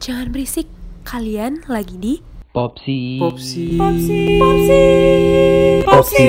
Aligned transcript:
Jangan 0.00 0.32
berisik, 0.32 0.64
kalian 1.04 1.60
lagi 1.68 1.92
di 2.00 2.14
Popsi. 2.56 3.20
Popsi. 3.20 3.76
Popsi. 3.76 4.22
Popsi. 5.84 6.28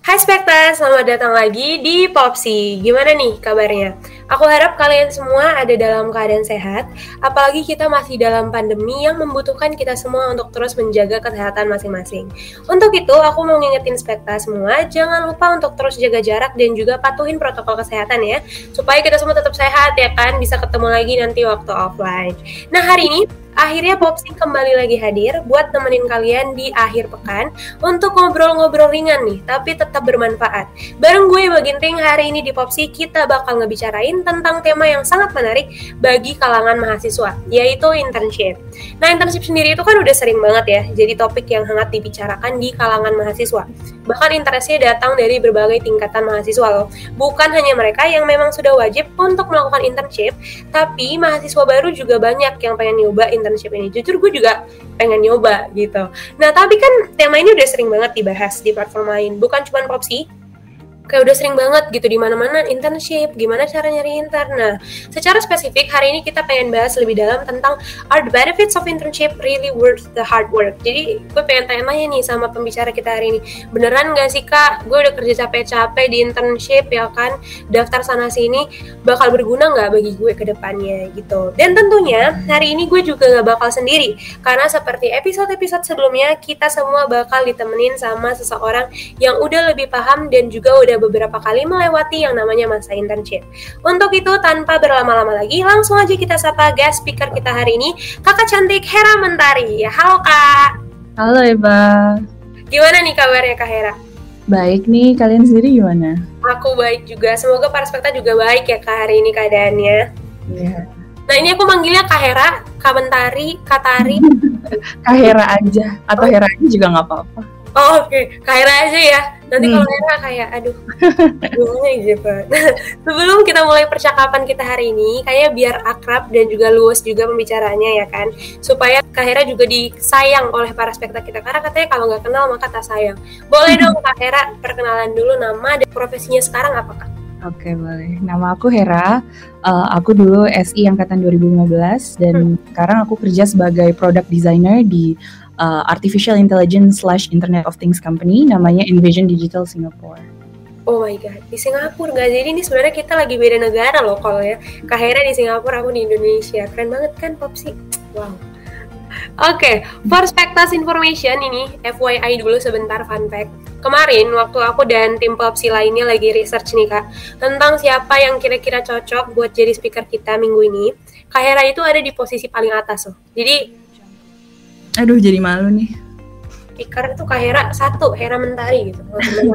Hai 0.00 0.16
Spekta, 0.16 0.72
selamat 0.72 1.04
datang 1.04 1.36
lagi 1.36 1.84
di 1.84 2.08
Popsi. 2.08 2.80
Gimana 2.80 3.12
nih 3.12 3.36
kabarnya? 3.44 4.00
Aku 4.30 4.44
harap 4.46 4.78
kalian 4.78 5.10
semua 5.10 5.58
ada 5.58 5.74
dalam 5.74 6.14
keadaan 6.14 6.46
sehat, 6.46 6.86
apalagi 7.18 7.66
kita 7.66 7.90
masih 7.90 8.20
dalam 8.20 8.54
pandemi 8.54 9.02
yang 9.02 9.18
membutuhkan 9.18 9.74
kita 9.74 9.98
semua 9.98 10.30
untuk 10.30 10.54
terus 10.54 10.78
menjaga 10.78 11.18
kesehatan 11.18 11.66
masing-masing. 11.66 12.30
Untuk 12.70 12.94
itu, 12.94 13.14
aku 13.14 13.40
mau 13.42 13.58
ngingetin 13.58 13.98
Spekta 13.98 14.38
semua, 14.38 14.86
jangan 14.86 15.26
lupa 15.26 15.58
untuk 15.58 15.74
terus 15.74 15.98
jaga 15.98 16.22
jarak 16.22 16.54
dan 16.54 16.74
juga 16.78 17.00
patuhin 17.02 17.40
protokol 17.40 17.80
kesehatan 17.80 18.22
ya, 18.22 18.38
supaya 18.70 19.02
kita 19.02 19.18
semua 19.18 19.34
tetap 19.34 19.56
sehat 19.56 19.98
ya 19.98 20.14
kan, 20.14 20.38
bisa 20.38 20.60
ketemu 20.60 20.88
lagi 20.90 21.14
nanti 21.18 21.40
waktu 21.42 21.72
offline. 21.74 22.36
Nah 22.70 22.82
hari 22.82 23.06
ini 23.08 23.42
Akhirnya 23.52 24.00
Popsi 24.00 24.32
kembali 24.32 24.80
lagi 24.80 24.96
hadir 24.96 25.44
buat 25.44 25.76
nemenin 25.76 26.08
kalian 26.08 26.56
di 26.56 26.72
akhir 26.72 27.12
pekan 27.12 27.52
untuk 27.84 28.16
ngobrol-ngobrol 28.16 28.88
ringan 28.88 29.28
nih, 29.28 29.44
tapi 29.44 29.76
tetap 29.76 30.08
bermanfaat. 30.08 30.72
Bareng 30.96 31.28
gue 31.28 31.52
Baginting 31.52 32.00
hari 32.00 32.32
ini 32.32 32.40
di 32.40 32.52
Popsi 32.56 32.88
kita 32.88 33.28
bakal 33.28 33.60
ngebicarain 33.60 34.11
tentang 34.20 34.60
tema 34.60 34.84
yang 34.84 35.00
sangat 35.00 35.32
menarik 35.32 35.72
bagi 36.04 36.36
kalangan 36.36 36.76
mahasiswa, 36.76 37.32
yaitu 37.48 37.88
internship. 37.96 38.60
Nah, 39.00 39.08
internship 39.08 39.48
sendiri 39.48 39.72
itu 39.72 39.80
kan 39.80 39.96
udah 39.96 40.12
sering 40.12 40.36
banget 40.36 40.64
ya, 40.68 40.82
jadi 40.92 41.16
topik 41.16 41.48
yang 41.48 41.64
hangat 41.64 41.88
dibicarakan 41.88 42.60
di 42.60 42.76
kalangan 42.76 43.16
mahasiswa. 43.16 43.64
Bahkan 44.04 44.30
interestnya 44.34 44.92
datang 44.92 45.16
dari 45.16 45.40
berbagai 45.40 45.86
tingkatan 45.86 46.28
mahasiswa 46.28 46.68
loh. 46.68 46.86
Bukan 47.16 47.48
hanya 47.54 47.72
mereka 47.72 48.04
yang 48.04 48.28
memang 48.28 48.52
sudah 48.52 48.76
wajib 48.76 49.08
untuk 49.16 49.48
melakukan 49.48 49.80
internship, 49.86 50.36
tapi 50.68 51.16
mahasiswa 51.16 51.62
baru 51.64 51.88
juga 51.94 52.20
banyak 52.20 52.60
yang 52.60 52.74
pengen 52.76 53.00
nyoba 53.00 53.32
internship 53.32 53.72
ini. 53.72 53.88
Jujur 53.88 54.20
gue 54.20 54.42
juga 54.42 54.66
pengen 55.00 55.22
nyoba 55.22 55.70
gitu. 55.72 56.10
Nah 56.36 56.50
tapi 56.50 56.76
kan 56.76 57.14
tema 57.14 57.38
ini 57.38 57.54
udah 57.54 57.66
sering 57.70 57.88
banget 57.88 58.18
dibahas 58.18 58.60
di 58.60 58.74
platform 58.74 59.06
lain, 59.08 59.32
bukan 59.38 59.62
cuma 59.62 59.86
Popsi, 59.86 60.26
kayak 61.06 61.28
udah 61.28 61.34
sering 61.34 61.54
banget 61.58 61.90
gitu 61.92 62.06
di 62.08 62.18
mana-mana 62.18 62.64
internship, 62.66 63.34
gimana 63.34 63.66
cara 63.66 63.90
nyari 63.90 64.22
intern. 64.22 64.50
Nah, 64.54 64.74
secara 65.10 65.38
spesifik 65.42 65.90
hari 65.90 66.14
ini 66.14 66.20
kita 66.22 66.46
pengen 66.46 66.70
bahas 66.70 66.94
lebih 66.96 67.18
dalam 67.18 67.42
tentang 67.44 67.78
are 68.08 68.22
the 68.22 68.32
benefits 68.32 68.78
of 68.78 68.86
internship 68.86 69.34
really 69.42 69.74
worth 69.74 70.06
the 70.14 70.24
hard 70.24 70.48
work. 70.54 70.78
Jadi 70.86 71.20
gue 71.22 71.42
pengen 71.44 71.68
tanya-tanya 71.68 72.04
nih 72.16 72.22
sama 72.22 72.48
pembicara 72.48 72.94
kita 72.94 73.18
hari 73.18 73.36
ini, 73.36 73.40
beneran 73.74 74.14
gak 74.14 74.30
sih 74.32 74.44
kak, 74.46 74.86
gue 74.86 74.98
udah 74.98 75.12
kerja 75.14 75.46
capek-capek 75.46 76.06
di 76.08 76.18
internship 76.22 76.88
ya 76.88 77.10
kan, 77.12 77.36
daftar 77.68 78.00
sana 78.02 78.32
sini 78.32 78.68
bakal 79.02 79.34
berguna 79.34 79.74
nggak 79.74 79.88
bagi 79.92 80.12
gue 80.16 80.32
ke 80.32 80.44
depannya 80.48 81.10
gitu. 81.12 81.52
Dan 81.58 81.74
tentunya 81.76 82.40
hari 82.48 82.72
ini 82.72 82.86
gue 82.88 83.02
juga 83.04 83.28
gak 83.28 83.46
bakal 83.58 83.68
sendiri, 83.68 84.16
karena 84.40 84.64
seperti 84.70 85.10
episode-episode 85.12 85.84
sebelumnya 85.84 86.38
kita 86.40 86.72
semua 86.72 87.04
bakal 87.10 87.44
ditemenin 87.44 88.00
sama 88.00 88.32
seseorang 88.32 88.88
yang 89.20 89.36
udah 89.42 89.72
lebih 89.74 89.92
paham 89.92 90.32
dan 90.32 90.48
juga 90.48 90.72
udah 90.78 90.91
beberapa 90.98 91.38
kali 91.38 91.68
melewati 91.68 92.24
yang 92.24 92.34
namanya 92.36 92.68
masa 92.68 92.96
internship. 92.96 93.44
Untuk 93.84 94.10
itu, 94.16 94.32
tanpa 94.40 94.80
berlama-lama 94.80 95.38
lagi, 95.44 95.60
langsung 95.62 96.00
aja 96.00 96.12
kita 96.12 96.40
sapa 96.40 96.72
guest 96.72 97.04
speaker 97.04 97.28
kita 97.30 97.52
hari 97.52 97.76
ini, 97.76 97.94
kakak 98.24 98.48
cantik 98.48 98.84
Hera 98.84 99.20
Mentari. 99.20 99.84
Halo 99.88 100.20
kak. 100.24 100.70
Halo 101.20 101.40
Eva. 101.44 102.16
Gimana 102.72 103.04
nih 103.04 103.14
kabarnya 103.16 103.56
kak 103.56 103.68
Hera? 103.68 103.94
Baik 104.48 104.90
nih, 104.90 105.14
kalian 105.14 105.46
sendiri 105.46 105.78
gimana? 105.78 106.18
Aku 106.42 106.74
baik 106.74 107.06
juga. 107.06 107.38
Semoga 107.38 107.70
para 107.70 107.86
spekta 107.86 108.10
juga 108.10 108.34
baik 108.34 108.66
ya 108.66 108.82
kak 108.82 109.06
hari 109.06 109.22
ini 109.22 109.30
keadaannya. 109.30 109.98
Iya. 110.50 111.02
Nah 111.22 111.34
ini 111.38 111.54
aku 111.54 111.62
manggilnya 111.64 112.02
Kak 112.04 112.20
Hera, 112.20 112.48
Kak 112.82 112.92
Mentari, 112.98 113.56
Kak 113.62 113.80
Tari. 113.80 114.18
Kak 115.06 115.16
Hera 115.16 115.44
aja, 115.54 115.86
atau 116.04 116.26
Hera 116.26 116.46
aja 116.50 116.66
juga 116.66 116.86
nggak 116.90 117.06
apa-apa. 117.06 117.40
Oh, 117.72 118.04
Oke, 118.04 118.42
Kak 118.42 118.56
Hera 118.58 118.74
aja 118.88 119.00
ya. 119.00 119.20
Nanti 119.52 119.68
Hmm. 119.68 119.74
kalau 119.76 119.88
Hera 119.92 120.16
kayak, 120.24 120.48
aduh, 120.56 120.76
gimana 121.52 121.88
gitu. 122.00 122.32
Nah, 122.48 122.68
sebelum 123.04 123.38
kita 123.44 123.60
mulai 123.68 123.84
percakapan 123.84 124.48
kita 124.48 124.64
hari 124.64 124.96
ini, 124.96 125.20
kayak 125.28 125.52
biar 125.52 125.76
akrab 125.84 126.32
dan 126.32 126.48
juga 126.48 126.72
luas 126.72 127.04
juga 127.04 127.28
pembicaranya 127.28 128.00
ya 128.00 128.06
kan, 128.08 128.32
supaya 128.64 129.04
Kak 129.12 129.24
Hera 129.28 129.44
juga 129.44 129.68
disayang 129.68 130.48
oleh 130.56 130.72
para 130.72 130.96
spekta 130.96 131.20
kita. 131.20 131.44
Karena 131.44 131.60
katanya 131.60 131.86
kalau 131.92 132.08
nggak 132.08 132.24
kenal 132.24 132.48
maka 132.48 132.72
tak 132.72 132.88
sayang. 132.88 133.20
Boleh 133.52 133.76
dong 133.76 134.00
Kak 134.00 134.16
Hera 134.16 134.56
perkenalan 134.64 135.12
dulu 135.12 135.36
nama 135.36 135.76
dan 135.76 135.88
profesinya 135.92 136.40
sekarang 136.40 136.72
apa 136.72 136.92
Kak? 136.96 137.10
Oke, 137.42 137.74
boleh. 137.74 138.22
Nama 138.22 138.54
aku 138.54 138.70
Hera. 138.70 139.18
Eh, 139.66 139.86
aku 139.98 140.14
dulu 140.14 140.46
SI 140.46 140.86
angkatan 140.86 141.18
2015 141.26 142.14
dan 142.14 142.54
sekarang 142.70 143.02
aku 143.02 143.18
kerja 143.18 143.42
sebagai 143.46 143.90
product 143.98 144.30
designer 144.30 144.86
di 144.86 145.18
eh, 145.62 145.82
Artificial 145.86 146.34
Intelligence 146.34 147.06
slash 147.06 147.30
Internet 147.30 147.62
of 147.70 147.78
Things 147.78 148.02
company 148.02 148.42
namanya 148.42 148.82
Envision 148.90 149.30
Digital 149.30 149.62
Singapore. 149.62 150.18
Oh 150.82 150.98
my 150.98 151.14
god, 151.14 151.38
di 151.46 151.54
Singapura 151.54 152.10
nggak 152.10 152.26
jadi 152.26 152.48
ini 152.50 152.62
sebenarnya 152.66 152.90
kita 152.90 153.14
lagi 153.14 153.38
beda 153.38 153.62
negara 153.62 154.02
loh 154.02 154.18
kalau 154.18 154.42
ya. 154.42 154.58
Kak 154.82 154.98
Hera 154.98 155.22
di 155.22 155.30
Singapura, 155.30 155.78
aku 155.78 155.94
di 155.94 156.02
Indonesia. 156.02 156.66
Keren 156.74 156.90
banget 156.90 157.12
kan 157.22 157.38
Popsi? 157.38 157.70
Wow. 158.18 158.34
Oke, 159.38 159.86
Spectas 160.26 160.74
Information 160.74 161.38
ini 161.38 161.70
FYI 161.86 162.42
dulu 162.42 162.58
sebentar 162.58 163.06
fun 163.06 163.30
fact. 163.30 163.52
Kemarin 163.78 164.30
waktu 164.34 164.58
aku 164.58 164.82
dan 164.86 165.18
tim 165.22 165.38
Popsi 165.38 165.70
lainnya 165.70 166.06
lagi 166.06 166.30
research 166.30 166.70
nih 166.74 166.86
kak 166.86 167.10
tentang 167.42 167.78
siapa 167.78 168.14
yang 168.18 168.38
kira-kira 168.38 168.78
cocok 168.82 169.34
buat 169.34 169.50
jadi 169.50 169.74
speaker 169.74 170.06
kita 170.06 170.34
minggu 170.38 170.60
ini. 170.66 170.86
Kak 171.30 171.42
Hera 171.42 171.62
itu 171.66 171.82
ada 171.82 171.98
di 171.98 172.10
posisi 172.10 172.46
paling 172.46 172.70
atas 172.74 173.10
loh. 173.10 173.16
Jadi 173.34 173.81
Aduh, 175.00 175.16
jadi 175.16 175.40
malu 175.40 175.72
nih. 175.72 176.02
speaker 176.82 177.14
itu 177.14 177.22
Kak 177.22 177.38
Hera 177.38 177.62
satu, 177.70 178.10
Hera 178.10 178.34
Mentari 178.42 178.90
gitu. 178.90 179.00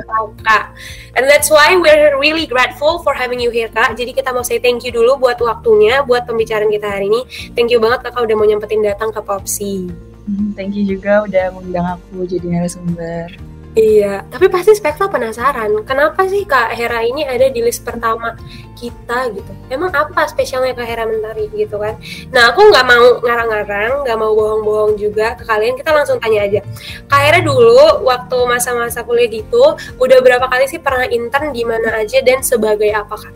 Tahu 0.08 0.28
Kak. 0.48 0.72
And 1.20 1.28
that's 1.28 1.52
why 1.52 1.76
we're 1.76 2.16
really 2.16 2.48
grateful 2.48 3.04
for 3.04 3.12
having 3.12 3.44
you 3.44 3.52
here 3.52 3.68
Kak. 3.68 4.00
Jadi 4.00 4.16
kita 4.16 4.32
mau 4.32 4.48
say 4.48 4.64
thank 4.64 4.88
you 4.88 4.96
dulu 4.96 5.20
buat 5.20 5.36
waktunya, 5.44 6.06
buat 6.08 6.24
pembicaraan 6.24 6.72
kita 6.72 6.88
hari 6.88 7.12
ini. 7.12 7.28
Thank 7.52 7.76
you 7.76 7.84
banget 7.84 8.08
Kakak 8.08 8.32
udah 8.32 8.36
mau 8.40 8.48
nyempetin 8.48 8.80
datang 8.80 9.12
ke 9.12 9.20
Popsi. 9.20 9.92
Hmm, 10.28 10.52
Thank 10.56 10.76
you 10.80 10.88
juga 10.88 11.28
udah 11.28 11.52
mengundang 11.52 12.00
aku 12.00 12.24
jadi 12.24 12.48
narasumber. 12.48 13.28
Iya, 13.78 14.26
tapi 14.34 14.50
pasti 14.50 14.74
Spekta 14.74 15.06
penasaran, 15.06 15.70
kenapa 15.86 16.26
sih 16.26 16.50
Kak 16.50 16.74
Hera 16.74 17.06
ini 17.06 17.22
ada 17.22 17.46
di 17.46 17.62
list 17.62 17.86
pertama 17.86 18.34
kita 18.74 19.30
gitu? 19.30 19.54
Emang 19.70 19.94
apa 19.94 20.26
spesialnya 20.26 20.74
Kak 20.74 20.88
Hera 20.90 21.06
Mentari 21.06 21.46
gitu 21.54 21.78
kan? 21.78 21.94
Nah, 22.34 22.50
aku 22.50 22.74
nggak 22.74 22.86
mau 22.90 23.22
ngarang-ngarang, 23.22 24.02
nggak 24.02 24.18
mau 24.18 24.34
bohong-bohong 24.34 24.98
juga 24.98 25.38
ke 25.38 25.46
kalian, 25.46 25.78
kita 25.78 25.94
langsung 25.94 26.18
tanya 26.18 26.50
aja. 26.50 26.66
Kak 27.06 27.22
Hera 27.22 27.40
dulu, 27.46 28.02
waktu 28.02 28.38
masa-masa 28.50 29.06
kuliah 29.06 29.30
gitu, 29.30 29.78
udah 30.02 30.18
berapa 30.26 30.50
kali 30.50 30.66
sih 30.66 30.82
pernah 30.82 31.06
intern 31.06 31.54
di 31.54 31.62
mana 31.62 32.02
aja 32.02 32.18
dan 32.26 32.42
sebagai 32.42 32.90
apa 32.90 33.14
Kak? 33.14 33.34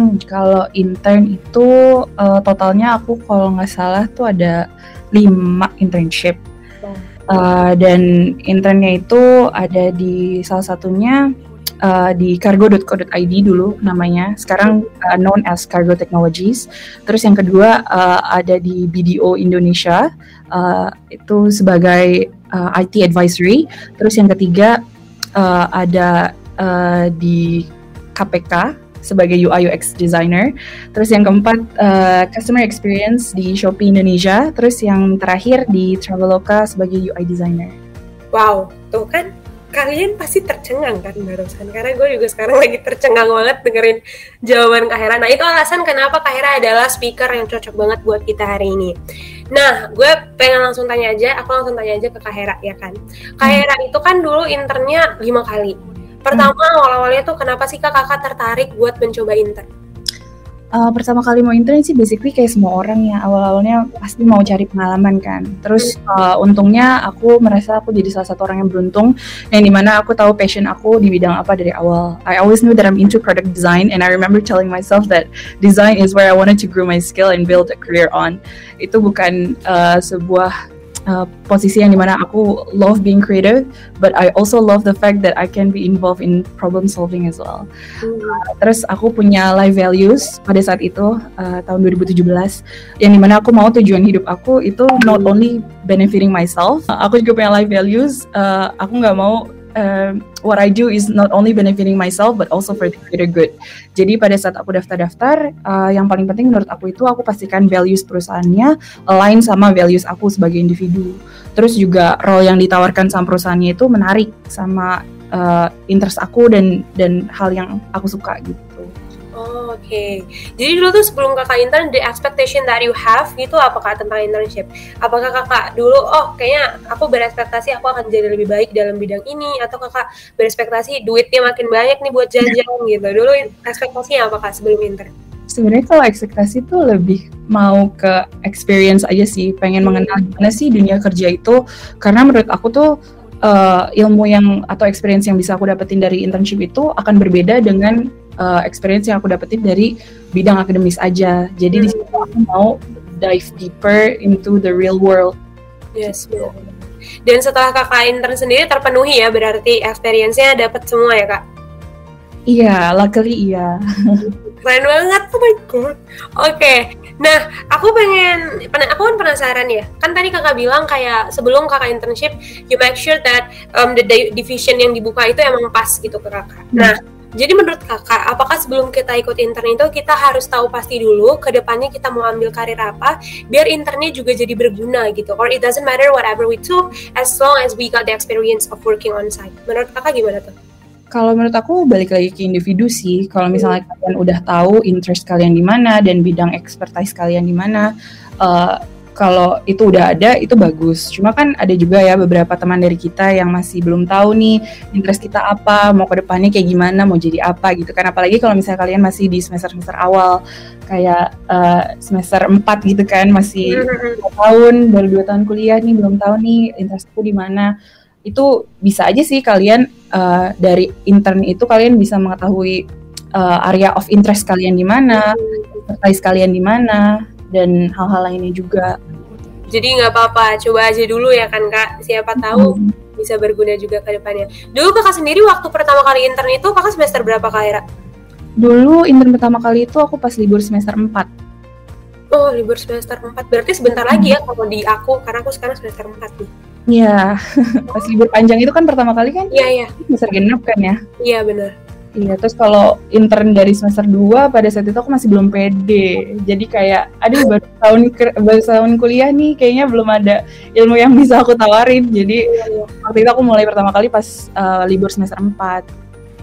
Hmm, 0.00 0.16
kalau 0.24 0.64
intern 0.72 1.36
itu 1.36 1.68
eh, 2.08 2.40
totalnya 2.40 2.96
aku 2.96 3.20
kalau 3.28 3.52
nggak 3.52 3.68
salah 3.68 4.08
tuh 4.16 4.32
ada 4.32 4.64
lima 5.12 5.68
internship. 5.76 6.40
Eh, 7.24 7.72
dan 7.80 8.00
internnya 8.44 9.00
itu 9.00 9.48
ada 9.48 9.88
di 9.96 10.44
salah 10.44 10.76
satunya 10.76 11.32
eh, 11.80 12.12
di 12.12 12.36
cargo.co.id 12.36 13.32
dulu 13.40 13.80
namanya. 13.80 14.36
Sekarang 14.36 14.84
eh, 14.84 15.16
known 15.16 15.40
as 15.48 15.64
Cargo 15.64 15.96
Technologies. 15.96 16.68
Terus 17.08 17.24
yang 17.24 17.32
kedua 17.32 17.80
eh, 17.80 18.20
ada 18.44 18.60
di 18.60 18.84
BDO 18.84 19.40
Indonesia 19.40 20.12
eh, 20.52 20.88
itu 21.08 21.48
sebagai 21.48 22.28
eh, 22.28 22.70
IT 22.84 23.00
advisory. 23.00 23.64
Terus 23.96 24.20
yang 24.20 24.28
ketiga 24.28 24.84
eh, 25.32 25.66
ada 25.72 26.36
eh, 26.60 27.06
di 27.08 27.64
KPK 28.12 28.83
sebagai 29.04 29.36
UI 29.36 29.68
UX 29.68 29.92
designer. 29.92 30.56
Terus 30.96 31.12
yang 31.12 31.28
keempat 31.28 31.58
uh, 31.76 32.24
customer 32.32 32.64
experience 32.64 33.36
di 33.36 33.52
Shopee 33.52 33.92
Indonesia. 33.92 34.48
Terus 34.56 34.80
yang 34.80 35.20
terakhir 35.20 35.68
di 35.68 36.00
Traveloka 36.00 36.64
sebagai 36.64 36.98
UI 37.12 37.24
designer. 37.28 37.68
Wow, 38.32 38.72
tuh 38.90 39.06
kan 39.06 39.30
kalian 39.74 40.14
pasti 40.14 40.38
tercengang 40.38 41.02
kan 41.02 41.12
barusan 41.18 41.66
karena 41.74 41.98
gue 41.98 42.08
juga 42.14 42.26
sekarang 42.30 42.62
lagi 42.62 42.78
tercengang 42.86 43.26
banget 43.26 43.56
dengerin 43.66 43.98
jawaban 44.46 44.86
Kak 44.86 44.98
Hera. 45.02 45.18
Nah 45.18 45.26
itu 45.26 45.42
alasan 45.42 45.82
kenapa 45.82 46.22
Kak 46.22 46.30
Hera 46.30 46.62
adalah 46.62 46.86
speaker 46.86 47.26
yang 47.34 47.50
cocok 47.50 47.74
banget 47.74 47.98
buat 48.06 48.22
kita 48.22 48.46
hari 48.46 48.70
ini. 48.70 48.94
Nah 49.50 49.90
gue 49.90 50.10
pengen 50.38 50.62
langsung 50.62 50.86
tanya 50.86 51.10
aja, 51.10 51.42
aku 51.42 51.50
langsung 51.50 51.74
tanya 51.74 51.98
aja 51.98 52.08
ke 52.08 52.18
Kak 52.22 52.32
Hera 52.32 52.54
ya 52.62 52.74
kan. 52.78 52.94
Kak 53.34 53.44
Hmm. 53.50 53.56
Hera 53.58 53.76
itu 53.82 53.98
kan 53.98 54.16
dulu 54.22 54.46
internnya 54.46 55.18
lima 55.18 55.42
kali. 55.42 55.74
Pertama 56.24 56.64
awal-awalnya 56.80 57.22
tuh 57.22 57.36
kenapa 57.36 57.68
sih 57.68 57.76
kak 57.76 57.92
kakak 57.92 58.32
tertarik 58.32 58.68
buat 58.74 58.96
mencoba 58.96 59.36
intern? 59.36 59.84
uh, 60.74 60.90
pertama 60.90 61.22
kali 61.22 61.40
mau 61.40 61.54
intern 61.54 61.80
sih 61.86 61.94
basically 61.94 62.34
kayak 62.34 62.50
semua 62.50 62.82
orang 62.82 63.06
ya 63.06 63.22
awal-awalnya 63.22 63.86
pasti 63.94 64.26
mau 64.26 64.42
cari 64.42 64.66
pengalaman 64.66 65.22
kan. 65.22 65.46
Terus 65.62 65.94
uh, 66.10 66.34
untungnya 66.42 67.06
aku 67.06 67.38
merasa 67.38 67.78
aku 67.78 67.94
jadi 67.94 68.10
salah 68.10 68.28
satu 68.34 68.50
orang 68.50 68.66
yang 68.66 68.68
beruntung 68.68 69.14
yang 69.54 69.62
di 69.62 69.70
mana 69.70 70.02
aku 70.02 70.12
tahu 70.12 70.34
passion 70.34 70.66
aku 70.66 70.98
di 70.98 71.08
bidang 71.14 71.38
apa 71.38 71.54
dari 71.54 71.70
awal. 71.70 72.18
I 72.26 72.42
always 72.42 72.66
knew 72.66 72.74
that 72.74 72.84
I'm 72.84 72.98
into 72.98 73.22
product 73.22 73.54
design 73.54 73.94
and 73.94 74.02
I 74.02 74.10
remember 74.10 74.42
telling 74.42 74.66
myself 74.66 75.06
that 75.14 75.30
design 75.62 76.02
is 76.02 76.12
where 76.12 76.26
I 76.26 76.34
wanted 76.34 76.58
to 76.64 76.66
grow 76.66 76.84
my 76.84 76.98
skill 76.98 77.30
and 77.30 77.46
build 77.46 77.70
a 77.70 77.78
career 77.78 78.10
on. 78.10 78.42
Itu 78.82 78.98
bukan 78.98 79.54
uh, 79.64 80.02
sebuah 80.02 80.74
uh, 81.06 81.26
posisi 81.48 81.80
yang 81.80 81.92
di 81.92 81.98
mana 81.98 82.16
aku 82.20 82.64
love 82.72 83.00
being 83.04 83.20
creative, 83.20 83.64
but 84.00 84.12
I 84.16 84.30
also 84.36 84.60
love 84.60 84.84
the 84.84 84.96
fact 84.96 85.20
that 85.24 85.36
I 85.36 85.46
can 85.48 85.70
be 85.70 85.84
involved 85.84 86.20
in 86.20 86.44
problem 86.56 86.88
solving 86.88 87.26
as 87.28 87.40
well. 87.40 87.68
Hmm. 88.00 88.18
Uh, 88.20 88.50
terus 88.60 88.82
aku 88.88 89.12
punya 89.12 89.52
life 89.56 89.76
values 89.76 90.40
pada 90.44 90.60
saat 90.60 90.80
itu 90.80 91.18
uh, 91.20 91.58
tahun 91.64 91.80
2017, 91.84 92.20
yang 93.00 93.12
di 93.16 93.20
mana 93.20 93.40
aku 93.40 93.52
mau 93.52 93.68
tujuan 93.72 94.04
hidup 94.04 94.24
aku 94.28 94.64
itu 94.64 94.84
not 95.04 95.22
only 95.24 95.60
benefiting 95.84 96.32
myself, 96.32 96.84
uh, 96.88 97.00
aku 97.04 97.20
juga 97.20 97.42
punya 97.42 97.50
life 97.52 97.70
values. 97.70 98.24
Uh, 98.32 98.72
aku 98.80 99.00
nggak 99.04 99.16
mau 99.16 99.48
uh, 99.76 100.16
what 100.42 100.58
I 100.58 100.70
do 100.70 100.88
is 100.88 101.10
not 101.10 101.30
only 101.30 101.52
benefiting 101.52 101.98
myself 101.98 102.38
but 102.38 102.50
also 102.50 102.72
for 102.72 102.88
the 102.90 102.98
greater 103.10 103.28
good. 103.28 103.52
Jadi 103.94 104.18
pada 104.18 104.34
saat 104.34 104.58
aku 104.58 104.74
daftar-daftar, 104.74 105.52
uh, 105.62 105.90
yang 105.92 106.10
paling 106.10 106.26
penting 106.26 106.50
menurut 106.50 106.66
aku 106.70 106.90
itu 106.90 107.06
aku 107.06 107.22
pastikan 107.22 107.68
values 107.70 108.02
perusahaannya 108.02 108.78
align 109.06 109.38
sama 109.44 109.70
values 109.70 110.02
aku 110.08 110.30
sebagai 110.32 110.58
individu. 110.58 111.14
Terus 111.54 111.78
juga 111.78 112.18
role 112.24 112.50
yang 112.50 112.58
ditawarkan 112.58 113.12
sama 113.12 113.30
perusahaannya 113.30 113.76
itu 113.76 113.86
menarik 113.86 114.30
sama 114.50 115.06
uh, 115.30 115.68
interest 115.86 116.18
aku 116.18 116.50
dan 116.50 116.82
dan 116.98 117.30
hal 117.30 117.54
yang 117.54 117.78
aku 117.94 118.10
suka 118.10 118.40
gitu. 118.42 118.63
Oh, 119.34 119.74
Oke, 119.74 119.90
okay. 119.90 120.12
jadi 120.54 120.78
dulu 120.78 120.94
tuh 120.94 121.02
sebelum 121.02 121.34
kakak 121.34 121.58
intern, 121.58 121.90
the 121.90 121.98
expectation 121.98 122.62
that 122.70 122.78
you 122.78 122.94
have 122.94 123.34
gitu 123.34 123.58
apakah 123.58 123.98
tentang 123.98 124.22
internship? 124.22 124.70
Apakah 125.02 125.34
kakak 125.34 125.74
dulu, 125.74 125.98
oh 125.98 126.38
kayaknya 126.38 126.78
aku 126.86 127.10
berespektasi 127.10 127.74
aku 127.74 127.90
akan 127.90 128.06
jadi 128.06 128.30
lebih 128.30 128.46
baik 128.46 128.70
dalam 128.70 128.94
bidang 128.94 129.26
ini, 129.26 129.58
atau 129.58 129.82
kakak 129.82 130.06
berespektasi 130.38 131.02
duitnya 131.02 131.42
makin 131.42 131.66
banyak 131.66 131.98
nih 131.98 132.12
buat 132.14 132.30
jajan 132.30 132.78
gitu? 132.94 133.08
Dulu 133.10 133.30
ekspektasinya 133.66 134.30
apakah 134.30 134.54
sebelum 134.54 134.78
intern? 134.86 135.10
Sebenarnya 135.50 135.84
kalau 135.90 136.04
ekspektasi 136.06 136.62
itu 136.62 136.76
lebih 136.78 137.26
mau 137.50 137.90
ke 137.98 138.30
experience 138.46 139.02
aja 139.02 139.26
sih, 139.26 139.50
pengen 139.58 139.82
hmm. 139.82 139.88
mengenal 139.90 140.16
gimana 140.22 140.50
sih 140.54 140.70
dunia 140.70 141.02
kerja 141.02 141.34
itu, 141.34 141.66
karena 141.98 142.22
menurut 142.22 142.46
aku 142.46 142.70
tuh 142.70 142.90
uh, 143.44 143.90
ilmu 143.92 144.24
yang 144.24 144.46
atau 144.70 144.88
experience 144.88 145.28
yang 145.28 145.36
bisa 145.36 145.58
aku 145.58 145.68
dapetin 145.68 146.00
dari 146.00 146.24
internship 146.24 146.58
itu 146.64 146.94
akan 146.96 147.20
berbeda 147.20 147.60
dengan 147.60 148.08
uh, 148.38 148.60
experience 148.62 149.06
yang 149.10 149.18
aku 149.18 149.30
dapetin 149.30 149.62
dari 149.62 149.98
bidang 150.34 150.60
akademis 150.60 150.98
aja. 151.00 151.48
Jadi 151.58 151.76
hmm. 151.78 151.84
di 151.84 151.88
situ 151.90 152.14
aku 152.14 152.38
mau 152.46 152.76
dive 153.18 153.48
deeper 153.58 154.14
into 154.18 154.58
the 154.58 154.70
real 154.70 154.98
world. 154.98 155.38
Yes, 155.94 156.26
gitu. 156.26 156.50
Dan 157.22 157.38
setelah 157.40 157.70
kakak 157.70 158.10
intern 158.10 158.34
sendiri 158.34 158.66
terpenuhi 158.66 159.20
ya 159.22 159.28
berarti 159.30 159.84
experience-nya 159.84 160.58
dapat 160.58 160.88
semua 160.88 161.14
ya 161.14 161.26
kak? 161.28 161.42
Iya, 162.44 162.92
luckily 162.92 163.32
iya. 163.52 163.80
Keren 164.60 164.84
banget, 164.84 165.22
oh 165.32 165.40
my 165.40 165.54
god. 165.68 165.96
Oke, 166.40 166.56
okay. 166.56 166.78
nah 167.20 167.48
aku 167.72 167.92
pengen, 167.92 168.64
aku 168.68 169.00
kan 169.00 169.16
penasaran 169.16 169.68
ya. 169.68 169.84
Kan 170.00 170.16
tadi 170.16 170.28
kakak 170.32 170.56
bilang 170.56 170.84
kayak 170.84 171.32
sebelum 171.32 171.68
kakak 171.68 171.92
internship, 171.92 172.32
you 172.68 172.76
make 172.80 172.96
sure 172.96 173.16
that 173.24 173.48
um, 173.76 173.92
the 173.96 174.04
division 174.32 174.80
yang 174.80 174.92
dibuka 174.92 175.24
itu 175.28 175.40
emang 175.40 175.68
pas 175.72 175.88
gitu 176.00 176.16
ke 176.16 176.28
kakak. 176.28 176.64
Hmm. 176.72 177.00
Jadi 177.34 177.50
menurut 177.50 177.82
kakak, 177.82 178.30
apakah 178.30 178.54
sebelum 178.54 178.94
kita 178.94 179.10
ikut 179.18 179.34
intern 179.42 179.74
itu 179.74 179.86
kita 179.90 180.14
harus 180.14 180.46
tahu 180.46 180.70
pasti 180.70 181.02
dulu 181.02 181.34
ke 181.42 181.50
depannya 181.50 181.90
kita 181.90 182.06
mau 182.14 182.22
ambil 182.30 182.54
karir 182.54 182.78
apa, 182.78 183.18
biar 183.50 183.66
internnya 183.66 184.14
juga 184.14 184.38
jadi 184.38 184.54
berguna 184.54 185.10
gitu. 185.10 185.34
Or 185.34 185.50
it 185.50 185.58
doesn't 185.58 185.82
matter 185.82 186.14
whatever 186.14 186.46
we 186.46 186.62
do, 186.62 186.94
as 187.18 187.34
long 187.42 187.58
as 187.58 187.74
we 187.74 187.90
got 187.90 188.06
the 188.06 188.14
experience 188.14 188.70
of 188.70 188.78
working 188.86 189.10
on 189.10 189.34
site. 189.34 189.50
Menurut 189.66 189.90
kakak 189.90 190.14
gimana 190.14 190.38
tuh? 190.46 190.54
Kalau 191.10 191.34
menurut 191.34 191.54
aku 191.58 191.90
balik 191.90 192.14
lagi 192.14 192.30
ke 192.30 192.46
individu 192.46 192.86
sih. 192.86 193.26
Kalau 193.26 193.50
misalnya 193.50 193.82
hmm. 193.82 193.90
kalian 193.98 194.14
udah 194.14 194.38
tahu 194.46 194.86
interest 194.86 195.26
kalian 195.26 195.58
di 195.58 195.62
mana 195.66 195.98
dan 195.98 196.22
bidang 196.22 196.54
expertise 196.54 197.10
kalian 197.10 197.50
di 197.50 197.54
mana, 197.54 197.98
uh, 198.38 198.78
kalau 199.14 199.62
itu 199.64 199.88
udah 199.88 200.12
ada 200.12 200.34
itu 200.36 200.58
bagus. 200.58 201.08
Cuma 201.08 201.30
kan 201.30 201.54
ada 201.54 201.70
juga 201.78 202.02
ya 202.02 202.18
beberapa 202.18 202.58
teman 202.58 202.82
dari 202.82 202.98
kita 202.98 203.30
yang 203.30 203.48
masih 203.48 203.80
belum 203.80 204.10
tahu 204.10 204.34
nih 204.34 204.58
interest 204.90 205.22
kita 205.22 205.38
apa, 205.38 205.94
mau 205.94 206.04
ke 206.10 206.20
depannya 206.20 206.50
kayak 206.50 206.66
gimana, 206.66 207.06
mau 207.06 207.14
jadi 207.14 207.46
apa 207.46 207.72
gitu 207.78 207.94
kan. 207.94 208.10
Apalagi 208.10 208.42
kalau 208.42 208.58
misalnya 208.58 208.82
kalian 208.82 209.00
masih 209.00 209.30
di 209.30 209.38
semester-semester 209.38 209.94
awal 209.94 210.42
kayak 210.90 211.32
uh, 211.46 211.94
semester 212.02 212.42
4 212.44 212.60
gitu 212.90 213.06
kan, 213.06 213.30
masih 213.30 213.78
mm-hmm. 213.78 214.20
dua 214.20 214.32
tahun, 214.34 214.74
baru 214.90 215.06
dua 215.08 215.24
tahun 215.24 215.42
kuliah 215.46 215.78
nih, 215.78 215.94
belum 215.94 216.18
tahu 216.18 216.34
nih 216.42 216.60
interestku 216.76 217.22
di 217.22 217.32
mana. 217.32 217.78
Itu 218.26 218.66
bisa 218.82 219.06
aja 219.06 219.22
sih 219.22 219.40
kalian 219.40 219.86
uh, 220.10 220.50
dari 220.58 220.90
intern 221.06 221.46
itu 221.46 221.62
kalian 221.64 221.94
bisa 222.00 222.18
mengetahui 222.18 222.88
uh, 223.30 223.68
area 223.70 223.94
of 223.94 224.10
interest 224.10 224.42
kalian 224.48 224.74
di 224.74 224.82
mana, 224.82 225.36
expertise 225.84 226.20
kalian 226.24 226.50
di 226.50 226.62
mana, 226.64 227.28
dan 227.50 227.90
hal-hal 227.92 228.22
lainnya 228.30 228.52
juga. 228.52 228.96
Jadi 229.68 229.98
nggak 230.00 230.12
apa-apa, 230.12 230.60
coba 230.60 230.92
aja 230.92 231.02
dulu 231.08 231.32
ya 231.32 231.48
kan 231.48 231.66
kak. 231.72 232.04
Siapa 232.04 232.36
tahu 232.38 232.78
hmm. 232.78 233.18
bisa 233.18 233.34
berguna 233.40 233.74
juga 233.80 234.04
ke 234.04 234.16
depannya. 234.16 234.46
Dulu 234.70 234.94
kakak 234.94 235.18
sendiri 235.18 235.40
waktu 235.42 235.66
pertama 235.72 236.04
kali 236.04 236.28
intern 236.28 236.52
itu 236.52 236.68
kakak 236.70 236.92
semester 236.94 237.20
berapa 237.24 237.48
kak 237.48 237.64
Ira? 237.64 237.82
Dulu 238.54 239.02
intern 239.08 239.34
pertama 239.34 239.58
kali 239.58 239.88
itu 239.88 239.98
aku 239.98 240.14
pas 240.14 240.30
libur 240.38 240.62
semester 240.62 240.94
4 240.94 241.10
Oh 242.30 242.54
libur 242.54 242.78
semester 242.78 243.18
4 243.18 243.34
Berarti 243.50 243.74
sebentar 243.74 244.06
lagi 244.06 244.30
ya 244.30 244.38
kalau 244.46 244.70
di 244.70 244.86
aku 244.86 245.18
Karena 245.26 245.42
aku 245.42 245.50
sekarang 245.50 245.74
semester 245.74 246.06
4 246.06 246.38
nih 246.38 246.50
Iya, 246.84 247.40
pas 247.96 248.04
libur 248.12 248.28
panjang 248.28 248.60
itu 248.60 248.68
kan 248.68 248.84
pertama 248.84 249.16
kali 249.16 249.32
kan? 249.32 249.48
Iya, 249.48 249.66
iya. 249.72 249.86
Semester 250.04 250.28
genap 250.28 250.60
kan 250.68 250.76
ya? 250.76 250.94
Iya, 251.16 251.40
benar. 251.40 251.72
Iya, 252.14 252.38
terus 252.38 252.54
kalau 252.54 253.02
intern 253.10 253.50
dari 253.50 253.74
semester 253.74 254.06
2 254.06 254.54
pada 254.54 254.70
saat 254.70 254.86
itu 254.86 254.94
aku 254.94 255.10
masih 255.10 255.26
belum 255.26 255.50
pede. 255.50 256.38
Jadi 256.46 256.64
kayak, 256.70 257.10
aduh 257.18 257.42
baru 257.50 257.66
tahun 257.82 258.00
baru 258.38 258.62
tahun 258.62 258.90
kuliah 259.02 259.34
nih, 259.34 259.58
kayaknya 259.58 259.84
belum 259.90 260.06
ada 260.06 260.46
ilmu 260.78 260.94
yang 260.94 261.10
bisa 261.18 261.42
aku 261.42 261.58
tawarin. 261.58 262.06
Jadi 262.14 262.46
iya, 262.46 262.64
iya. 262.70 262.84
waktu 263.02 263.26
itu 263.26 263.30
aku 263.34 263.42
mulai 263.42 263.66
pertama 263.66 263.90
kali 263.90 264.06
pas 264.06 264.46
uh, 264.54 264.86
libur 264.86 265.10
semester 265.10 265.36
4. 265.42 265.50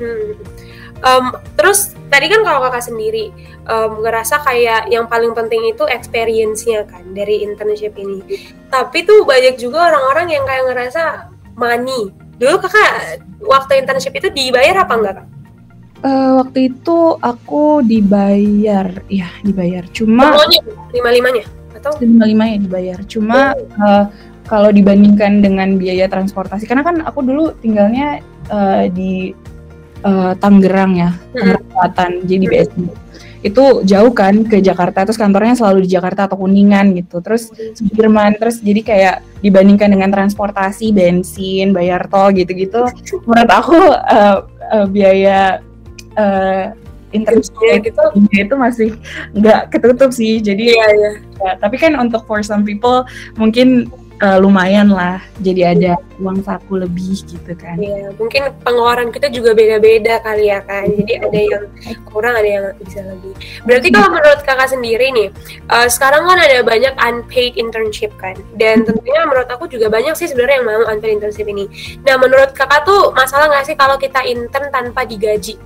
Hmm. 0.04 0.36
Um, 1.02 1.34
terus 1.58 1.98
tadi 2.14 2.30
kan 2.30 2.46
kalau 2.46 2.62
kakak 2.62 2.86
sendiri 2.86 3.34
um, 3.66 4.06
ngerasa 4.06 4.38
kayak 4.46 4.86
yang 4.94 5.10
paling 5.10 5.34
penting 5.34 5.66
itu 5.72 5.82
experience-nya 5.90 6.84
kan 6.84 7.16
dari 7.16 7.48
internship 7.48 7.96
ini. 7.96 8.22
Tapi 8.68 9.08
tuh 9.08 9.24
banyak 9.24 9.56
juga 9.56 9.88
orang-orang 9.88 10.36
yang 10.36 10.44
kayak 10.44 10.68
ngerasa 10.68 11.32
money. 11.56 12.12
Dulu 12.38 12.60
kakak 12.60 13.24
waktu 13.40 13.82
internship 13.82 14.14
itu 14.14 14.30
dibayar 14.30 14.84
apa 14.84 14.94
enggak 15.00 15.16
kak? 15.24 15.41
Uh, 16.02 16.42
waktu 16.42 16.74
itu 16.74 17.22
aku 17.22 17.86
dibayar, 17.86 18.90
ya 19.06 19.30
dibayar. 19.46 19.86
Cuma 19.94 20.34
lima 20.90 21.10
limanya 21.14 21.46
atau 21.78 21.94
lima 22.02 22.26
limanya 22.26 22.58
dibayar. 22.58 22.98
Cuma 23.06 23.54
uh, 23.54 24.10
kalau 24.50 24.74
dibandingkan 24.74 25.46
dengan 25.46 25.78
biaya 25.78 26.10
transportasi, 26.10 26.66
karena 26.66 26.82
kan 26.82 27.06
aku 27.06 27.22
dulu 27.22 27.54
tinggalnya 27.62 28.18
uh, 28.50 28.90
di 28.90 29.38
uh, 30.02 30.34
Tangerang 30.42 30.98
ya, 30.98 31.10
Tangerang 31.38 31.66
Selatan, 31.70 32.12
jadi 32.26 32.46
BSD. 32.50 32.80
Itu 33.42 33.82
jauh 33.86 34.14
kan 34.14 34.46
ke 34.46 34.62
Jakarta, 34.62 35.06
terus 35.06 35.18
kantornya 35.18 35.58
selalu 35.58 35.86
di 35.86 35.90
Jakarta 35.98 36.30
atau 36.30 36.38
Kuningan 36.38 36.98
gitu. 36.98 37.22
Terus 37.26 37.50
Sudirman, 37.78 38.38
terus 38.38 38.62
jadi 38.62 38.82
kayak 38.82 39.16
dibandingkan 39.42 39.90
dengan 39.90 40.10
transportasi, 40.14 40.94
bensin, 40.94 41.74
bayar 41.74 42.06
tol 42.10 42.34
gitu-gitu, 42.34 42.86
menurut 43.30 43.52
aku 43.54 43.78
uh, 43.94 44.46
uh, 44.50 44.86
biaya 44.90 45.62
uh, 46.18 46.74
internet 47.12 47.84
gitu. 47.84 48.04
itu 48.32 48.56
masih 48.56 48.90
nggak 49.36 49.72
ketutup 49.76 50.12
sih. 50.16 50.40
Jadi 50.40 50.76
iya, 50.76 50.88
iya. 50.96 51.12
Ya, 51.42 51.52
tapi 51.60 51.76
kan 51.76 51.96
untuk 52.00 52.24
for 52.26 52.40
some 52.42 52.64
people 52.64 53.04
mungkin 53.36 53.92
uh, 54.22 54.38
lumayan 54.38 54.94
lah 54.94 55.20
jadi 55.42 55.76
ada 55.76 55.94
uang 56.22 56.46
saku 56.46 56.80
lebih 56.80 57.26
gitu 57.26 57.52
kan. 57.58 57.76
Iya 57.82 58.14
mungkin 58.16 58.54
pengeluaran 58.62 59.10
kita 59.10 59.34
juga 59.34 59.58
beda-beda 59.58 60.22
kali 60.22 60.54
ya 60.54 60.62
kan 60.64 60.86
jadi 60.88 61.14
ada 61.26 61.40
yang 61.42 61.64
kurang 62.08 62.38
ada 62.38 62.48
yang 62.48 62.66
bisa 62.80 63.02
lebih. 63.02 63.34
Berarti 63.66 63.88
kalau 63.90 64.10
menurut 64.14 64.40
kakak 64.46 64.70
sendiri 64.72 65.10
nih 65.12 65.30
uh, 65.74 65.90
sekarang 65.90 66.24
kan 66.30 66.38
ada 66.38 66.62
banyak 66.62 66.94
unpaid 67.02 67.58
internship 67.58 68.14
kan? 68.22 68.38
Dan 68.56 68.86
tentunya 68.86 69.26
menurut 69.26 69.50
aku 69.50 69.68
juga 69.68 69.90
banyak 69.90 70.14
sih 70.16 70.30
sebenarnya 70.30 70.62
yang 70.62 70.68
mau 70.70 70.82
unpaid 70.88 71.20
internship 71.20 71.50
ini. 71.50 71.66
Nah 72.06 72.16
menurut 72.22 72.54
kakak 72.54 72.86
tuh 72.86 73.12
masalah 73.18 73.50
nggak 73.50 73.66
sih 73.68 73.76
kalau 73.76 73.98
kita 73.98 74.22
intern 74.24 74.70
tanpa 74.70 75.04
digaji 75.04 75.58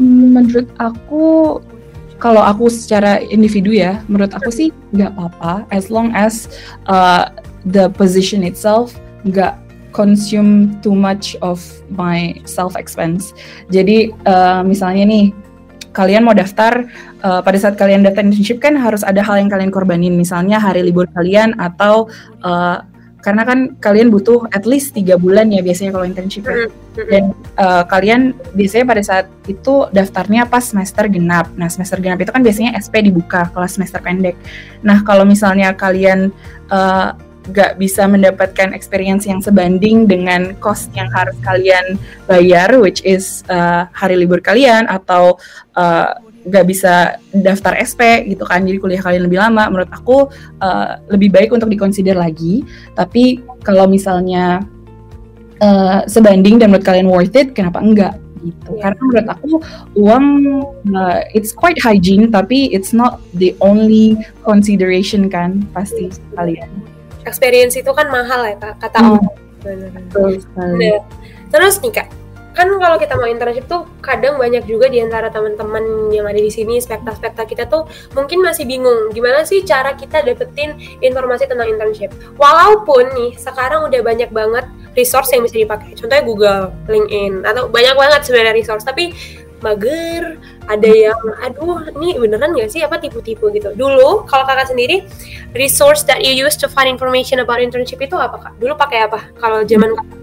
menurut 0.00 0.66
aku 0.80 1.60
kalau 2.20 2.44
aku 2.44 2.68
secara 2.68 3.20
individu 3.20 3.72
ya, 3.72 4.04
menurut 4.08 4.32
aku 4.36 4.52
sih 4.52 4.68
nggak 4.92 5.12
apa-apa 5.16 5.64
as 5.72 5.88
long 5.88 6.12
as 6.12 6.48
uh, 6.88 7.32
the 7.64 7.88
position 7.96 8.44
itself 8.44 8.96
nggak 9.24 9.56
consume 9.96 10.76
too 10.84 10.94
much 10.94 11.34
of 11.40 11.60
my 11.92 12.36
self 12.44 12.76
expense. 12.76 13.32
Jadi 13.72 14.12
uh, 14.28 14.60
misalnya 14.64 15.08
nih 15.08 15.26
kalian 15.90 16.22
mau 16.22 16.36
daftar 16.36 16.86
uh, 17.26 17.42
pada 17.42 17.58
saat 17.58 17.74
kalian 17.74 18.06
daftar 18.06 18.22
internship 18.22 18.62
kan 18.62 18.78
harus 18.78 19.02
ada 19.02 19.24
hal 19.24 19.42
yang 19.42 19.50
kalian 19.50 19.74
korbanin 19.74 20.14
misalnya 20.14 20.62
hari 20.62 20.86
libur 20.86 21.10
kalian 21.18 21.58
atau 21.58 22.06
uh, 22.46 22.86
karena 23.20 23.44
kan 23.44 23.76
kalian 23.78 24.08
butuh 24.08 24.48
at 24.50 24.64
least 24.64 24.96
tiga 24.96 25.20
bulan 25.20 25.52
ya 25.52 25.60
biasanya 25.60 25.92
kalau 25.92 26.08
internship 26.08 26.48
ya. 26.48 26.66
dan 27.08 27.24
uh, 27.60 27.84
kalian 27.86 28.32
biasanya 28.56 28.84
pada 28.88 29.02
saat 29.04 29.26
itu 29.46 29.86
daftarnya 29.92 30.48
pas 30.48 30.64
semester 30.64 31.06
genap. 31.06 31.48
Nah 31.54 31.68
semester 31.68 32.00
genap 32.00 32.20
itu 32.20 32.32
kan 32.32 32.40
biasanya 32.40 32.76
SP 32.80 33.04
dibuka 33.04 33.48
kelas 33.52 33.76
semester 33.76 34.00
pendek. 34.00 34.36
Nah 34.80 35.04
kalau 35.04 35.28
misalnya 35.28 35.76
kalian 35.76 36.32
uh, 36.72 37.12
gak 37.50 37.80
bisa 37.80 38.04
mendapatkan 38.04 38.76
experience 38.76 39.24
yang 39.24 39.40
sebanding 39.40 40.04
dengan 40.04 40.52
cost 40.60 40.92
yang 40.92 41.08
harus 41.10 41.34
kalian 41.40 41.96
bayar 42.28 42.68
which 42.78 43.00
is 43.02 43.42
uh, 43.48 43.88
hari 43.96 44.20
libur 44.20 44.44
kalian 44.44 44.84
atau 44.86 45.40
uh, 45.74 46.14
nggak 46.50 46.66
bisa 46.66 47.22
daftar 47.30 47.78
SP 47.78 48.26
gitu 48.26 48.42
kan 48.42 48.66
jadi 48.66 48.76
kuliah 48.82 49.02
kalian 49.02 49.30
lebih 49.30 49.38
lama. 49.38 49.70
Menurut 49.70 49.90
aku 49.94 50.26
uh, 50.60 50.98
lebih 51.08 51.30
baik 51.30 51.54
untuk 51.54 51.70
dikonsider 51.70 52.18
lagi. 52.18 52.66
Tapi 52.98 53.38
kalau 53.62 53.86
misalnya 53.86 54.60
uh, 55.62 56.02
sebanding 56.10 56.58
dan 56.58 56.74
menurut 56.74 56.84
kalian 56.84 57.08
worth 57.08 57.38
it 57.38 57.54
kenapa 57.54 57.78
enggak? 57.78 58.14
Gitu. 58.40 58.72
Yeah. 58.72 58.88
karena 58.88 59.00
menurut 59.04 59.28
aku 59.28 59.50
uang 60.00 60.26
uh, 60.96 61.20
it's 61.36 61.52
quite 61.52 61.76
hygiene 61.76 62.32
tapi 62.32 62.72
it's 62.72 62.96
not 62.96 63.20
the 63.36 63.52
only 63.60 64.16
consideration 64.48 65.28
kan 65.28 65.60
pasti 65.76 66.08
kalian. 66.32 66.68
Experience 67.28 67.76
itu 67.76 67.92
kan 67.92 68.08
mahal 68.08 68.48
ya 68.48 68.56
kak 68.56 68.80
kata 68.80 68.98
hmm. 69.04 69.20
Betul 69.60 70.40
Nah, 70.56 71.04
terus 71.52 71.76
nih 71.84 71.92
kak 72.00 72.08
kan 72.50 72.66
kalau 72.66 72.96
kita 72.98 73.14
mau 73.14 73.30
internship 73.30 73.66
tuh 73.70 73.86
kadang 74.02 74.36
banyak 74.36 74.66
juga 74.66 74.90
di 74.90 74.98
antara 74.98 75.30
teman-teman 75.30 76.10
yang 76.10 76.26
ada 76.26 76.38
di 76.38 76.50
sini 76.50 76.82
spekta-spekta 76.82 77.46
kita 77.46 77.64
tuh 77.70 77.86
mungkin 78.18 78.42
masih 78.42 78.66
bingung 78.66 79.14
gimana 79.14 79.46
sih 79.46 79.62
cara 79.62 79.94
kita 79.94 80.26
dapetin 80.26 80.74
informasi 81.00 81.46
tentang 81.46 81.70
internship. 81.70 82.10
Walaupun 82.34 83.14
nih 83.14 83.30
sekarang 83.38 83.86
udah 83.86 84.00
banyak 84.02 84.30
banget 84.34 84.66
resource 84.98 85.30
yang 85.30 85.46
bisa 85.46 85.56
dipakai. 85.62 85.94
Contohnya 85.94 86.24
Google, 86.26 86.62
LinkedIn 86.90 87.46
atau 87.46 87.70
banyak 87.70 87.94
banget 87.94 88.20
sebenarnya 88.26 88.54
resource 88.54 88.82
tapi 88.82 89.14
mager, 89.60 90.40
ada 90.72 90.88
yang 90.88 91.20
aduh 91.44 91.84
ini 92.00 92.16
beneran 92.16 92.56
gak 92.56 92.72
sih 92.72 92.80
apa 92.80 92.96
tipu-tipu 92.96 93.52
gitu. 93.52 93.76
Dulu 93.76 94.24
kalau 94.24 94.44
kakak 94.48 94.72
sendiri 94.72 95.04
resource 95.52 96.02
that 96.08 96.24
you 96.24 96.32
use 96.32 96.56
to 96.56 96.66
find 96.66 96.88
information 96.88 97.44
about 97.44 97.60
internship 97.60 98.00
itu 98.00 98.16
apa 98.16 98.40
kak? 98.40 98.52
Dulu 98.58 98.74
pakai 98.74 99.06
apa 99.06 99.30
kalau 99.38 99.62
zaman 99.62 99.94
kakak? 99.94 100.19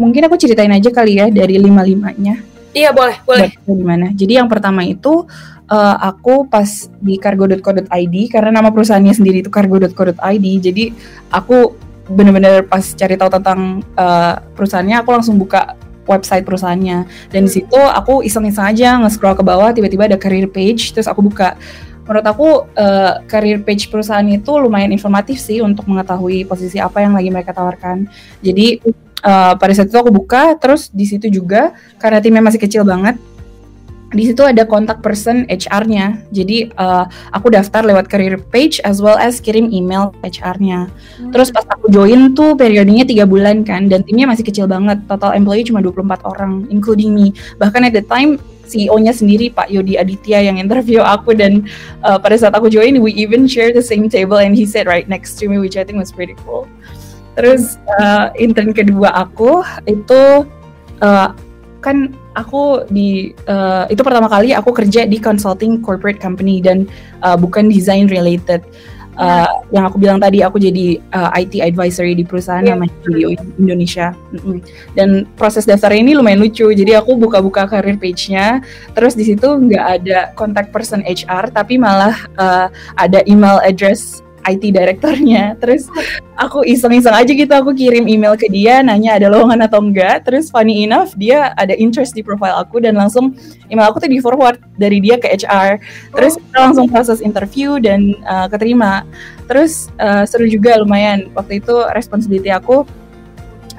Mungkin 0.00 0.24
aku 0.24 0.40
ceritain 0.40 0.72
aja 0.72 0.88
kali 0.88 1.20
ya 1.20 1.28
dari 1.28 1.60
lima 1.60 1.84
limanya. 1.84 2.40
Iya 2.72 2.96
boleh, 2.96 3.20
boleh. 3.26 3.50
Gimana? 3.66 4.14
Jadi 4.16 4.40
yang 4.40 4.48
pertama 4.48 4.86
itu 4.86 5.28
uh, 5.68 5.96
aku 6.00 6.48
pas 6.48 6.88
di 7.02 7.20
cargo.co.id 7.20 8.16
karena 8.32 8.50
nama 8.62 8.72
perusahaannya 8.72 9.12
sendiri 9.12 9.44
itu 9.44 9.50
cargo.co.id. 9.52 10.46
Jadi 10.64 10.84
aku 11.28 11.76
bener-bener 12.10 12.66
pas 12.66 12.82
cari 12.82 13.14
tahu 13.14 13.30
tentang 13.30 13.84
uh, 13.94 14.40
perusahaannya 14.56 14.96
aku 15.02 15.10
langsung 15.14 15.36
buka 15.38 15.78
website 16.10 16.42
perusahaannya 16.42 17.06
dan 17.30 17.40
di 17.46 17.50
situ 17.50 17.78
aku 17.78 18.26
iseng-iseng 18.26 18.66
aja 18.66 18.98
nge-scroll 18.98 19.38
ke 19.38 19.46
bawah 19.46 19.70
tiba-tiba 19.70 20.10
ada 20.10 20.18
career 20.18 20.50
page 20.50 20.90
terus 20.90 21.06
aku 21.06 21.22
buka 21.22 21.54
menurut 22.02 22.26
aku 22.26 22.48
uh, 22.74 23.22
career 23.30 23.62
page 23.62 23.86
perusahaan 23.86 24.26
itu 24.26 24.50
lumayan 24.58 24.90
informatif 24.90 25.38
sih 25.38 25.62
untuk 25.62 25.86
mengetahui 25.86 26.42
posisi 26.50 26.82
apa 26.82 26.98
yang 26.98 27.14
lagi 27.14 27.30
mereka 27.30 27.54
tawarkan 27.54 28.10
jadi 28.42 28.82
uh, 29.24 29.54
pada 29.56 29.72
saat 29.72 29.88
itu 29.88 29.98
aku 29.98 30.12
buka 30.12 30.56
terus 30.56 30.92
di 30.92 31.04
situ 31.08 31.26
juga 31.30 31.72
karena 32.00 32.20
timnya 32.20 32.42
masih 32.44 32.60
kecil 32.60 32.84
banget 32.84 33.16
di 34.10 34.26
situ 34.26 34.42
ada 34.42 34.66
kontak 34.66 35.02
person 35.06 35.46
HR-nya. 35.46 36.18
Jadi 36.34 36.74
uh, 36.74 37.06
aku 37.30 37.54
daftar 37.54 37.86
lewat 37.86 38.10
career 38.10 38.42
page 38.50 38.82
as 38.82 38.98
well 38.98 39.14
as 39.14 39.38
kirim 39.38 39.70
email 39.70 40.10
HR-nya. 40.26 40.90
Hmm. 40.90 41.30
Terus 41.30 41.54
pas 41.54 41.62
aku 41.70 41.90
join 41.94 42.34
tuh 42.34 42.58
periodenya 42.58 43.06
tiga 43.06 43.22
bulan 43.22 43.62
kan 43.62 43.86
dan 43.86 44.02
timnya 44.02 44.26
masih 44.26 44.42
kecil 44.42 44.66
banget. 44.66 44.98
Total 45.06 45.38
employee 45.38 45.62
cuma 45.62 45.78
24 45.78 46.26
orang 46.26 46.66
including 46.74 47.14
me. 47.14 47.30
Bahkan 47.62 47.86
at 47.86 47.94
the 47.94 48.02
time 48.02 48.42
CEO-nya 48.70 49.10
sendiri 49.10 49.50
Pak 49.50 49.70
Yodi 49.70 49.98
Aditya 49.98 50.46
yang 50.46 50.58
interview 50.58 51.02
aku 51.02 51.34
dan 51.34 51.66
uh, 52.06 52.18
pada 52.18 52.38
saat 52.38 52.54
aku 52.54 52.70
join 52.70 53.02
we 53.02 53.10
even 53.14 53.46
share 53.50 53.74
the 53.74 53.82
same 53.82 54.06
table 54.06 54.38
and 54.38 54.54
he 54.54 54.62
sat 54.62 54.86
right 54.86 55.10
next 55.10 55.38
to 55.42 55.50
me 55.50 55.58
which 55.58 55.74
I 55.74 55.82
think 55.82 55.98
was 55.98 56.14
pretty 56.14 56.38
cool. 56.46 56.70
Terus 57.40 57.80
uh, 57.96 58.28
intern 58.36 58.76
kedua 58.76 59.08
aku 59.16 59.64
itu 59.88 60.44
uh, 61.00 61.32
kan 61.80 62.12
aku 62.36 62.84
di 62.92 63.32
uh, 63.48 63.88
itu 63.88 64.04
pertama 64.04 64.28
kali 64.28 64.52
aku 64.52 64.76
kerja 64.76 65.08
di 65.08 65.16
consulting 65.16 65.80
corporate 65.80 66.20
company 66.20 66.60
dan 66.60 66.84
uh, 67.24 67.40
bukan 67.40 67.72
design 67.72 68.12
related. 68.12 68.60
Uh, 69.20 69.44
yang 69.68 69.84
aku 69.84 70.00
bilang 70.00 70.16
tadi 70.16 70.40
aku 70.40 70.56
jadi 70.56 70.96
uh, 71.12 71.28
IT 71.36 71.60
advisory 71.60 72.16
di 72.16 72.24
perusahaan 72.24 72.64
yeah. 72.64 72.72
namanya 72.72 72.94
Video 73.04 73.28
Indonesia 73.60 74.16
dan 74.96 75.28
proses 75.36 75.68
daftar 75.68 75.92
ini 75.92 76.16
lumayan 76.16 76.40
lucu 76.40 76.72
jadi 76.72 77.04
aku 77.04 77.20
buka-buka 77.20 77.68
career 77.68 78.00
page-nya 78.00 78.64
terus 78.96 79.12
di 79.12 79.28
situ 79.28 79.44
nggak 79.44 79.86
ada 80.00 80.32
contact 80.40 80.72
person 80.72 81.04
HR 81.04 81.52
tapi 81.52 81.76
malah 81.76 82.16
uh, 82.40 82.72
ada 82.96 83.20
email 83.28 83.60
address 83.60 84.24
IT 84.46 84.72
direkturnya. 84.72 85.56
Terus 85.60 85.88
aku 86.36 86.64
iseng-iseng 86.64 87.12
aja 87.12 87.32
gitu 87.32 87.52
aku 87.52 87.76
kirim 87.76 88.08
email 88.08 88.36
ke 88.36 88.48
dia 88.48 88.80
nanya 88.80 89.16
ada 89.20 89.28
lowongan 89.28 89.66
atau 89.66 89.80
enggak. 89.82 90.24
Terus 90.24 90.48
funny 90.48 90.84
enough 90.84 91.12
dia 91.16 91.52
ada 91.56 91.76
interest 91.76 92.16
di 92.16 92.22
profile 92.24 92.56
aku 92.60 92.80
dan 92.80 92.96
langsung 92.96 93.36
email 93.68 93.90
aku 93.90 94.00
tuh 94.04 94.10
di 94.10 94.20
forward 94.20 94.60
dari 94.80 95.00
dia 95.00 95.16
ke 95.20 95.28
HR. 95.32 95.80
Terus 96.16 96.38
kita 96.38 96.58
langsung 96.58 96.86
proses 96.88 97.18
interview 97.20 97.80
dan 97.80 98.16
uh, 98.24 98.46
keterima. 98.48 99.04
Terus 99.50 99.90
uh, 99.98 100.22
seru 100.28 100.46
juga 100.46 100.78
lumayan 100.78 101.28
waktu 101.34 101.58
itu 101.58 101.74
responsibility 101.96 102.54
aku 102.54 102.86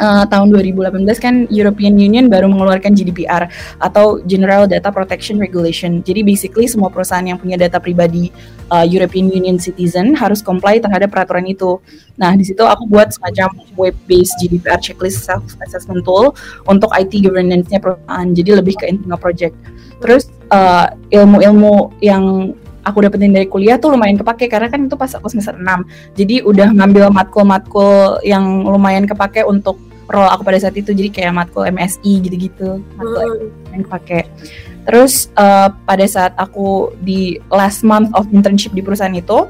uh, 0.02 0.26
tahun 0.26 0.50
2018 0.50 1.06
kan 1.22 1.46
European 1.54 1.96
Union 1.96 2.26
baru 2.28 2.50
mengeluarkan 2.50 2.98
GDPR 2.98 3.48
atau 3.78 4.20
General 4.26 4.66
Data 4.66 4.90
Protection 4.90 5.38
Regulation. 5.38 6.02
Jadi 6.02 6.26
basically 6.26 6.66
semua 6.66 6.90
perusahaan 6.90 7.24
yang 7.24 7.38
punya 7.38 7.56
data 7.56 7.78
pribadi 7.78 8.34
uh, 8.74 8.84
European 8.84 9.30
Union 9.30 9.62
citizen 9.62 10.18
harus 10.18 10.42
comply 10.42 10.82
terhadap 10.82 11.14
peraturan 11.14 11.46
itu. 11.46 11.78
Nah, 12.18 12.34
di 12.34 12.44
situ 12.44 12.66
aku 12.66 12.90
buat 12.90 13.14
semacam 13.14 13.54
web-based 13.78 14.42
GDPR 14.42 14.82
checklist 14.82 15.22
self 15.22 15.46
assessment 15.62 16.02
tool 16.04 16.34
untuk 16.66 16.90
IT 16.98 17.14
governance-nya 17.22 17.78
perusahaan. 17.78 18.28
Jadi 18.34 18.50
lebih 18.58 18.74
ke 18.82 18.90
internal 18.90 19.22
project. 19.22 19.54
Terus 20.02 20.34
uh, 20.50 20.90
ilmu-ilmu 21.14 21.94
yang 22.02 22.58
aku 22.82 23.06
dapetin 23.06 23.30
dari 23.30 23.46
kuliah 23.46 23.78
tuh 23.78 23.94
lumayan 23.94 24.18
kepake 24.18 24.50
karena 24.50 24.66
kan 24.66 24.90
itu 24.90 24.98
pas 24.98 25.14
aku 25.14 25.30
semester 25.30 25.54
6. 25.54 26.18
Jadi 26.18 26.42
udah 26.42 26.74
ngambil 26.74 27.14
matkul-matkul 27.14 28.26
yang 28.26 28.66
lumayan 28.66 29.06
kepake 29.06 29.46
untuk 29.46 29.78
role 30.12 30.30
aku 30.30 30.44
pada 30.44 30.60
saat 30.60 30.76
itu 30.76 30.92
jadi 30.92 31.10
kayak 31.10 31.34
matkul 31.34 31.64
MSI 31.66 32.22
gitu-gitu 32.28 32.84
matkul 33.00 33.50
hmm. 33.50 33.74
yang 33.74 33.84
pakai 33.88 34.22
terus 34.86 35.30
uh, 35.38 35.70
pada 35.86 36.06
saat 36.10 36.34
aku 36.36 36.92
di 37.06 37.38
last 37.54 37.86
month 37.86 38.12
of 38.18 38.28
internship 38.34 38.74
di 38.76 38.82
perusahaan 38.84 39.14
itu 39.14 39.48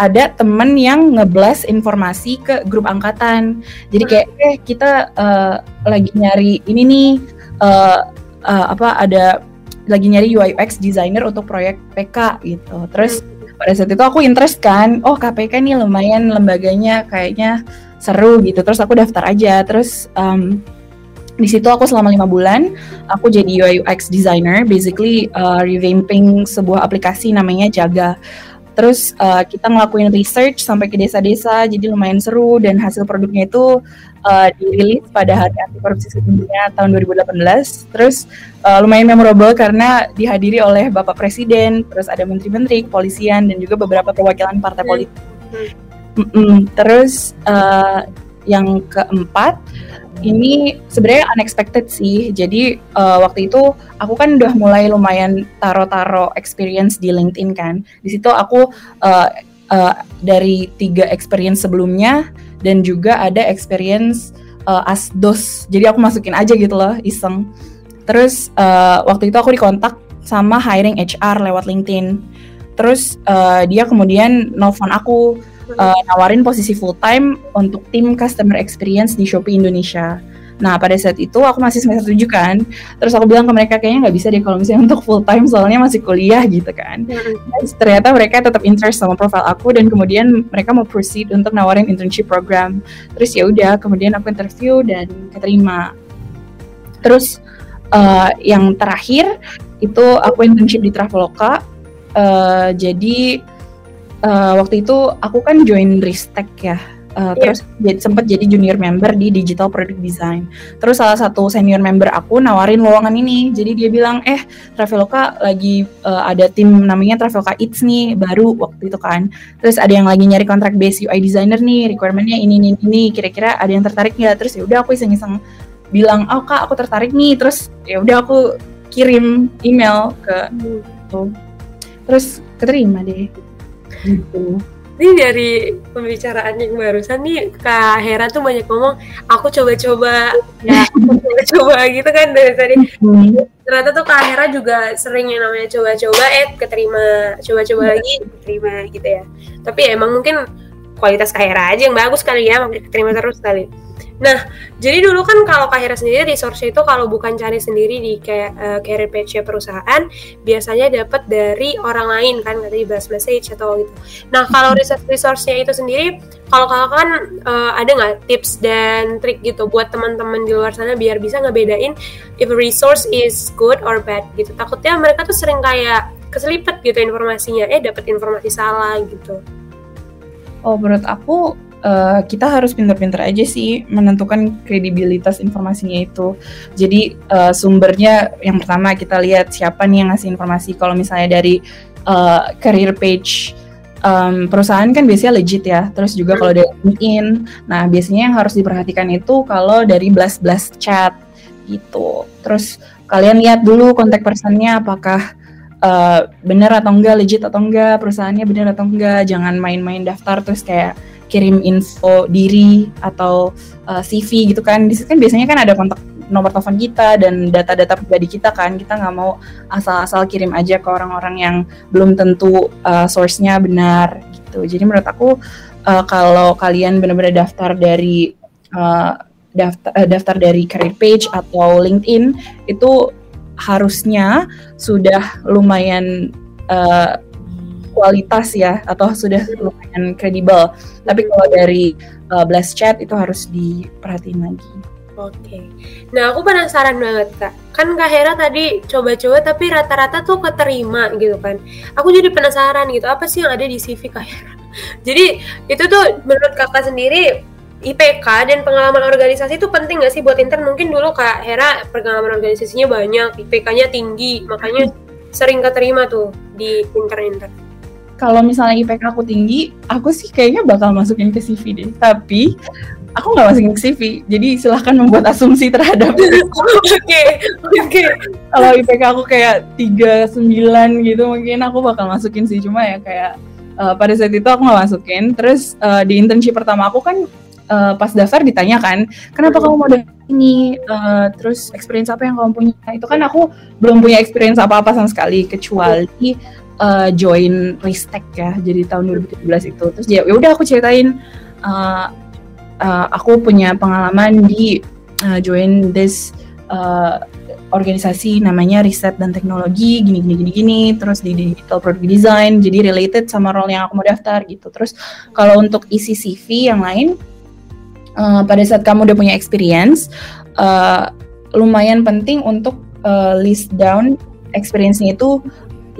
ada 0.00 0.32
temen 0.34 0.74
yang 0.80 1.14
ngeblast 1.14 1.68
informasi 1.68 2.40
ke 2.40 2.64
grup 2.66 2.88
angkatan 2.88 3.60
jadi 3.92 4.04
kayak 4.08 4.26
eh 4.40 4.54
kita 4.64 5.12
uh, 5.14 5.60
lagi 5.84 6.10
nyari 6.16 6.64
ini 6.64 6.82
nih 6.82 7.10
uh, 7.60 8.10
uh, 8.44 8.66
apa 8.72 8.98
ada 8.98 9.44
lagi 9.86 10.06
nyari 10.06 10.30
UI 10.34 10.54
UX 10.54 10.78
designer 10.78 11.26
untuk 11.26 11.46
proyek 11.46 11.78
PK 11.94 12.42
gitu 12.46 12.86
terus 12.90 13.20
hmm. 13.20 13.58
pada 13.58 13.72
saat 13.74 13.90
itu 13.90 14.02
aku 14.02 14.18
interest 14.24 14.62
kan 14.62 15.02
oh 15.06 15.18
KPK 15.18 15.62
nih 15.62 15.78
lumayan 15.78 16.30
lembaganya 16.30 17.06
kayaknya 17.06 17.62
seru 18.02 18.42
gitu. 18.42 18.58
Terus 18.66 18.82
aku 18.82 18.98
daftar 18.98 19.30
aja. 19.30 19.62
Terus 19.62 20.10
um, 20.18 20.58
di 21.38 21.48
situ 21.48 21.64
aku 21.70 21.86
selama 21.86 22.12
lima 22.12 22.26
bulan 22.26 22.74
aku 23.06 23.30
jadi 23.30 23.48
UI 23.62 23.74
UX 23.86 24.10
designer. 24.10 24.66
Basically 24.66 25.30
uh, 25.38 25.62
revamping 25.62 26.42
sebuah 26.42 26.82
aplikasi 26.82 27.30
namanya 27.30 27.70
Jaga. 27.70 28.18
Terus 28.74 29.14
uh, 29.20 29.44
kita 29.46 29.68
ngelakuin 29.68 30.10
research 30.10 30.64
sampai 30.64 30.88
ke 30.90 30.98
desa-desa 30.98 31.70
jadi 31.70 31.94
lumayan 31.94 32.18
seru. 32.18 32.58
Dan 32.58 32.82
hasil 32.82 33.06
produknya 33.06 33.46
itu 33.46 33.78
uh, 34.26 34.48
dirilis 34.56 35.04
pada 35.10 35.46
hari 35.46 35.56
anti 35.62 35.78
korupsi 35.78 36.08
sedunia 36.10 36.70
tahun 36.74 36.94
2018 36.96 37.92
terus 37.92 38.26
uh, 38.64 38.78
lumayan 38.80 39.10
memorable 39.10 39.52
karena 39.52 40.08
dihadiri 40.14 40.62
oleh 40.62 40.88
Bapak 40.88 41.18
Presiden 41.18 41.84
terus 41.86 42.06
ada 42.06 42.22
menteri-menteri 42.26 42.86
kepolisian 42.86 43.50
dan 43.50 43.56
juga 43.58 43.76
beberapa 43.76 44.14
perwakilan 44.14 44.62
partai 44.62 44.84
politik. 44.86 45.20
Hmm. 45.52 45.81
Mm 46.16 46.26
-mm. 46.28 46.52
Terus 46.76 47.32
uh, 47.48 48.04
yang 48.44 48.82
keempat 48.90 49.58
ini 50.22 50.78
sebenarnya 50.86 51.26
unexpected 51.34 51.90
sih. 51.90 52.30
Jadi 52.30 52.78
uh, 52.94 53.26
waktu 53.26 53.50
itu 53.50 53.74
aku 53.98 54.14
kan 54.14 54.38
udah 54.38 54.52
mulai 54.54 54.86
lumayan 54.86 55.44
taro-taro 55.58 56.30
experience 56.38 56.96
di 56.96 57.10
LinkedIn 57.10 57.52
kan. 57.52 57.82
Di 58.00 58.16
situ 58.16 58.30
aku 58.30 58.70
uh, 59.02 59.28
uh, 59.72 59.94
dari 60.22 60.70
tiga 60.78 61.10
experience 61.10 61.66
sebelumnya 61.66 62.30
dan 62.62 62.86
juga 62.86 63.18
ada 63.18 63.42
experience 63.42 64.30
uh, 64.70 64.86
asdos. 64.86 65.66
Jadi 65.68 65.90
aku 65.90 65.98
masukin 65.98 66.36
aja 66.36 66.54
gitu 66.54 66.74
loh, 66.78 66.94
iseng. 67.02 67.50
Terus 68.06 68.50
uh, 68.58 69.02
waktu 69.06 69.30
itu 69.30 69.36
aku 69.38 69.54
dikontak 69.54 69.98
sama 70.22 70.62
hiring 70.62 70.98
HR 71.02 71.42
lewat 71.42 71.66
LinkedIn. 71.66 72.22
Terus 72.78 73.20
uh, 73.28 73.66
dia 73.68 73.84
kemudian 73.84 74.54
nelfon 74.54 74.90
aku 74.90 75.36
uh, 75.78 76.00
nawarin 76.12 76.42
posisi 76.44 76.72
full 76.72 76.96
time 76.98 77.38
untuk 77.56 77.84
tim 77.92 78.16
customer 78.18 78.56
experience 78.56 79.16
di 79.16 79.24
Shopee 79.28 79.56
Indonesia. 79.56 80.20
Nah 80.62 80.78
pada 80.78 80.94
saat 80.94 81.18
itu 81.18 81.42
aku 81.42 81.58
masih 81.58 81.82
semester 81.82 82.14
7 82.14 82.22
kan, 82.30 82.56
terus 83.02 83.10
aku 83.18 83.26
bilang 83.26 83.50
ke 83.50 83.52
mereka 83.52 83.74
kayaknya 83.82 84.06
nggak 84.06 84.14
bisa 84.14 84.30
deh 84.30 84.38
kalau 84.38 84.62
misalnya 84.62 84.86
untuk 84.86 85.02
full 85.02 85.18
time 85.26 85.42
soalnya 85.50 85.82
masih 85.82 85.98
kuliah 85.98 86.46
gitu 86.46 86.70
kan. 86.70 87.02
Terus 87.02 87.74
ternyata 87.74 88.14
mereka 88.14 88.38
tetap 88.38 88.62
interest 88.62 89.02
sama 89.02 89.18
profile 89.18 89.42
aku 89.42 89.74
dan 89.74 89.90
kemudian 89.90 90.46
mereka 90.54 90.70
mau 90.70 90.86
proceed 90.86 91.34
untuk 91.34 91.50
nawarin 91.50 91.90
internship 91.90 92.30
program. 92.30 92.78
Terus 93.18 93.34
ya 93.34 93.50
udah, 93.50 93.74
kemudian 93.82 94.14
aku 94.14 94.30
interview 94.30 94.86
dan 94.86 95.10
keterima. 95.34 95.98
Terus 97.02 97.42
uh, 97.90 98.30
yang 98.38 98.78
terakhir 98.78 99.42
itu 99.82 100.04
aku 100.22 100.46
internship 100.46 100.78
di 100.86 100.94
Traveloka. 100.94 101.58
Uh, 102.12 102.70
jadi 102.76 103.40
uh, 104.24 104.58
waktu 104.58 104.82
itu 104.82 104.96
aku 105.20 105.38
kan 105.44 105.66
join 105.66 106.00
Ristek 106.02 106.48
ya 106.62 106.78
Uh, 107.12 107.36
yeah. 107.36 107.52
Terus 107.52 107.60
jadi, 107.76 107.98
sempat 108.00 108.24
jadi 108.24 108.44
junior 108.48 108.80
member 108.80 109.12
di 109.12 109.28
digital 109.28 109.68
product 109.68 110.00
design. 110.00 110.48
Terus 110.80 110.96
salah 110.96 111.20
satu 111.20 111.52
senior 111.52 111.76
member 111.76 112.08
aku 112.08 112.40
nawarin 112.40 112.80
lowongan 112.80 113.12
ini. 113.12 113.52
Jadi 113.52 113.76
dia 113.76 113.88
bilang, 113.92 114.24
eh 114.24 114.40
Traveloka 114.72 115.36
lagi 115.44 115.84
uh, 116.08 116.24
ada 116.24 116.48
tim 116.48 116.72
namanya 116.72 117.20
Traveloka 117.20 117.52
Eats 117.60 117.84
nih 117.84 118.16
baru 118.16 118.56
waktu 118.56 118.88
itu 118.88 118.96
kan. 118.96 119.28
Terus 119.60 119.76
ada 119.76 119.92
yang 119.92 120.08
lagi 120.08 120.24
nyari 120.24 120.48
kontrak 120.48 120.72
base 120.72 121.04
UI 121.04 121.20
designer 121.20 121.60
nih, 121.60 121.92
requirementnya 121.92 122.40
ini 122.40 122.56
ini 122.56 122.68
ini. 122.80 123.02
Kira-kira 123.12 123.60
ada 123.60 123.68
yang 123.68 123.84
tertarik 123.84 124.16
nggak? 124.16 124.40
Terus 124.40 124.52
ya 124.56 124.62
udah 124.64 124.78
aku 124.80 124.96
iseng-iseng 124.96 125.36
bilang, 125.92 126.24
oh 126.32 126.48
kak 126.48 126.64
aku 126.64 126.80
tertarik 126.80 127.12
nih. 127.12 127.36
Terus 127.36 127.68
ya 127.84 128.00
udah 128.00 128.24
aku 128.24 128.56
kirim 128.88 129.52
email 129.60 130.16
ke 130.24 130.48
itu. 130.48 131.22
Terus 132.08 132.40
keterima 132.56 133.04
deh. 133.04 133.28
Gitu. 134.02 134.58
Ini 134.92 135.12
dari 135.18 135.50
pembicaraan 135.96 136.60
yang 136.60 136.76
barusan 136.76 137.24
nih 137.24 137.48
Kak 137.58 137.98
Hera 138.04 138.28
tuh 138.28 138.44
banyak 138.44 138.68
ngomong 138.68 139.00
aku 139.26 139.48
coba-coba. 139.48 140.36
Ya 140.62 140.84
coba-coba 141.24 141.76
gitu 141.90 142.10
kan 142.12 142.36
dari 142.36 142.52
tadi. 142.54 142.74
Ternyata 143.64 143.88
tuh 143.96 144.04
Kak 144.04 144.22
Hera 144.30 144.46
juga 144.52 144.92
sering 145.00 145.32
yang 145.32 145.42
namanya 145.42 145.66
coba-coba 145.72 146.24
eh 146.28 146.48
keterima 146.60 147.04
coba-coba 147.40 147.82
iya. 147.82 147.92
lagi 147.96 148.14
keterima 148.20 148.72
gitu 148.92 149.08
ya. 149.08 149.22
Tapi 149.64 149.80
ya, 149.80 149.90
emang 149.96 150.10
mungkin 150.12 150.34
kualitas 151.02 151.34
Kak 151.34 151.50
Hera 151.50 151.74
aja 151.74 151.82
yang 151.90 151.98
bagus 151.98 152.22
kali 152.22 152.46
ya 152.46 152.62
makanya 152.62 152.86
keterima 152.86 153.10
terus 153.10 153.42
kali 153.42 153.66
Nah, 154.22 154.46
jadi 154.78 155.02
dulu 155.02 155.26
kan 155.26 155.42
kalau 155.42 155.66
Kahira 155.66 155.98
sendiri 155.98 156.22
resource 156.22 156.62
itu 156.62 156.78
kalau 156.86 157.10
bukan 157.10 157.34
cari 157.34 157.58
sendiri 157.58 157.98
di 157.98 158.22
kayak 158.22 158.54
uh, 158.54 158.78
career 158.78 159.10
page 159.10 159.34
perusahaan, 159.42 160.06
biasanya 160.46 160.94
dapat 160.94 161.26
dari 161.26 161.74
orang 161.82 162.06
lain 162.06 162.36
kan, 162.46 162.62
dari 162.62 162.86
blast 162.86 163.10
message 163.10 163.50
atau 163.50 163.82
gitu. 163.82 163.90
Nah, 164.30 164.46
kalau 164.46 164.78
research 164.78 165.02
resource-nya 165.10 165.66
itu 165.66 165.74
sendiri, 165.74 166.22
kalau 166.54 166.70
kakak 166.70 166.90
kan 166.94 167.08
uh, 167.50 167.72
ada 167.74 167.90
nggak 167.90 168.14
tips 168.30 168.62
dan 168.62 169.18
trik 169.18 169.42
gitu 169.42 169.66
buat 169.66 169.90
teman-teman 169.90 170.46
di 170.46 170.54
luar 170.54 170.70
sana 170.70 170.94
biar 170.94 171.18
bisa 171.18 171.42
ngebedain 171.42 171.98
if 172.38 172.46
a 172.46 172.54
resource 172.54 173.10
is 173.10 173.50
good 173.58 173.82
or 173.82 173.98
bad 173.98 174.22
gitu. 174.38 174.54
Takutnya 174.54 175.02
mereka 175.02 175.26
tuh 175.26 175.34
sering 175.34 175.58
kayak 175.58 176.14
keselipet 176.30 176.78
gitu 176.86 177.02
informasinya, 177.02 177.66
eh 177.66 177.82
dapat 177.82 178.06
informasi 178.06 178.54
salah 178.54 179.02
gitu. 179.02 179.42
Oh, 180.62 180.78
menurut 180.78 181.02
aku 181.10 181.58
uh, 181.84 182.20
kita 182.24 182.48
harus 182.48 182.72
pinter-pinter 182.72 183.20
aja 183.20 183.44
sih 183.44 183.84
menentukan 183.90 184.62
kredibilitas 184.64 185.42
informasinya 185.42 186.02
itu. 186.02 186.38
Jadi 186.78 187.18
uh, 187.28 187.52
sumbernya 187.52 188.32
yang 188.40 188.62
pertama 188.62 188.94
kita 188.96 189.18
lihat 189.20 189.52
siapa 189.52 189.84
nih 189.84 190.06
yang 190.06 190.10
ngasih 190.14 190.28
informasi. 190.32 190.78
Kalau 190.78 190.94
misalnya 190.96 191.38
dari 191.42 191.60
uh, 192.06 192.54
career 192.62 192.94
page 192.96 193.52
um, 194.02 194.46
perusahaan 194.50 194.90
kan 194.90 195.04
biasanya 195.06 195.38
legit 195.38 195.64
ya. 195.66 195.90
Terus 195.94 196.14
juga 196.14 196.38
kalau 196.38 196.52
dari 196.54 196.70
LinkedIn, 196.82 197.26
nah 197.66 197.86
biasanya 197.86 198.30
yang 198.30 198.34
harus 198.36 198.54
diperhatikan 198.58 199.08
itu 199.10 199.46
kalau 199.46 199.86
dari 199.86 200.10
blast-blast 200.10 200.78
chat 200.78 201.14
gitu. 201.66 202.26
Terus 202.42 202.78
kalian 203.06 203.38
lihat 203.42 203.62
dulu 203.62 203.94
kontak 203.94 204.26
personnya 204.26 204.82
apakah 204.82 205.34
uh, 205.82 206.26
benar 206.42 206.82
atau 206.82 206.92
enggak, 206.94 207.14
legit 207.18 207.42
atau 207.42 207.62
enggak, 207.62 208.02
perusahaannya 208.02 208.44
benar 208.46 208.66
atau 208.74 208.84
enggak. 208.86 209.30
Jangan 209.30 209.56
main-main 209.58 210.02
daftar 210.02 210.42
terus 210.42 210.62
kayak 210.66 210.98
kirim 211.32 211.64
info 211.64 212.28
diri 212.28 212.92
atau 213.00 213.56
uh, 213.88 214.00
eh, 214.00 214.02
CV 214.04 214.52
gitu 214.52 214.60
kan. 214.60 214.84
Di 214.84 214.92
situ 214.92 215.08
kan 215.08 215.16
biasanya 215.16 215.48
kan 215.48 215.58
ada 215.64 215.72
kontak 215.72 215.96
nomor 216.28 216.52
telepon 216.52 216.76
kita 216.76 217.16
dan 217.16 217.48
data-data 217.48 217.96
pribadi 217.96 218.36
kita 218.36 218.52
kan. 218.52 218.76
Kita 218.76 219.00
nggak 219.00 219.14
mau 219.16 219.40
asal-asal 219.72 220.28
kirim 220.28 220.52
aja 220.52 220.76
ke 220.76 220.88
orang-orang 220.92 221.34
yang 221.40 221.56
belum 221.88 222.12
tentu 222.20 222.68
uh, 222.84 223.08
source-nya 223.08 223.56
benar 223.56 224.20
gitu. 224.36 224.68
Jadi 224.68 224.84
menurut 224.84 225.08
aku 225.08 225.40
uh, 225.88 226.04
kalau 226.04 226.52
kalian 226.52 227.00
benar-benar 227.00 227.32
daftar 227.32 227.72
dari 227.72 228.36
uh, 228.76 229.16
daftar 229.56 229.90
uh, 229.96 230.08
daftar 230.08 230.36
dari 230.36 230.68
career 230.68 230.92
page 231.00 231.24
atau 231.32 231.80
LinkedIn 231.80 232.36
itu 232.68 233.08
harusnya 233.56 234.48
sudah 234.80 235.44
lumayan 235.44 236.32
uh, 236.72 237.20
kualitas 237.92 238.56
ya 238.56 238.80
atau 238.88 239.12
sudah 239.12 239.44
lumayan 239.60 240.16
kredibel. 240.16 240.72
Tapi 241.04 241.28
kalau 241.28 241.46
dari 241.52 241.94
uh, 242.32 242.44
blast 242.48 242.74
chat 242.74 242.98
itu 242.98 243.12
harus 243.12 243.46
diperhatiin 243.52 244.40
lagi. 244.40 244.72
Oke. 245.20 245.36
Okay. 245.44 245.64
Nah, 246.16 246.32
aku 246.32 246.40
penasaran 246.40 246.96
banget, 246.96 247.28
Kak. 247.36 247.52
Kan 247.76 247.92
Kak 248.00 248.08
Hera 248.08 248.32
tadi 248.32 248.80
coba-coba 248.88 249.44
tapi 249.44 249.68
rata-rata 249.68 250.24
tuh 250.24 250.40
keterima 250.40 251.12
gitu 251.20 251.36
kan. 251.36 251.60
Aku 252.00 252.08
jadi 252.08 252.32
penasaran 252.32 252.88
gitu, 252.88 253.04
apa 253.04 253.28
sih 253.28 253.44
yang 253.44 253.52
ada 253.52 253.68
di 253.68 253.76
CV 253.76 254.08
Kak 254.08 254.24
Hera? 254.24 254.52
Jadi, 255.06 255.36
itu 255.68 255.84
tuh 255.84 256.24
menurut 256.24 256.56
Kakak 256.56 256.88
sendiri 256.88 257.44
IPK 257.84 258.24
dan 258.48 258.64
pengalaman 258.64 259.04
organisasi 259.04 259.60
itu 259.60 259.68
penting 259.68 260.00
gak 260.00 260.16
sih 260.16 260.24
buat 260.24 260.40
intern? 260.40 260.64
Mungkin 260.64 260.88
dulu 260.88 261.12
Kak 261.12 261.44
Hera 261.44 261.84
pengalaman 261.92 262.40
organisasinya 262.40 262.88
banyak, 262.88 263.36
IPK-nya 263.36 263.92
tinggi, 263.92 264.48
makanya 264.48 264.88
sering 265.28 265.60
keterima 265.60 266.08
tuh 266.08 266.32
di 266.56 266.88
intern-intern 266.88 267.71
kalau 268.22 268.38
misalnya 268.38 268.78
IPK 268.78 269.02
aku 269.10 269.26
tinggi, 269.26 269.74
aku 269.90 270.14
sih 270.14 270.30
kayaknya 270.30 270.62
bakal 270.62 270.94
masukin 270.94 271.34
ke 271.34 271.42
CV 271.42 271.74
deh. 271.74 271.90
Tapi 271.98 272.54
aku 273.18 273.34
nggak 273.34 273.46
masukin 273.50 273.72
ke 273.74 273.80
CV, 273.82 274.00
jadi 274.30 274.48
silahkan 274.62 274.94
membuat 274.94 275.26
asumsi 275.26 275.74
terhadap. 275.74 276.14
Oke, 277.02 277.22
oke. 277.82 278.02
Kalau 278.54 278.68
IPK 278.78 279.02
aku 279.10 279.22
kayak 279.26 279.66
39 279.74 280.38
gitu, 281.02 281.22
mungkin 281.26 281.58
aku 281.66 281.82
bakal 281.82 282.06
masukin 282.06 282.46
sih. 282.46 282.62
Cuma 282.62 282.86
ya 282.86 283.02
kayak 283.02 283.32
uh, 283.74 283.98
pada 283.98 284.14
saat 284.14 284.30
itu 284.30 284.46
aku 284.46 284.62
nggak 284.62 284.80
masukin. 284.86 285.34
Terus 285.34 285.74
uh, 285.82 286.06
di 286.06 286.22
internship 286.22 286.54
pertama 286.54 286.86
aku 286.88 287.02
kan 287.02 287.26
uh, 287.68 287.92
pas 287.98 288.14
daftar 288.14 288.46
ditanya 288.46 288.78
kan, 288.78 289.04
kenapa 289.34 289.58
kamu 289.58 289.74
mau 289.74 289.90
ini? 290.30 290.78
Uh, 290.86 291.26
terus 291.36 291.74
experience 291.74 292.08
apa 292.08 292.22
yang 292.22 292.38
kamu 292.38 292.54
punya? 292.54 292.74
Itu 292.94 293.10
kan 293.10 293.18
aku 293.26 293.50
belum 293.82 293.98
punya 293.98 294.22
experience 294.22 294.62
apa-apa 294.62 294.94
sama 294.94 295.10
sekali, 295.10 295.44
kecuali 295.44 296.38
uh, 296.82 297.08
join 297.14 297.78
Ristek 297.80 298.26
ya 298.34 298.58
jadi 298.58 298.82
tahun 298.90 299.22
2017 299.30 299.70
itu. 299.72 299.84
Terus 299.94 300.06
ya, 300.10 300.26
ya 300.26 300.34
udah 300.34 300.50
aku 300.52 300.66
ceritain 300.66 301.22
uh, 301.62 302.10
uh, 302.82 303.06
aku 303.14 303.38
punya 303.38 303.78
pengalaman 303.78 304.42
di 304.50 304.82
uh, 305.22 305.38
join 305.38 305.94
this 305.94 306.34
uh, 306.68 307.22
organisasi 307.72 308.44
namanya 308.44 308.84
riset 308.84 309.16
dan 309.16 309.32
teknologi 309.32 310.04
gini 310.04 310.20
gini 310.20 310.36
gini 310.36 310.52
gini 310.52 310.80
terus 311.00 311.24
di 311.24 311.32
digital 311.32 311.80
product 311.80 312.04
design 312.04 312.60
jadi 312.60 312.92
related 312.92 313.32
sama 313.32 313.48
role 313.48 313.72
yang 313.72 313.88
aku 313.88 313.96
mau 313.96 314.04
daftar 314.04 314.44
gitu. 314.44 314.68
Terus 314.68 314.92
kalau 315.32 315.62
untuk 315.62 315.88
isi 315.88 316.12
CV 316.12 316.68
yang 316.68 316.84
lain 316.84 317.16
uh, 318.18 318.44
pada 318.44 318.60
saat 318.66 318.84
kamu 318.84 319.08
udah 319.08 319.16
punya 319.16 319.32
experience 319.32 320.12
uh, 320.60 321.08
lumayan 321.56 322.04
penting 322.04 322.44
untuk 322.44 322.76
uh, 323.08 323.36
list 323.40 323.72
down 323.76 324.20
experience-nya 324.52 325.16
itu 325.16 325.40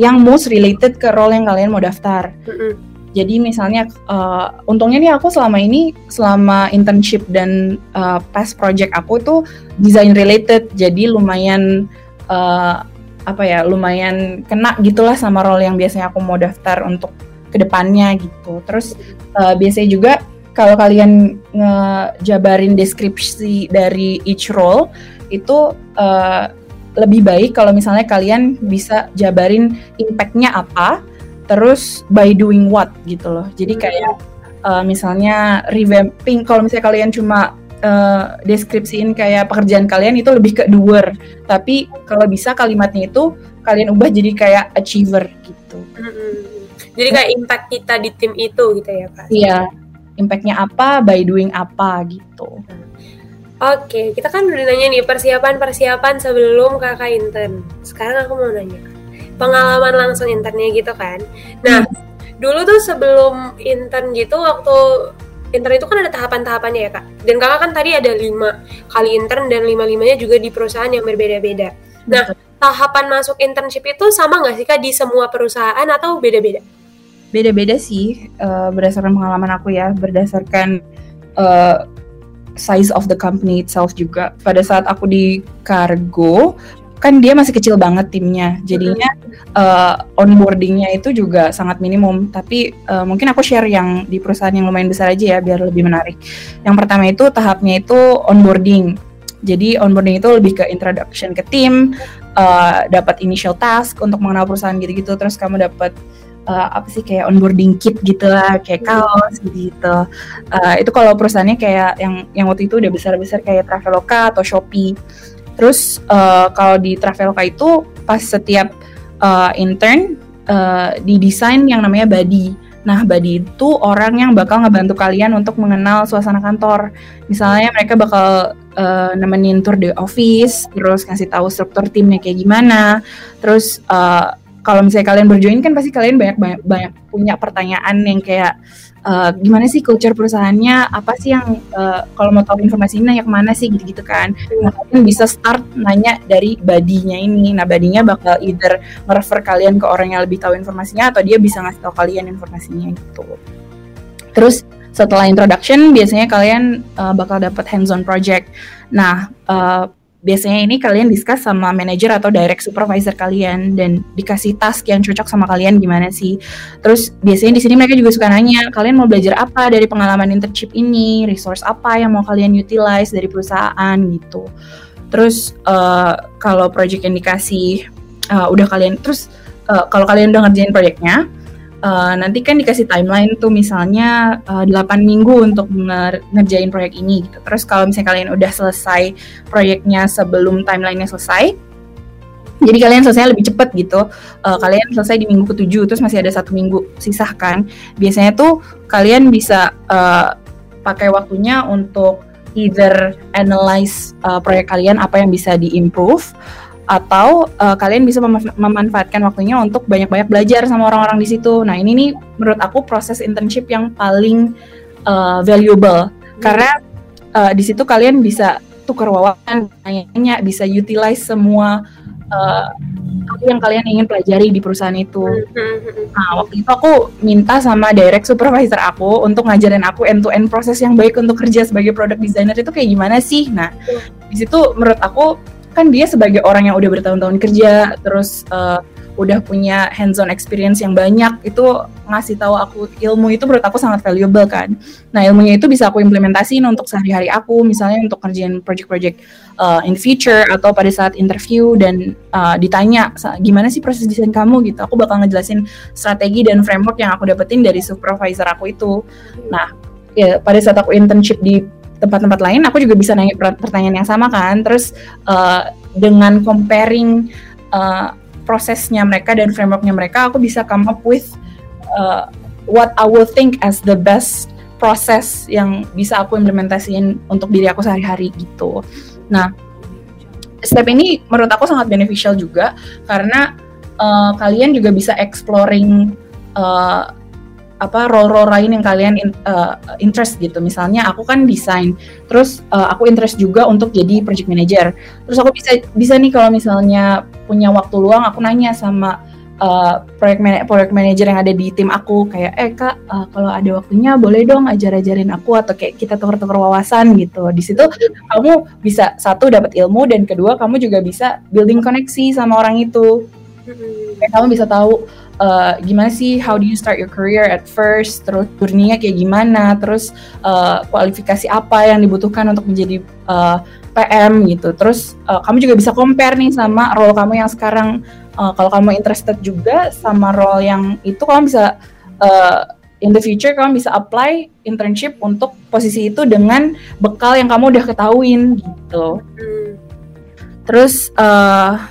yang 0.00 0.24
most 0.24 0.48
related 0.48 0.96
ke 0.96 1.08
role 1.12 1.36
yang 1.36 1.44
kalian 1.44 1.72
mau 1.72 1.82
daftar. 1.82 2.32
Mm-hmm. 2.48 2.72
Jadi 3.12 3.34
misalnya, 3.44 3.84
uh, 4.08 4.64
untungnya 4.64 4.96
nih 4.96 5.12
aku 5.12 5.28
selama 5.28 5.60
ini 5.60 5.92
selama 6.08 6.72
internship 6.72 7.20
dan 7.28 7.76
uh, 7.92 8.16
past 8.32 8.56
project 8.56 8.88
aku 8.96 9.20
tuh 9.20 9.44
design 9.76 10.16
related, 10.16 10.72
jadi 10.72 11.12
lumayan 11.12 11.92
uh, 12.32 12.80
apa 13.28 13.42
ya, 13.44 13.68
lumayan 13.68 14.40
kena 14.48 14.80
gitulah 14.80 15.12
sama 15.12 15.44
role 15.44 15.60
yang 15.60 15.76
biasanya 15.76 16.08
aku 16.08 16.24
mau 16.24 16.40
daftar 16.40 16.88
untuk 16.88 17.12
ke 17.52 17.60
depannya 17.60 18.16
gitu. 18.16 18.64
Terus 18.64 18.96
uh, 19.36 19.52
biasanya 19.60 19.88
juga 19.92 20.12
kalau 20.56 20.76
kalian 20.76 21.36
ngejabarin 21.52 22.72
deskripsi 22.76 23.68
dari 23.68 24.24
each 24.24 24.48
role 24.48 24.88
itu 25.28 25.76
uh, 26.00 26.48
lebih 26.92 27.24
baik 27.24 27.56
kalau 27.56 27.72
misalnya 27.72 28.04
kalian 28.04 28.60
bisa 28.60 29.08
jabarin 29.16 29.76
impactnya 29.96 30.52
apa, 30.52 31.00
terus 31.48 32.04
by 32.12 32.36
doing 32.36 32.68
what 32.68 32.92
gitu 33.08 33.32
loh. 33.32 33.48
Jadi 33.56 33.74
hmm. 33.76 33.82
kayak 33.82 34.14
uh, 34.64 34.84
misalnya 34.84 35.64
revamping, 35.72 36.44
kalau 36.44 36.64
misalnya 36.68 36.84
kalian 36.84 37.10
cuma 37.10 37.56
uh, 37.80 38.36
deskripsiin 38.44 39.16
kayak 39.16 39.48
pekerjaan 39.48 39.88
kalian 39.88 40.20
itu 40.20 40.30
lebih 40.32 40.52
ke 40.62 40.64
doer, 40.68 41.16
tapi 41.48 41.88
kalau 42.04 42.28
bisa 42.28 42.52
kalimatnya 42.52 43.08
itu 43.08 43.32
kalian 43.62 43.94
ubah 43.94 44.10
jadi 44.10 44.30
kayak 44.34 44.64
achiever 44.76 45.30
gitu. 45.44 45.80
Mm-mm. 45.96 46.66
Jadi 46.92 47.08
kayak 47.08 47.30
impact 47.32 47.64
kita 47.72 47.94
di 48.04 48.10
tim 48.20 48.32
itu 48.36 48.64
gitu 48.76 48.90
ya 48.90 49.08
kak? 49.08 49.26
Iya, 49.32 49.58
impactnya 50.20 50.60
apa 50.60 51.00
by 51.00 51.24
doing 51.24 51.48
apa 51.56 52.04
gitu. 52.04 52.60
Oke, 53.62 54.10
kita 54.10 54.26
kan 54.26 54.42
udah 54.42 54.66
nanya 54.66 54.90
nih 54.90 55.06
persiapan-persiapan 55.06 56.18
sebelum 56.18 56.82
kakak 56.82 57.14
intern. 57.14 57.62
Sekarang 57.86 58.26
aku 58.26 58.34
mau 58.34 58.50
nanya 58.50 58.82
pengalaman 59.38 59.94
langsung 59.94 60.26
internnya 60.26 60.74
gitu 60.74 60.90
kan. 60.98 61.22
Nah, 61.62 61.86
dulu 62.42 62.66
tuh 62.66 62.82
sebelum 62.82 63.54
intern 63.62 64.10
gitu 64.18 64.34
waktu 64.34 64.76
intern 65.54 65.78
itu 65.78 65.86
kan 65.86 66.02
ada 66.02 66.10
tahapan-tahapannya 66.10 66.80
ya 66.80 66.90
kak. 66.90 67.04
Dan 67.22 67.38
kakak 67.38 67.58
kan 67.62 67.70
tadi 67.70 67.94
ada 67.94 68.10
lima 68.18 68.66
kali 68.90 69.14
intern 69.14 69.46
dan 69.46 69.62
lima-limanya 69.62 70.18
juga 70.18 70.42
di 70.42 70.50
perusahaan 70.50 70.90
yang 70.90 71.06
berbeda-beda. 71.06 71.70
Nah, 72.10 72.34
tahapan 72.58 73.14
masuk 73.14 73.38
internship 73.38 73.86
itu 73.86 74.10
sama 74.10 74.42
nggak 74.42 74.58
sih 74.58 74.66
kak 74.66 74.82
di 74.82 74.90
semua 74.90 75.30
perusahaan 75.30 75.86
atau 75.86 76.18
beda-beda? 76.18 76.58
Beda-beda 77.30 77.78
sih 77.78 78.26
eh, 78.26 78.68
berdasarkan 78.74 79.14
pengalaman 79.14 79.54
aku 79.54 79.70
ya, 79.70 79.94
berdasarkan 79.94 80.82
eh, 81.38 81.76
size 82.56 82.92
of 82.92 83.08
the 83.08 83.16
company 83.16 83.60
itself 83.64 83.96
juga. 83.96 84.36
Pada 84.44 84.60
saat 84.60 84.84
aku 84.88 85.08
di 85.08 85.40
Cargo, 85.64 86.56
kan 87.02 87.18
dia 87.18 87.34
masih 87.34 87.50
kecil 87.50 87.74
banget 87.74 88.14
timnya, 88.14 88.62
jadinya 88.62 89.10
eh, 89.58 89.94
onboardingnya 90.14 90.94
itu 90.94 91.10
juga 91.10 91.50
sangat 91.50 91.82
minimum. 91.82 92.30
Tapi 92.30 92.70
eh, 92.70 93.04
mungkin 93.04 93.26
aku 93.34 93.42
share 93.42 93.66
yang 93.66 94.06
di 94.06 94.22
perusahaan 94.22 94.54
yang 94.54 94.70
lumayan 94.70 94.86
besar 94.86 95.10
aja 95.10 95.36
ya, 95.36 95.38
biar 95.42 95.66
lebih 95.66 95.82
menarik. 95.82 96.14
Yang 96.62 96.74
pertama 96.78 97.10
itu 97.10 97.26
tahapnya 97.34 97.82
itu 97.82 97.98
onboarding. 98.30 98.94
Jadi 99.42 99.74
onboarding 99.74 100.22
itu 100.22 100.28
lebih 100.30 100.62
ke 100.62 100.64
introduction 100.70 101.34
ke 101.34 101.42
tim, 101.50 101.98
eh, 102.38 102.78
dapat 102.86 103.18
initial 103.26 103.58
task 103.58 103.98
untuk 103.98 104.22
mengenal 104.22 104.46
perusahaan 104.46 104.78
gitu-gitu. 104.78 105.18
Terus 105.18 105.34
kamu 105.34 105.66
dapat 105.66 105.90
eh, 106.48 106.68
apa 106.74 106.88
sih 106.90 107.02
kayak 107.06 107.30
onboarding 107.30 107.78
kit 107.78 107.98
gitu 108.02 108.26
lah, 108.26 108.58
kayak 108.62 108.86
kaos 108.86 109.38
gitu. 109.42 109.96
Eh, 110.50 110.74
itu 110.82 110.90
kalau 110.90 111.14
perusahaannya 111.14 111.56
kayak 111.58 111.98
yang 112.02 112.26
yang 112.34 112.46
waktu 112.50 112.66
itu 112.66 112.78
udah 112.82 112.90
besar-besar 112.90 113.40
kayak 113.42 113.66
Traveloka 113.70 114.34
atau 114.34 114.42
Shopee. 114.42 114.98
Terus 115.54 116.02
eh, 116.08 116.46
kalau 116.54 116.76
di 116.80 116.98
Traveloka 116.98 117.42
itu 117.44 117.86
pas 118.04 118.22
setiap 118.22 118.72
eh, 119.22 119.50
intern 119.60 120.18
eh, 120.48 120.90
didesain 121.04 121.62
yang 121.68 121.84
namanya 121.84 122.08
buddy. 122.08 122.58
Nah, 122.82 123.06
buddy 123.06 123.38
itu 123.38 123.78
orang 123.78 124.18
yang 124.18 124.30
bakal 124.34 124.58
ngebantu 124.58 124.98
kalian 124.98 125.38
untuk 125.38 125.54
mengenal 125.54 126.02
suasana 126.02 126.42
kantor. 126.42 126.90
Misalnya 127.30 127.70
mereka 127.70 127.94
bakal 127.94 128.58
eh, 128.74 129.12
nemenin 129.14 129.62
tour 129.62 129.78
di 129.78 129.94
office, 129.94 130.66
terus 130.74 131.06
ngasih 131.06 131.30
tahu 131.30 131.46
struktur 131.46 131.86
timnya 131.86 132.18
kayak 132.18 132.42
gimana. 132.42 132.98
Terus 133.38 133.78
eh, 133.86 134.41
kalau 134.62 134.80
misalnya 134.86 135.06
kalian 135.10 135.26
berjoin 135.26 135.58
kan 135.58 135.74
pasti 135.74 135.90
kalian 135.90 136.16
banyak 136.16 136.38
banyak, 136.38 136.60
banyak 136.62 136.92
punya 137.10 137.34
pertanyaan 137.34 137.98
yang 138.06 138.22
kayak 138.22 138.62
eh, 139.02 139.30
gimana 139.42 139.66
sih 139.66 139.82
culture 139.82 140.14
perusahaannya? 140.14 140.94
Apa 140.94 141.18
sih 141.18 141.34
yang 141.34 141.58
eh, 141.58 142.00
kalau 142.14 142.30
mau 142.30 142.46
tahu 142.46 142.62
informasi 142.62 143.02
ini 143.02 143.10
nanya 143.10 143.24
ke 143.26 143.32
mana 143.34 143.52
sih 143.52 143.66
gitu-gitu 143.68 144.06
kan? 144.06 144.32
Nah, 144.62 144.70
kalian 144.70 145.02
bisa 145.02 145.26
start 145.26 145.66
nanya 145.74 146.22
dari 146.30 146.54
badinya 146.62 147.18
ini. 147.18 147.50
Nah, 147.52 147.66
badinya 147.66 148.06
bakal 148.06 148.38
either 148.38 148.78
nge-refer 149.10 149.38
kalian 149.42 149.82
ke 149.82 149.86
orang 149.86 150.14
yang 150.14 150.22
lebih 150.22 150.38
tahu 150.38 150.54
informasinya 150.54 151.10
atau 151.10 151.26
dia 151.26 151.42
bisa 151.42 151.58
ngasih 151.58 151.82
tahu 151.82 151.94
kalian 151.98 152.30
informasinya 152.30 152.94
gitu. 152.94 153.26
Terus 154.32 154.62
setelah 154.92 155.24
introduction 155.26 155.96
biasanya 155.96 156.28
kalian 156.28 156.84
uh, 157.00 157.16
bakal 157.16 157.40
dapat 157.40 157.64
hands-on 157.66 158.04
project. 158.04 158.46
Nah, 158.92 159.32
uh, 159.48 159.88
biasanya 160.22 160.62
ini 160.62 160.78
kalian 160.78 161.10
discuss 161.10 161.42
sama 161.42 161.74
manager 161.74 162.14
atau 162.14 162.30
direct 162.30 162.62
supervisor 162.62 163.12
kalian 163.12 163.74
dan 163.74 164.06
dikasih 164.14 164.54
task 164.54 164.86
yang 164.86 165.02
cocok 165.02 165.26
sama 165.26 165.50
kalian 165.50 165.82
gimana 165.82 166.08
sih. 166.14 166.38
Terus 166.78 167.10
biasanya 167.20 167.58
di 167.58 167.62
sini 167.66 167.74
mereka 167.74 167.98
juga 167.98 168.14
suka 168.14 168.30
nanya, 168.30 168.70
kalian 168.70 169.02
mau 169.02 169.10
belajar 169.10 169.34
apa 169.34 169.68
dari 169.68 169.90
pengalaman 169.90 170.30
internship 170.30 170.70
ini, 170.72 171.26
resource 171.26 171.66
apa 171.66 171.98
yang 171.98 172.14
mau 172.14 172.22
kalian 172.22 172.54
utilize 172.54 173.10
dari 173.10 173.26
perusahaan 173.26 173.98
gitu. 173.98 174.46
Terus 175.10 175.58
uh, 175.66 176.16
kalau 176.38 176.70
project 176.70 177.02
yang 177.02 177.18
dikasih 177.18 177.90
uh, 178.30 178.46
udah 178.48 178.64
kalian 178.70 178.96
terus 179.02 179.26
uh, 179.66 179.90
kalau 179.90 180.06
kalian 180.06 180.30
udah 180.30 180.48
ngerjain 180.48 180.72
projectnya 180.72 181.26
uh, 181.82 182.14
nanti 182.16 182.40
kan 182.40 182.56
dikasih 182.56 182.86
timeline 182.86 183.34
tuh 183.36 183.50
misalnya 183.50 184.40
uh, 184.46 184.64
8 184.64 185.02
minggu 185.02 185.52
untuk 185.52 185.66
nger- 185.68 186.22
ngerjain 186.32 186.70
proyek 186.70 186.96
ini 186.96 187.26
gitu. 187.26 187.38
Terus 187.42 187.62
kalau 187.66 187.90
misalnya 187.90 188.08
kalian 188.14 188.28
udah 188.32 188.50
selesai 188.50 189.02
proyeknya 189.50 190.06
sebelum 190.06 190.62
timelinenya 190.62 191.10
selesai, 191.10 191.52
jadi 192.62 192.78
kalian 192.78 193.02
selesai 193.02 193.34
lebih 193.34 193.44
cepet 193.50 193.68
gitu. 193.74 194.06
Uh, 194.46 194.58
kalian 194.62 194.86
selesai 194.94 195.18
di 195.18 195.26
minggu 195.26 195.50
ketujuh, 195.50 195.90
terus 195.90 195.98
masih 195.98 196.22
ada 196.22 196.30
satu 196.30 196.54
minggu 196.54 196.86
sisa 197.02 197.26
kan. 197.34 197.66
Biasanya 197.98 198.38
tuh 198.38 198.62
kalian 198.86 199.34
bisa 199.34 199.74
uh, 199.90 200.38
pakai 200.86 201.10
waktunya 201.10 201.66
untuk 201.66 202.22
either 202.54 203.16
analyze 203.32 204.12
uh, 204.22 204.38
proyek 204.38 204.68
kalian 204.68 205.00
apa 205.00 205.24
yang 205.24 205.32
bisa 205.32 205.56
diimprove 205.56 206.36
atau 206.92 207.48
uh, 207.56 207.72
kalian 207.72 208.04
bisa 208.04 208.20
mem- 208.20 208.52
memanfaatkan 208.52 209.24
waktunya 209.24 209.56
untuk 209.56 209.88
banyak-banyak 209.88 210.28
belajar 210.28 210.68
sama 210.68 210.92
orang-orang 210.92 211.16
di 211.24 211.28
situ. 211.32 211.64
Nah 211.64 211.80
ini 211.80 211.96
nih 211.96 212.10
menurut 212.36 212.60
aku 212.60 212.84
proses 212.84 213.24
internship 213.24 213.64
yang 213.72 213.96
paling 213.96 214.52
uh, 215.08 215.40
valuable 215.40 216.12
karena 216.44 216.68
uh, 217.32 217.52
di 217.56 217.64
situ 217.64 217.80
kalian 217.88 218.20
bisa 218.20 218.60
tukar 218.84 219.08
wawasan, 219.08 219.72
tanya 219.80 220.36
bisa 220.44 220.68
utilize 220.68 221.24
semua 221.24 221.80
uh, 222.28 222.68
yang 223.46 223.62
kalian 223.62 223.86
ingin 223.86 224.06
pelajari 224.10 224.50
di 224.50 224.60
perusahaan 224.60 224.94
itu. 224.94 225.22
Nah, 226.12 226.42
waktu 226.42 226.60
itu 226.60 226.68
aku 226.68 227.14
minta 227.22 227.62
sama 227.62 227.94
direct 227.94 228.26
supervisor 228.26 228.76
aku 228.78 229.22
untuk 229.24 229.48
ngajarin 229.48 229.86
aku 229.86 230.04
end-to-end 230.04 230.50
proses 230.50 230.82
yang 230.82 230.98
baik 230.98 231.16
untuk 231.16 231.40
kerja 231.40 231.64
sebagai 231.64 231.94
product 231.94 232.20
designer 232.20 232.58
itu 232.58 232.68
kayak 232.68 232.88
gimana 232.90 233.16
sih. 233.22 233.48
Nah, 233.48 233.70
di 234.28 234.36
situ 234.36 234.58
menurut 234.74 234.98
aku 234.98 235.38
kan 235.72 235.88
dia 235.88 236.06
sebagai 236.06 236.44
orang 236.44 236.68
yang 236.68 236.76
udah 236.76 236.90
bertahun-tahun 236.92 237.36
kerja, 237.40 237.96
terus 238.04 238.44
uh, 238.52 238.84
udah 239.12 239.44
punya 239.44 239.92
hands-on 239.92 240.32
experience 240.32 240.80
yang 240.80 240.96
banyak, 240.96 241.36
itu 241.44 241.60
ngasih 242.08 242.36
tahu 242.40 242.56
aku 242.56 242.80
ilmu 242.96 243.28
itu 243.36 243.44
menurut 243.44 243.60
aku 243.60 243.76
sangat 243.76 244.00
valuable 244.00 244.48
kan. 244.48 244.72
Nah, 245.12 245.20
ilmunya 245.28 245.60
itu 245.60 245.68
bisa 245.68 245.92
aku 245.92 246.00
implementasiin 246.00 246.64
untuk 246.64 246.88
sehari-hari 246.88 247.28
aku, 247.28 247.60
misalnya 247.60 248.00
untuk 248.00 248.24
kerjaan 248.24 248.64
project-project 248.64 249.20
uh, 249.60 249.84
in 249.84 250.00
future 250.00 250.48
atau 250.48 250.72
pada 250.72 250.88
saat 250.88 251.12
interview 251.12 251.76
dan 251.76 252.16
uh, 252.32 252.56
ditanya 252.56 253.12
"Sa- 253.20 253.36
gimana 253.36 253.68
sih 253.68 253.84
proses 253.84 254.08
desain 254.08 254.32
kamu 254.32 254.72
gitu. 254.72 254.80
Aku 254.80 254.96
bakal 254.96 255.20
ngejelasin 255.20 255.68
strategi 255.92 256.48
dan 256.48 256.64
framework 256.64 256.96
yang 256.96 257.12
aku 257.12 257.28
dapetin 257.28 257.60
dari 257.60 257.84
supervisor 257.84 258.48
aku 258.48 258.72
itu. 258.72 259.04
Nah, 259.52 259.76
ya 260.16 260.40
pada 260.40 260.56
saat 260.56 260.80
aku 260.80 260.96
internship 260.96 261.36
di 261.44 261.60
tempat-tempat 262.02 262.42
lain, 262.42 262.66
aku 262.66 262.82
juga 262.82 262.98
bisa 262.98 263.14
nanya 263.14 263.38
per- 263.38 263.54
pertanyaan 263.54 264.02
yang 264.02 264.08
sama 264.08 264.26
kan. 264.26 264.66
Terus 264.66 264.90
uh, 265.30 265.70
dengan 265.94 266.42
comparing 266.42 267.30
uh, 267.70 268.18
prosesnya 268.42 269.06
mereka 269.06 269.38
dan 269.38 269.54
frameworknya 269.54 269.94
mereka, 269.94 270.26
aku 270.26 270.42
bisa 270.42 270.66
come 270.66 270.90
up 270.90 270.98
with 271.06 271.38
uh, 271.94 272.26
what 272.66 272.90
I 272.98 273.06
will 273.06 273.28
think 273.28 273.62
as 273.62 273.78
the 273.78 273.94
best 273.94 274.50
proses 274.82 275.46
yang 275.46 275.86
bisa 275.94 276.26
aku 276.26 276.34
implementasiin 276.34 277.22
untuk 277.30 277.54
diri 277.54 277.70
aku 277.70 277.86
sehari-hari 277.86 278.34
gitu. 278.34 278.82
Nah, 279.30 279.54
step 280.58 280.90
ini 280.90 281.22
menurut 281.30 281.54
aku 281.54 281.70
sangat 281.70 281.86
beneficial 281.86 282.34
juga 282.34 282.74
karena 283.06 283.54
uh, 284.02 284.34
kalian 284.34 284.74
juga 284.74 284.90
bisa 284.90 285.14
exploring 285.22 286.18
uh, 286.58 287.14
apa 287.82 288.06
role-role 288.06 288.46
lain 288.46 288.78
yang 288.78 288.84
kalian 288.86 289.14
in- 289.18 289.34
uh, 289.42 289.74
interest 289.98 290.38
gitu. 290.38 290.62
Misalnya 290.62 291.10
aku 291.10 291.26
kan 291.26 291.42
desain, 291.50 291.98
terus 292.30 292.62
uh, 292.70 292.86
aku 292.94 293.10
interest 293.10 293.42
juga 293.42 293.66
untuk 293.66 293.90
jadi 293.90 294.22
project 294.22 294.46
manager. 294.46 294.94
Terus 295.26 295.38
aku 295.42 295.50
bisa 295.50 295.82
bisa 295.98 296.14
nih 296.14 296.30
kalau 296.30 296.54
misalnya 296.54 297.26
punya 297.50 297.74
waktu 297.74 297.98
luang, 297.98 298.22
aku 298.22 298.38
nanya 298.38 298.70
sama 298.70 299.18
uh, 299.58 300.06
project, 300.22 300.40
mana- 300.40 300.62
project 300.62 300.94
manager 300.94 301.26
yang 301.26 301.42
ada 301.42 301.50
di 301.50 301.74
tim 301.74 301.90
aku 301.90 302.30
kayak, 302.30 302.52
eh 302.54 302.70
kak, 302.70 302.94
uh, 303.10 303.26
kalau 303.34 303.50
ada 303.50 303.82
waktunya 303.82 304.14
boleh 304.14 304.46
dong 304.46 304.70
ajar-ajarin 304.70 305.34
aku 305.34 305.58
atau 305.58 305.74
kayak 305.74 305.98
kita 305.98 306.14
tukar-tukar 306.14 306.54
wawasan 306.54 307.18
gitu. 307.18 307.50
Di 307.50 307.62
situ 307.66 307.82
kamu 308.30 308.78
bisa 308.78 309.18
satu 309.18 309.50
dapat 309.50 309.74
ilmu 309.74 310.06
dan 310.06 310.22
kedua 310.22 310.54
kamu 310.54 310.78
juga 310.78 311.02
bisa 311.02 311.42
building 311.50 311.82
koneksi 311.82 312.38
sama 312.38 312.62
orang 312.62 312.78
itu. 312.78 313.26
Kayak 314.18 314.30
kamu 314.34 314.46
bisa 314.50 314.66
tahu 314.66 315.06
uh, 315.38 315.78
gimana 315.82 316.10
sih 316.10 316.42
how 316.42 316.58
do 316.58 316.66
you 316.66 316.74
start 316.74 316.98
your 316.98 317.10
career 317.10 317.46
at 317.46 317.64
first, 317.66 318.26
terus 318.26 318.50
journey-nya 318.58 318.98
kayak 318.98 319.16
gimana, 319.18 319.78
terus 319.78 320.10
uh, 320.42 320.82
kualifikasi 320.90 321.46
apa 321.46 321.94
yang 321.94 322.02
dibutuhkan 322.02 322.46
untuk 322.50 322.66
menjadi 322.66 322.98
uh, 323.30 323.62
PM 323.92 324.48
gitu. 324.50 324.74
Terus 324.74 325.14
uh, 325.30 325.40
kamu 325.44 325.62
juga 325.62 325.74
bisa 325.78 325.90
compare 325.94 326.34
nih 326.34 326.50
sama 326.50 326.96
role 326.98 327.14
kamu 327.14 327.32
yang 327.38 327.50
sekarang. 327.50 328.02
Uh, 328.32 328.48
kalau 328.56 328.72
kamu 328.72 328.96
interested 328.96 329.36
juga 329.44 329.92
sama 329.92 330.32
role 330.32 330.64
yang 330.64 330.96
itu, 331.04 331.20
kamu 331.20 331.52
bisa 331.52 331.76
uh, 332.24 332.64
in 333.02 333.10
the 333.10 333.20
future 333.20 333.52
kamu 333.52 333.76
bisa 333.76 333.90
apply 333.92 334.48
internship 334.64 335.18
untuk 335.20 335.52
posisi 335.68 336.08
itu 336.08 336.22
dengan 336.24 336.72
bekal 337.02 337.36
yang 337.36 337.50
kamu 337.50 337.74
udah 337.76 337.84
ketahuin 337.84 338.62
gitu. 338.62 339.20
Hmm. 339.20 339.70
Terus 340.62 341.10
uh, 341.18 341.82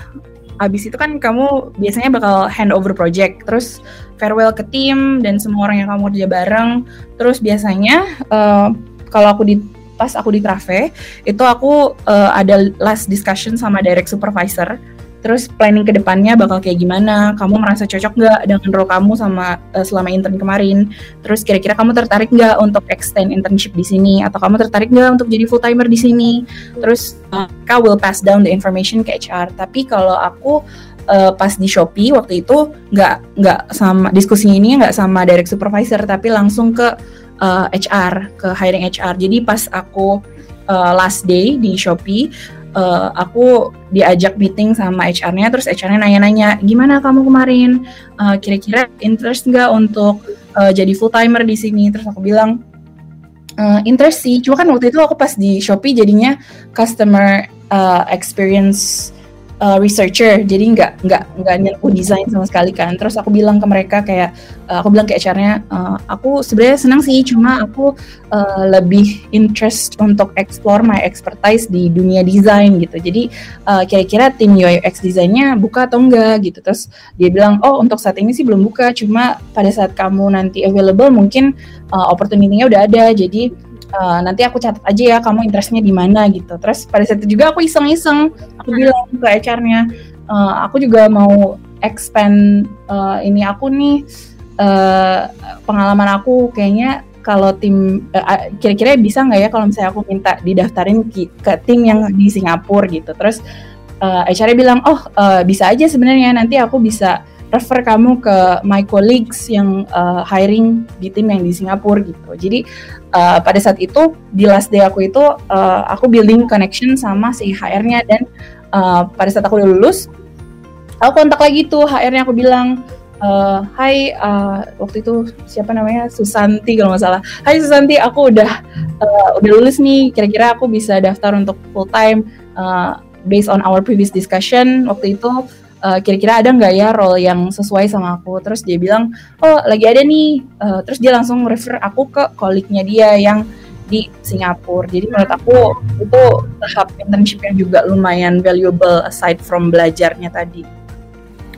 abis 0.61 0.93
itu 0.93 0.95
kan 0.95 1.17
kamu 1.17 1.73
biasanya 1.81 2.13
bakal 2.13 2.45
handover 2.45 2.93
project, 2.93 3.41
terus 3.49 3.81
farewell 4.21 4.53
ke 4.53 4.61
tim 4.69 5.17
dan 5.25 5.41
semua 5.41 5.65
orang 5.65 5.81
yang 5.81 5.89
kamu 5.89 6.13
kerja 6.13 6.27
bareng. 6.29 6.69
Terus 7.17 7.41
biasanya 7.41 8.05
uh, 8.29 8.69
kalau 9.09 9.33
aku 9.33 9.43
di 9.49 9.55
pas 9.97 10.17
aku 10.17 10.33
di 10.33 10.41
cafe 10.41 10.89
itu 11.29 11.45
aku 11.45 11.93
uh, 12.09 12.31
ada 12.33 12.73
last 12.81 13.05
discussion 13.05 13.53
sama 13.53 13.85
direct 13.85 14.09
supervisor 14.09 14.81
terus 15.21 15.47
planning 15.47 15.85
ke 15.85 15.93
depannya 15.93 16.33
bakal 16.33 16.59
kayak 16.59 16.81
gimana? 16.81 17.37
Kamu 17.37 17.61
merasa 17.61 17.85
cocok 17.85 18.13
nggak 18.17 18.39
dengan 18.49 18.69
role 18.73 18.89
kamu 18.89 19.13
sama 19.17 19.61
uh, 19.77 19.85
selama 19.85 20.09
intern 20.09 20.35
kemarin? 20.41 20.89
Terus 21.21 21.45
kira-kira 21.45 21.77
kamu 21.77 21.93
tertarik 21.93 22.29
nggak 22.33 22.57
untuk 22.59 22.83
extend 22.89 23.31
internship 23.31 23.73
di 23.77 23.85
sini? 23.85 24.25
Atau 24.25 24.41
kamu 24.41 24.57
tertarik 24.67 24.89
nggak 24.89 25.21
untuk 25.21 25.27
jadi 25.29 25.45
full 25.45 25.61
timer 25.61 25.87
di 25.87 25.97
sini? 25.97 26.31
Terus 26.77 27.21
uh, 27.31 27.47
kau 27.65 27.79
will 27.81 27.97
pass 27.97 28.19
down 28.19 28.43
the 28.43 28.51
information 28.51 29.01
ke 29.01 29.15
HR 29.15 29.53
tapi 29.55 29.87
kalau 29.87 30.17
aku 30.19 30.61
uh, 31.07 31.31
pas 31.33 31.55
di 31.55 31.67
Shopee 31.67 32.13
waktu 32.13 32.43
itu 32.43 32.69
nggak 32.93 33.39
nggak 33.39 33.61
sama 33.73 34.11
diskusi 34.13 34.51
ini 34.51 34.77
nggak 34.77 34.93
sama 34.93 35.23
direct 35.23 35.49
supervisor 35.49 36.03
tapi 36.03 36.29
langsung 36.29 36.75
ke 36.75 36.87
uh, 37.41 37.65
HR 37.71 38.35
ke 38.37 38.47
hiring 38.53 38.85
HR 38.87 39.15
jadi 39.17 39.37
pas 39.41 39.65
aku 39.71 40.21
uh, 40.67 40.91
last 40.93 41.25
day 41.25 41.57
di 41.57 41.73
Shopee 41.79 42.29
uh, 42.75 43.11
aku 43.15 43.71
diajak 43.91 44.35
meeting 44.39 44.75
sama 44.75 45.11
HR-nya, 45.11 45.51
terus 45.51 45.67
HR-nya 45.67 46.07
nanya-nanya, 46.07 46.59
gimana 46.63 47.03
kamu 47.03 47.27
kemarin, 47.27 47.71
uh, 48.19 48.35
kira-kira 48.39 48.87
interest 49.03 49.47
nggak 49.47 49.69
untuk 49.71 50.23
uh, 50.55 50.71
jadi 50.71 50.91
full 50.95 51.11
timer 51.11 51.43
di 51.43 51.55
sini? 51.55 51.91
Terus 51.91 52.07
aku 52.07 52.23
bilang, 52.23 52.63
uh, 53.59 53.79
interest 53.83 54.23
sih, 54.23 54.39
cuma 54.39 54.59
kan 54.59 54.67
waktu 54.71 54.91
itu 54.91 54.99
aku 54.99 55.15
pas 55.15 55.35
di 55.35 55.59
Shopee 55.59 55.95
jadinya 55.95 56.39
customer 56.71 57.47
uh, 57.71 58.03
experience 58.11 59.11
uh, 59.61 59.77
researcher 59.77 60.41
jadi 60.41 60.65
nggak 60.73 60.91
nggak 61.05 61.23
nggak 61.37 61.55
nyentuh 61.61 61.91
desain 61.93 62.25
sama 62.27 62.43
sekali 62.49 62.73
kan. 62.73 62.97
Terus 62.97 63.15
aku 63.15 63.29
bilang 63.29 63.61
ke 63.61 63.65
mereka 63.69 63.97
kayak 64.01 64.33
uh, 64.67 64.81
aku 64.81 64.89
bilang 64.89 65.05
ke 65.05 65.15
HR-nya 65.15 65.61
uh, 65.69 66.01
aku 66.09 66.41
sebenarnya 66.41 66.77
senang 66.81 67.01
sih 67.05 67.21
cuma 67.21 67.61
aku 67.61 67.93
uh, 68.33 68.63
lebih 68.67 69.21
interest 69.31 70.01
untuk 70.01 70.33
explore 70.35 70.81
my 70.81 70.97
expertise 71.05 71.69
di 71.69 71.87
dunia 71.87 72.25
desain 72.25 72.81
gitu. 72.81 72.97
Jadi 72.97 73.29
uh, 73.69 73.85
kira-kira 73.85 74.33
tim 74.33 74.57
UX 74.57 74.99
desainnya 75.05 75.53
buka 75.55 75.85
atau 75.85 76.01
enggak 76.01 76.41
gitu. 76.49 76.59
Terus 76.59 76.89
dia 77.15 77.29
bilang 77.29 77.61
oh 77.61 77.77
untuk 77.79 78.01
saat 78.01 78.17
ini 78.17 78.33
sih 78.33 78.41
belum 78.43 78.65
buka 78.65 78.91
cuma 78.97 79.37
pada 79.53 79.69
saat 79.69 79.93
kamu 79.93 80.33
nanti 80.33 80.65
available 80.65 81.13
mungkin 81.13 81.53
uh, 81.93 82.09
opportunity-nya 82.09 82.65
udah 82.67 82.81
ada. 82.89 83.13
Jadi 83.13 83.70
uh, 83.95 84.19
nanti 84.23 84.41
aku 84.43 84.57
catat 84.57 84.83
aja 84.83 85.03
ya 85.03 85.17
kamu 85.19 85.47
interestnya 85.47 85.81
di 85.83 85.93
mana 85.93 86.27
gitu. 86.31 86.55
Terus 86.57 86.87
pada 86.87 87.03
saat 87.03 87.23
itu 87.23 87.37
juga 87.37 87.51
aku 87.51 87.63
iseng-iseng. 87.63 88.31
Aku 88.63 88.69
hmm. 88.71 88.77
bilang 88.77 89.03
ke 89.11 89.27
HR-nya 89.27 89.79
uh, 90.31 90.53
aku 90.67 90.79
juga 90.79 91.07
mau 91.11 91.59
expand 91.81 92.65
uh, 92.87 93.19
ini 93.19 93.41
aku 93.41 93.67
nih 93.67 94.05
uh, 94.61 95.27
pengalaman 95.65 96.21
aku 96.21 96.53
kayaknya 96.53 97.03
kalau 97.21 97.53
tim 97.53 98.07
uh, 98.13 98.49
kira-kira 98.57 98.97
bisa 98.97 99.21
nggak 99.21 99.39
ya 99.45 99.49
kalau 99.53 99.69
misalnya 99.69 99.89
aku 99.93 100.01
minta 100.09 100.41
didaftarin 100.41 101.05
ke, 101.05 101.29
ke 101.41 101.53
tim 101.65 101.85
yang 101.85 102.09
di 102.13 102.27
Singapura 102.31 102.89
gitu. 102.89 103.13
Terus 103.13 103.43
uh, 104.01 104.25
HR-nya 104.25 104.57
bilang 104.57 104.79
oh 104.87 104.99
uh, 105.17 105.41
bisa 105.45 105.69
aja 105.69 105.85
sebenarnya 105.85 106.33
nanti 106.33 106.57
aku 106.57 106.81
bisa 106.81 107.21
refer 107.51 107.83
kamu 107.83 108.23
ke 108.23 108.37
my 108.63 108.81
colleagues 108.87 109.51
yang 109.51 109.83
uh, 109.91 110.23
hiring 110.23 110.87
di 111.03 111.11
tim 111.11 111.27
yang 111.27 111.43
di 111.43 111.51
Singapura 111.51 111.99
gitu. 112.01 112.31
Jadi 112.33 112.63
uh, 113.11 113.43
pada 113.43 113.59
saat 113.59 113.77
itu 113.77 114.15
di 114.31 114.47
last 114.47 114.71
day 114.71 114.81
aku 114.81 115.05
itu 115.05 115.21
uh, 115.51 115.81
aku 115.91 116.07
building 116.07 116.47
connection 116.47 116.95
sama 116.95 117.35
si 117.35 117.51
HR-nya 117.51 118.07
dan 118.07 118.23
uh, 118.71 119.03
pada 119.05 119.29
saat 119.29 119.43
aku 119.45 119.59
udah 119.59 119.67
lulus 119.67 120.07
aku 121.01 121.25
kontak 121.25 121.41
lagi 121.41 121.65
tuh 121.67 121.83
HR-nya 121.83 122.23
aku 122.23 122.33
bilang 122.37 122.85
uh, 123.19 123.65
uh, 123.65 124.57
waktu 124.77 124.97
itu 125.01 125.27
siapa 125.49 125.73
namanya? 125.73 126.07
Susanti 126.07 126.77
kalau 126.77 126.93
nggak 126.93 127.03
salah. 127.03 127.21
Hai 127.43 127.57
Susanti 127.59 127.97
aku 127.97 128.29
udah 128.31 128.51
uh, 129.01 129.29
udah 129.41 129.49
lulus 129.49 129.81
nih. 129.81 130.13
Kira-kira 130.13 130.55
aku 130.55 130.69
bisa 130.69 131.01
daftar 131.01 131.35
untuk 131.35 131.57
full 131.73 131.89
time 131.89 132.23
uh, 132.55 133.01
based 133.25 133.49
on 133.49 133.61
our 133.65 133.81
previous 133.81 134.13
discussion 134.13 134.89
waktu 134.89 135.17
itu 135.17 135.29
uh, 135.81 135.99
kira-kira 135.99 136.39
ada 136.39 136.49
nggak 136.53 136.73
ya 136.77 136.89
role 136.93 137.19
yang 137.19 137.49
sesuai 137.49 137.89
sama 137.89 138.21
aku? 138.21 138.39
Terus 138.39 138.61
dia 138.61 138.77
bilang 138.77 139.11
oh 139.41 139.57
lagi 139.65 139.85
ada 139.89 140.01
nih. 140.05 140.45
Uh, 140.61 140.79
terus 140.85 141.01
dia 141.01 141.11
langsung 141.11 141.43
refer 141.49 141.81
aku 141.81 142.07
ke 142.07 142.23
koliknya 142.37 142.85
dia 142.85 143.17
yang 143.17 143.43
di 143.91 144.07
Singapura. 144.23 144.87
Jadi 144.87 145.05
menurut 145.11 145.31
aku 145.35 145.75
itu 145.99 146.23
tahap 146.63 146.95
internship 146.95 147.43
yang 147.43 147.55
juga 147.59 147.83
lumayan 147.83 148.39
valuable 148.39 149.03
aside 149.03 149.43
from 149.43 149.67
belajarnya 149.67 150.31
tadi. 150.31 150.63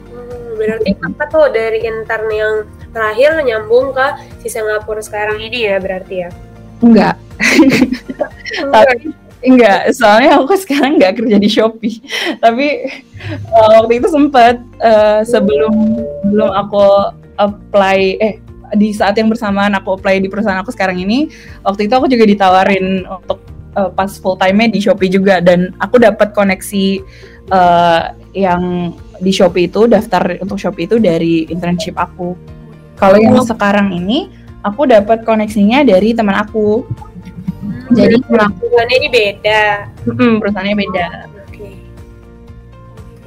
Hmm, 0.10 0.58
berarti 0.58 0.98
apa 0.98 1.24
tuh 1.30 1.46
dari 1.54 1.86
intern 1.86 2.28
yang 2.34 2.54
terakhir 2.90 3.38
nyambung 3.46 3.94
ke 3.94 4.08
si 4.42 4.50
Singapura 4.50 5.06
sekarang 5.06 5.38
ini 5.38 5.70
ya 5.70 5.78
berarti 5.78 6.16
ya? 6.26 6.30
Enggak. 6.82 7.16
Tapi 8.74 9.14
Enggak, 9.44 9.92
soalnya 9.92 10.40
aku 10.40 10.56
sekarang 10.56 10.96
nggak 10.96 11.20
kerja 11.20 11.38
di 11.38 11.50
Shopee. 11.52 12.00
Tapi 12.40 12.68
uh, 13.52 13.84
waktu 13.84 14.00
itu 14.00 14.08
sempat 14.08 14.64
uh, 14.80 15.20
sebelum 15.28 16.00
belum 16.32 16.52
aku 16.52 17.12
apply 17.36 18.00
eh 18.24 18.36
di 18.74 18.90
saat 18.96 19.14
yang 19.20 19.30
bersamaan 19.30 19.76
aku 19.78 20.00
apply 20.00 20.18
di 20.18 20.32
perusahaan 20.32 20.64
aku 20.64 20.72
sekarang 20.74 20.98
ini, 20.98 21.30
waktu 21.62 21.86
itu 21.86 21.94
aku 21.94 22.08
juga 22.10 22.26
ditawarin 22.26 23.06
untuk 23.06 23.44
uh, 23.76 23.92
pas 23.92 24.10
full 24.18 24.40
time 24.40 24.72
di 24.72 24.80
Shopee 24.82 25.12
juga 25.12 25.44
dan 25.44 25.76
aku 25.78 26.02
dapat 26.02 26.32
koneksi 26.34 27.04
uh, 27.54 28.16
yang 28.34 28.96
di 29.22 29.30
Shopee 29.30 29.70
itu 29.70 29.86
daftar 29.86 30.40
untuk 30.42 30.58
Shopee 30.58 30.90
itu 30.90 30.98
dari 30.98 31.46
internship 31.52 32.00
aku. 32.00 32.34
Kalau 32.98 33.20
yang 33.20 33.38
oh. 33.38 33.46
sekarang 33.46 33.94
ini 33.94 34.32
aku 34.64 34.88
dapat 34.88 35.28
koneksinya 35.28 35.84
dari 35.84 36.16
teman 36.16 36.40
aku 36.40 36.88
jadi 37.91 38.15
perusahaannya 38.24 38.96
ini 39.04 39.10
beda. 39.12 39.63
Hmm, 40.08 40.34
perusahaannya 40.39 40.76
beda. 40.80 41.08
Oke. 41.28 41.52
Okay. 41.52 41.74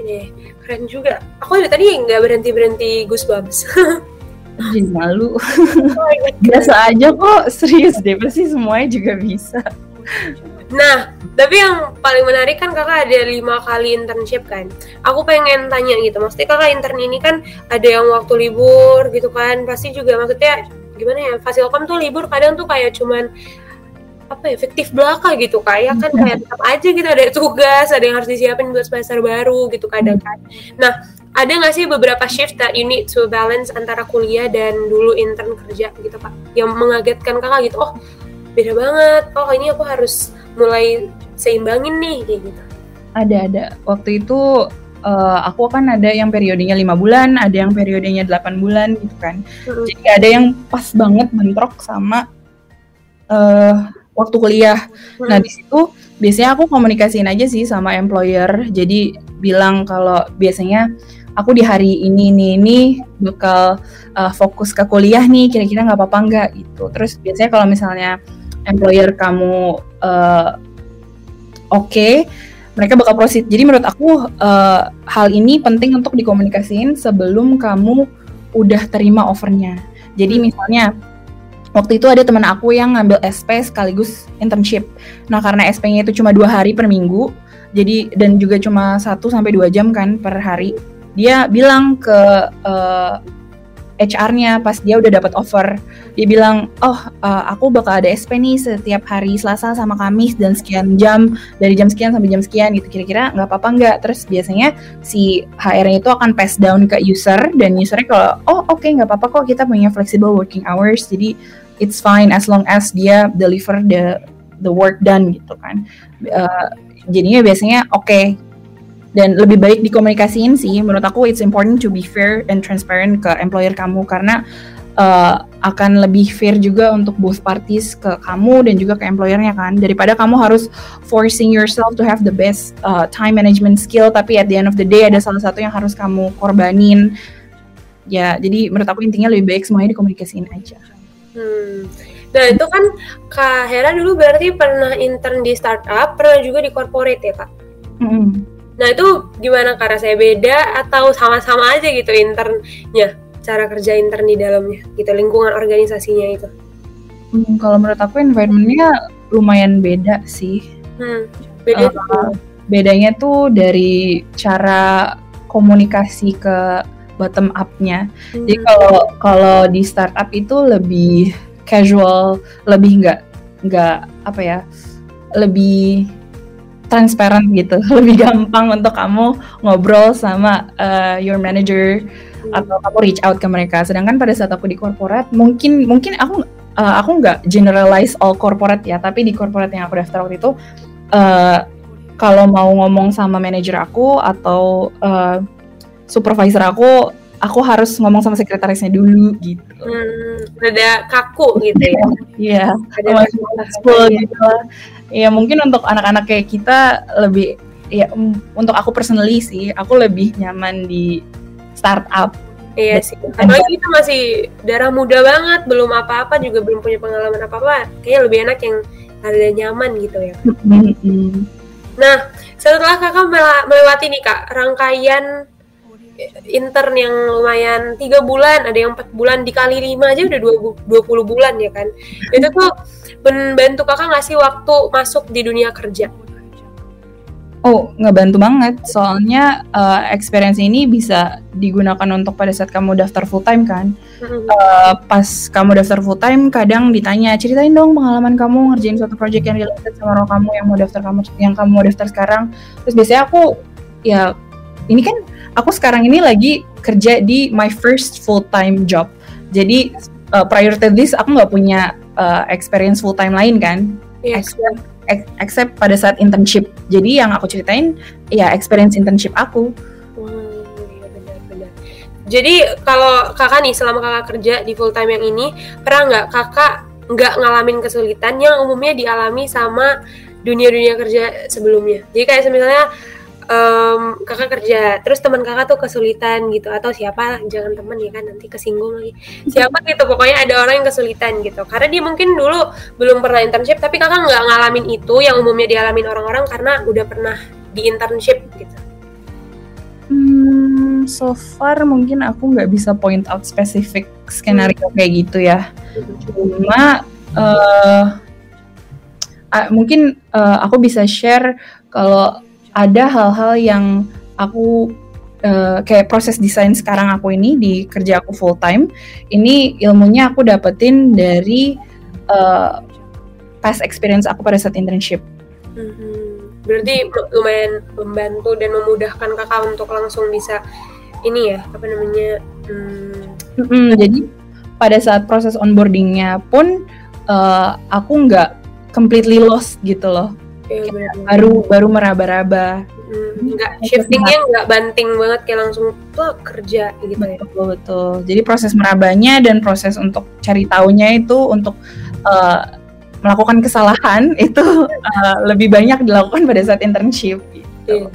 Ini 0.00 0.18
keren 0.64 0.82
juga. 0.88 1.20
Aku 1.44 1.60
dari 1.60 1.68
tadi 1.68 1.84
nggak 1.92 2.20
berhenti 2.24 2.50
berhenti 2.54 2.90
goosebumps. 3.04 3.58
Jadi 4.56 4.88
malu. 4.88 5.36
Oh, 6.00 6.08
Biasa 6.40 6.88
aja 6.92 7.12
kok, 7.12 7.52
serius 7.52 8.00
deh. 8.00 8.16
Pasti 8.16 8.48
semuanya 8.48 8.88
juga 8.88 9.12
bisa. 9.20 9.60
Nah, 10.72 11.14
tapi 11.38 11.62
yang 11.62 11.94
paling 12.02 12.26
menarik 12.26 12.58
kan 12.58 12.74
kakak 12.74 13.06
ada 13.06 13.20
lima 13.30 13.62
kali 13.62 13.94
internship 13.94 14.42
kan. 14.50 14.66
Aku 15.06 15.22
pengen 15.22 15.70
tanya 15.70 15.94
gitu, 16.02 16.18
maksudnya 16.18 16.50
kakak 16.50 16.74
intern 16.74 16.98
ini 16.98 17.22
kan 17.22 17.38
ada 17.70 17.86
yang 17.86 18.10
waktu 18.10 18.48
libur 18.48 19.06
gitu 19.14 19.30
kan, 19.30 19.62
pasti 19.62 19.94
juga 19.94 20.18
maksudnya 20.18 20.66
gimana 20.98 21.20
ya, 21.22 21.34
Fasilkom 21.38 21.86
tuh 21.86 22.02
libur 22.02 22.26
kadang 22.26 22.58
tuh 22.58 22.66
kayak 22.66 22.98
cuman 22.98 23.30
apa 24.26 24.44
ya 24.52 24.56
fiktif 24.58 24.90
belaka 24.90 25.34
gitu 25.38 25.62
kayak 25.62 25.98
kan 26.02 26.12
kayak 26.12 26.36
tetap 26.42 26.60
aja 26.66 26.88
gitu 26.90 27.08
ada 27.08 27.24
tugas 27.30 27.86
ada 27.94 28.04
yang 28.04 28.16
harus 28.18 28.30
disiapin 28.30 28.74
buat 28.74 28.86
semester 28.86 29.22
baru 29.22 29.70
gitu 29.70 29.86
kadang 29.86 30.18
kan. 30.18 30.38
Nah 30.78 30.92
ada 31.36 31.52
nggak 31.52 31.74
sih 31.76 31.84
beberapa 31.84 32.24
shift 32.26 32.56
that 32.56 32.72
you 32.74 32.88
need 32.88 33.06
to 33.06 33.28
balance 33.28 33.68
antara 33.74 34.02
kuliah 34.08 34.48
dan 34.48 34.74
dulu 34.88 35.12
intern 35.14 35.54
kerja 35.66 35.92
gitu 36.00 36.16
pak? 36.16 36.32
Yang 36.56 36.70
mengagetkan 36.74 37.38
kakak 37.38 37.70
gitu 37.72 37.76
oh 37.80 37.92
beda 38.56 38.72
banget. 38.72 39.24
Oh 39.36 39.48
ini 39.52 39.70
aku 39.70 39.84
harus 39.84 40.32
mulai 40.56 41.06
seimbangin 41.36 42.00
nih 42.00 42.18
kayak 42.24 42.40
gitu. 42.50 42.62
Ada 43.16 43.36
ada. 43.48 43.64
Waktu 43.84 44.24
itu 44.24 44.68
uh, 45.06 45.38
aku 45.46 45.68
kan 45.70 45.86
ada 45.92 46.10
yang 46.10 46.32
periodenya 46.32 46.74
lima 46.74 46.96
bulan, 46.96 47.36
ada 47.38 47.54
yang 47.54 47.70
periodenya 47.70 48.24
8 48.24 48.58
bulan 48.58 48.96
gitu 48.98 49.16
kan. 49.22 49.44
Hmm. 49.68 49.84
Jadi 49.86 50.04
ada 50.08 50.26
yang 50.26 50.44
pas 50.72 50.90
banget 50.96 51.28
bentrok 51.30 51.78
sama 51.78 52.26
uh, 53.30 53.92
waktu 54.16 54.36
kuliah. 54.40 54.80
Hmm. 55.20 55.28
Nah 55.30 55.38
di 55.38 55.50
situ 55.52 55.92
biasanya 56.16 56.56
aku 56.56 56.66
komunikasiin 56.66 57.28
aja 57.28 57.44
sih 57.46 57.68
sama 57.68 57.94
employer. 57.94 58.66
Jadi 58.72 59.14
bilang 59.38 59.84
kalau 59.84 60.24
biasanya 60.40 60.88
aku 61.36 61.52
di 61.52 61.62
hari 61.62 62.08
ini 62.08 62.32
ini 62.32 62.46
ini 62.56 62.78
bakal 63.20 63.76
uh, 64.16 64.32
fokus 64.32 64.72
ke 64.72 64.82
kuliah 64.88 65.22
nih. 65.22 65.52
Kira-kira 65.52 65.84
nggak 65.84 66.00
apa-apa 66.00 66.18
nggak 66.26 66.48
gitu. 66.56 66.88
Terus 66.90 67.20
biasanya 67.20 67.50
kalau 67.52 67.66
misalnya 67.68 68.10
employer 68.64 69.12
kamu 69.14 69.78
uh, 70.00 70.56
oke. 71.70 71.92
Okay, 71.92 72.24
mereka 72.76 72.92
bakal 72.96 73.16
proceed. 73.16 73.48
Jadi 73.48 73.62
menurut 73.64 73.86
aku 73.88 74.28
uh, 74.40 74.82
hal 75.08 75.28
ini 75.32 75.60
penting 75.60 75.96
untuk 75.96 76.12
dikomunikasiin 76.12 76.92
sebelum 76.96 77.56
kamu 77.56 78.04
udah 78.52 78.82
terima 78.88 79.28
offernya. 79.28 79.80
Jadi 80.16 80.40
misalnya 80.40 80.92
waktu 81.76 82.00
itu 82.00 82.08
ada 82.08 82.24
teman 82.24 82.40
aku 82.40 82.72
yang 82.72 82.96
ngambil 82.96 83.20
SP 83.20 83.60
sekaligus 83.60 84.24
internship. 84.40 84.88
Nah 85.28 85.44
karena 85.44 85.68
SP-nya 85.68 86.08
itu 86.08 86.24
cuma 86.24 86.32
dua 86.32 86.48
hari 86.48 86.72
per 86.72 86.88
minggu, 86.88 87.28
jadi 87.76 88.08
dan 88.16 88.40
juga 88.40 88.56
cuma 88.56 88.96
satu 88.96 89.28
sampai 89.28 89.52
dua 89.52 89.68
jam 89.68 89.92
kan 89.92 90.16
per 90.16 90.40
hari. 90.40 90.72
Dia 91.12 91.44
bilang 91.52 92.00
ke 92.00 92.48
uh, 92.64 93.20
HR-nya 93.96 94.60
pas 94.60 94.76
dia 94.84 95.00
udah 95.00 95.08
dapat 95.08 95.32
offer. 95.32 95.80
Dia 96.16 96.28
bilang, 96.28 96.68
"Oh, 96.84 96.96
uh, 97.24 97.42
aku 97.48 97.72
bakal 97.72 98.04
ada 98.04 98.08
SP 98.12 98.36
nih 98.36 98.60
setiap 98.60 99.08
hari 99.08 99.40
Selasa 99.40 99.72
sama 99.72 99.96
Kamis 99.96 100.36
dan 100.36 100.52
sekian 100.52 101.00
jam 101.00 101.36
dari 101.56 101.72
jam 101.72 101.88
sekian 101.88 102.12
sampai 102.12 102.28
jam 102.28 102.44
sekian 102.44 102.76
gitu. 102.76 102.88
Kira-kira 102.92 103.32
nggak 103.32 103.48
apa-apa 103.48 103.68
nggak?" 103.76 103.96
Terus 104.04 104.28
biasanya 104.28 104.76
si 105.00 105.48
HR-nya 105.56 106.04
itu 106.04 106.10
akan 106.12 106.36
pass 106.36 106.60
down 106.60 106.84
ke 106.84 107.00
user 107.00 107.40
dan 107.56 107.76
usernya 107.80 108.06
kalau, 108.08 108.30
"Oh, 108.44 108.60
oke 108.68 108.84
okay, 108.84 108.92
nggak 108.96 109.08
apa-apa 109.08 109.26
kok 109.32 109.44
kita 109.48 109.64
punya 109.64 109.88
flexible 109.88 110.36
working 110.36 110.64
hours." 110.68 111.08
Jadi 111.08 111.32
it's 111.78 112.00
fine 112.00 112.32
as 112.32 112.48
long 112.48 112.64
as 112.66 112.92
dia 112.92 113.28
deliver 113.36 113.80
the 113.84 114.20
the 114.60 114.72
work 114.72 115.00
done 115.04 115.36
gitu 115.36 115.54
kan. 115.60 115.84
Uh, 116.28 116.72
jadinya 117.12 117.44
biasanya 117.44 117.84
oke. 117.92 118.06
Okay, 118.06 118.36
dan 119.16 119.32
lebih 119.40 119.56
baik 119.56 119.80
dikomunikasiin 119.80 120.60
sih. 120.60 120.84
Menurut 120.84 121.02
aku 121.02 121.24
it's 121.24 121.40
important 121.40 121.80
to 121.80 121.88
be 121.88 122.04
fair 122.04 122.44
and 122.52 122.60
transparent 122.60 123.24
ke 123.24 123.32
employer 123.40 123.72
kamu 123.72 124.04
karena 124.04 124.44
uh, 125.00 125.40
akan 125.64 126.04
lebih 126.04 126.28
fair 126.28 126.60
juga 126.60 126.92
untuk 126.92 127.16
both 127.16 127.40
parties 127.40 127.96
ke 127.96 128.20
kamu 128.20 128.68
dan 128.68 128.76
juga 128.76 129.00
ke 129.00 129.08
employernya 129.08 129.56
kan. 129.56 129.80
Daripada 129.80 130.12
kamu 130.12 130.36
harus 130.36 130.68
forcing 131.08 131.48
yourself 131.48 131.96
to 131.96 132.04
have 132.04 132.20
the 132.28 132.32
best 132.32 132.76
uh, 132.84 133.08
time 133.08 133.40
management 133.40 133.80
skill 133.80 134.12
tapi 134.12 134.36
at 134.36 134.52
the 134.52 134.60
end 134.60 134.68
of 134.68 134.76
the 134.76 134.84
day 134.84 135.08
ada 135.08 135.16
salah 135.16 135.40
satu 135.40 135.64
yang 135.64 135.72
harus 135.72 135.96
kamu 135.96 136.28
korbanin. 136.36 137.16
Ya 138.06 138.36
jadi 138.36 138.68
menurut 138.68 138.86
aku 138.86 139.00
intinya 139.00 139.32
lebih 139.32 139.48
baik 139.48 139.64
semuanya 139.64 139.96
dikomunikasiin 139.96 140.46
aja 140.52 140.78
hmm. 141.36 141.76
Nah 142.32 142.44
itu 142.52 142.64
kan 142.68 142.84
Kak 143.32 143.70
Hera 143.70 143.96
dulu 143.96 144.18
berarti 144.18 144.52
pernah 144.52 144.92
intern 144.96 145.40
di 145.40 145.56
startup, 145.56 146.20
pernah 146.20 146.42
juga 146.44 146.60
di 146.60 146.68
corporate 146.74 147.22
ya 147.22 147.34
Kak? 147.36 147.50
Mm 148.00 148.08
-hmm 148.08 148.56
Nah 148.76 148.92
itu 148.92 149.06
gimana 149.40 149.74
karena 149.80 149.96
saya 149.96 150.14
beda 150.16 150.84
atau 150.84 151.10
sama-sama 151.16 151.76
aja 151.76 151.88
gitu 151.88 152.12
internnya 152.12 153.16
cara 153.40 153.64
kerja 153.72 153.96
intern 153.96 154.28
di 154.28 154.36
dalamnya 154.36 154.84
gitu 155.00 155.10
lingkungan 155.16 155.56
organisasinya 155.56 156.26
itu? 156.28 156.48
Hmm, 157.32 157.56
kalau 157.56 157.80
menurut 157.80 158.00
aku 158.00 158.20
environmentnya 158.20 158.92
lumayan 159.32 159.80
beda 159.80 160.20
sih. 160.28 160.60
Hmm, 161.00 161.28
beda 161.64 161.88
uh, 161.88 162.30
bedanya 162.68 163.16
tuh 163.16 163.48
dari 163.48 164.24
cara 164.36 165.16
komunikasi 165.48 166.36
ke 166.36 166.84
bottom 167.16 167.52
up-nya. 167.56 168.08
Hmm. 168.32 168.44
Jadi 168.44 168.56
kalau 168.64 168.96
kalau 169.20 169.58
di 169.68 169.82
startup 169.84 170.28
itu 170.32 170.56
lebih 170.56 171.36
casual, 171.68 172.40
lebih 172.64 173.04
nggak 173.04 173.20
nggak 173.66 173.96
apa 174.28 174.40
ya, 174.40 174.58
lebih 175.34 176.06
transparent 176.86 177.50
gitu 177.54 177.82
lebih 177.98 178.22
gampang 178.22 178.70
untuk 178.70 178.94
kamu 178.94 179.34
ngobrol 179.62 180.14
sama 180.14 180.70
uh, 180.78 181.18
your 181.18 181.38
manager 181.38 182.02
hmm. 182.02 182.54
atau 182.54 182.78
kamu 182.82 182.98
reach 183.02 183.20
out 183.26 183.42
ke 183.42 183.46
mereka 183.50 183.82
sedangkan 183.82 184.16
pada 184.16 184.32
saat 184.32 184.54
aku 184.54 184.70
di 184.70 184.78
corporate 184.78 185.28
mungkin 185.34 185.84
mungkin 185.84 186.14
aku 186.18 186.46
uh, 186.78 186.94
aku 187.02 187.20
nggak 187.22 187.44
generalize 187.50 188.14
all 188.22 188.38
corporate 188.38 188.86
ya 188.86 189.02
tapi 189.02 189.26
di 189.26 189.34
corporate 189.34 189.74
yang 189.74 189.90
aku 189.90 189.98
daftar 189.98 190.24
waktu 190.24 190.38
itu 190.38 190.54
uh, 191.12 191.66
kalau 192.16 192.48
mau 192.48 192.72
ngomong 192.72 193.12
sama 193.12 193.36
manager 193.36 193.76
aku 193.76 194.16
atau 194.22 194.88
uh, 195.04 195.44
supervisor 196.06 196.62
aku 196.62 197.12
aku 197.36 197.60
harus 197.60 198.00
ngomong 198.00 198.24
sama 198.24 198.34
sekretarisnya 198.38 198.88
dulu 198.88 199.36
gitu. 199.44 199.60
Hmm, 199.76 200.40
ada 200.62 201.04
kaku 201.06 201.60
gitu 201.60 201.84
ya. 201.84 202.06
Iya. 202.36 202.66
ada 202.96 203.28
school 203.76 204.08
gitu 204.08 204.48
ya 205.12 205.28
mungkin 205.30 205.62
untuk 205.62 205.86
anak-anak 205.86 206.26
kayak 206.26 206.50
kita 206.50 207.06
lebih 207.22 207.60
ya 207.86 208.10
untuk 208.58 208.74
aku 208.74 208.90
personally 208.90 209.38
sih 209.38 209.70
aku 209.70 209.94
lebih 209.94 210.34
nyaman 210.40 210.90
di 210.90 211.22
startup 211.78 212.34
Iya 212.76 213.00
sih. 213.00 213.16
Apalagi 213.16 213.80
kita 213.80 213.88
masih 213.88 214.22
darah 214.60 214.92
muda 214.92 215.24
banget, 215.24 215.64
belum 215.64 215.88
apa-apa 215.96 216.36
juga 216.36 216.60
belum 216.60 216.84
punya 216.84 217.00
pengalaman 217.00 217.48
apa-apa. 217.48 217.88
Kayaknya 218.04 218.20
lebih 218.28 218.38
enak 218.44 218.58
yang 218.60 218.76
ada 219.24 219.46
nyaman 219.56 219.90
gitu 219.96 220.18
ya. 220.20 220.36
Nah, 221.96 222.16
setelah 222.60 223.00
kakak 223.00 223.32
melewati 223.64 224.12
nih 224.12 224.20
kak 224.20 224.52
rangkaian 224.52 225.48
intern 226.48 226.94
yang 226.96 227.14
lumayan 227.32 227.94
tiga 228.00 228.24
bulan, 228.24 228.64
ada 228.64 228.76
yang 228.76 228.92
empat 228.96 229.12
bulan 229.12 229.44
dikali 229.44 229.80
lima 229.80 230.12
aja 230.16 230.24
udah 230.24 230.40
dua 230.86 231.00
puluh 231.04 231.24
bulan 231.24 231.60
ya 231.60 231.68
kan. 231.70 231.86
Itu 232.32 232.48
tuh 232.52 232.70
membantu 233.22 233.84
kakak 233.84 234.08
nggak 234.12 234.24
sih 234.24 234.36
waktu 234.36 234.74
masuk 234.92 235.28
di 235.30 235.40
dunia 235.44 235.70
kerja? 235.70 236.08
Oh, 237.66 237.90
ngebantu 237.98 238.38
banget. 238.38 238.78
Soalnya 238.86 239.66
uh, 239.74 240.06
experience 240.14 240.62
ini 240.62 240.86
bisa 240.86 241.42
digunakan 241.50 242.06
untuk 242.14 242.38
pada 242.38 242.54
saat 242.54 242.70
kamu 242.70 242.94
daftar 242.94 243.26
full 243.26 243.42
time 243.42 243.66
kan. 243.66 243.90
Uh, 244.22 244.94
pas 245.10 245.26
kamu 245.50 245.82
daftar 245.82 245.98
full 245.98 246.14
time, 246.14 246.46
kadang 246.46 246.94
ditanya 246.94 247.34
ceritain 247.34 247.74
dong 247.74 247.98
pengalaman 247.98 248.38
kamu 248.38 248.70
ngerjain 248.70 249.02
suatu 249.02 249.18
project 249.18 249.50
yang 249.50 249.58
related 249.58 249.98
sama 249.98 250.14
role 250.14 250.30
kamu 250.30 250.48
yang 250.54 250.66
mau 250.70 250.78
daftar 250.78 251.02
kamu 251.02 251.20
yang 251.42 251.58
kamu 251.58 251.70
mau 251.74 251.82
daftar 251.82 252.06
sekarang. 252.06 252.54
Terus 252.86 252.94
biasanya 252.94 253.26
aku 253.26 253.58
ya 254.06 254.38
ini 254.86 255.02
kan 255.02 255.16
aku 255.56 255.72
sekarang 255.72 256.04
ini 256.04 256.20
lagi 256.20 256.62
kerja 256.84 257.18
di 257.24 257.50
my 257.50 257.66
first 257.72 258.22
full 258.22 258.44
time 258.52 258.84
job. 258.86 259.08
Jadi 259.50 259.96
uh, 260.36 260.44
prior 260.46 260.76
to 260.76 260.92
this 260.92 261.16
aku 261.16 261.34
nggak 261.34 261.50
punya 261.50 261.96
uh, 262.20 262.44
experience 262.52 263.00
full 263.02 263.16
time 263.16 263.32
lain 263.34 263.58
kan? 263.58 263.96
Yeah. 264.24 264.42
except, 264.42 264.82
except 265.38 265.70
pada 265.78 265.94
saat 265.94 266.18
internship. 266.18 266.66
Jadi 266.90 267.22
yang 267.22 267.30
aku 267.30 267.46
ceritain 267.46 267.94
ya 268.28 268.50
experience 268.50 268.98
internship 268.98 269.30
aku. 269.38 269.70
Hmm, 270.18 270.66
iya 270.98 271.06
benar-benar 271.10 271.70
jadi 272.26 272.54
kalau 272.82 273.30
kakak 273.38 273.62
nih 273.62 273.70
selama 273.70 274.02
kakak 274.02 274.24
kerja 274.34 274.54
di 274.66 274.74
full 274.74 274.90
time 274.90 275.14
yang 275.14 275.24
ini 275.30 275.54
pernah 275.86 276.10
nggak 276.10 276.26
kakak 276.34 276.72
nggak 277.06 277.32
ngalamin 277.38 277.78
kesulitan 277.78 278.42
yang 278.42 278.66
umumnya 278.66 278.98
dialami 278.98 279.46
sama 279.46 280.02
dunia-dunia 280.42 280.98
kerja 280.98 281.46
sebelumnya? 281.46 282.02
Jadi 282.10 282.24
kayak 282.26 282.50
misalnya 282.50 282.90
um, 283.46 284.18
kakak 284.22 284.58
kerja. 284.58 285.00
Terus 285.02 285.18
teman 285.22 285.42
kakak 285.42 285.70
tuh 285.70 285.78
kesulitan 285.80 286.50
gitu. 286.52 286.68
Atau 286.70 286.92
siapa 286.92 287.42
jangan 287.46 287.74
teman 287.74 287.98
ya 287.98 288.10
kan 288.12 288.26
nanti 288.26 288.46
kesinggung 288.50 289.00
lagi. 289.00 289.12
Siapa 289.48 289.82
gitu 289.86 290.02
pokoknya 290.06 290.46
ada 290.46 290.54
orang 290.62 290.82
yang 290.82 290.86
kesulitan 290.86 291.40
gitu. 291.42 291.62
Karena 291.66 291.86
dia 291.90 292.02
mungkin 292.02 292.28
dulu 292.34 292.70
belum 293.00 293.18
pernah 293.22 293.40
internship 293.42 293.78
tapi 293.78 293.96
kakak 293.98 294.26
nggak 294.26 294.42
ngalamin 294.46 294.86
itu 294.90 295.14
yang 295.22 295.38
umumnya 295.40 295.66
dialamin 295.66 296.06
orang-orang 296.06 296.44
karena 296.46 296.72
udah 296.84 297.04
pernah 297.06 297.36
di 297.72 297.86
internship 297.88 298.42
gitu. 298.56 298.76
Hmm, 300.06 301.02
so 301.10 301.34
far 301.34 301.82
mungkin 301.82 302.22
aku 302.22 302.54
nggak 302.54 302.70
bisa 302.70 302.94
point 302.94 303.26
out 303.26 303.42
spesifik 303.42 304.06
skenario 304.30 304.86
hmm. 304.86 304.94
kayak 304.94 305.10
gitu 305.26 305.38
ya. 305.42 305.74
Cuma 306.30 307.02
uh, 307.34 308.04
uh, 309.50 309.66
mungkin 309.74 310.14
uh, 310.30 310.62
aku 310.62 310.78
bisa 310.78 311.02
share 311.10 311.58
kalau 311.90 312.38
ada 312.76 313.08
hal-hal 313.08 313.56
yang 313.56 313.84
aku 314.36 314.92
uh, 315.40 315.80
kayak 315.80 316.12
proses 316.12 316.36
desain 316.36 316.76
sekarang 316.76 317.08
aku 317.08 317.32
ini 317.32 317.56
di 317.56 317.74
kerja 317.88 318.20
aku 318.20 318.36
full 318.36 318.56
time 318.60 318.92
ini 319.32 319.80
ilmunya 319.80 320.28
aku 320.28 320.44
dapetin 320.44 321.16
dari 321.16 321.80
uh, 322.28 322.84
past 323.64 323.80
experience 323.80 324.28
aku 324.28 324.44
pada 324.44 324.60
saat 324.60 324.76
internship. 324.76 325.24
Hmm, 325.76 326.52
berarti 326.64 327.08
lumayan 327.32 327.84
membantu 327.96 328.56
dan 328.56 328.70
memudahkan 328.72 329.30
kakak 329.34 329.60
untuk 329.66 329.88
langsung 329.90 330.28
bisa 330.28 330.60
ini 331.24 331.56
ya 331.56 331.64
apa 331.64 331.84
namanya? 331.88 332.38
Hmm. 332.68 333.24
Hmm, 333.56 333.90
jadi 333.96 334.20
pada 334.76 335.00
saat 335.00 335.24
proses 335.24 335.56
onboardingnya 335.56 336.44
pun 336.52 336.84
uh, 337.26 337.80
aku 337.88 338.28
nggak 338.28 338.52
completely 338.92 339.40
lost 339.40 339.80
gitu 339.80 340.08
loh 340.08 340.36
Iya, 340.66 341.14
baru 341.22 341.62
baru 341.66 341.86
meraba-raba. 341.86 342.82
Hmm, 343.06 343.54
nggak 343.54 343.86
shiftingnya 343.86 344.36
nggak 344.50 344.66
banting 344.66 345.14
banget 345.14 345.40
kayak 345.46 345.58
langsung 345.62 345.94
tuh 346.10 346.34
kerja 346.42 346.90
gitu 347.06 347.22
ya. 347.22 347.38
Betul 347.38 347.64
betul. 347.78 348.10
Jadi 348.26 348.40
proses 348.42 348.72
merabanya 348.74 349.38
dan 349.38 349.62
proses 349.62 349.94
untuk 349.94 350.26
cari 350.42 350.66
taunya 350.66 351.14
itu 351.14 351.38
untuk 351.38 351.78
uh, 352.26 352.66
melakukan 353.22 353.62
kesalahan 353.62 354.34
itu 354.46 354.64
uh, 354.86 355.36
lebih 355.46 355.70
banyak 355.70 356.02
dilakukan 356.02 356.46
pada 356.46 356.62
saat 356.66 356.80
internship 356.82 357.42
gitu. 357.54 357.66
Iya. 357.86 358.10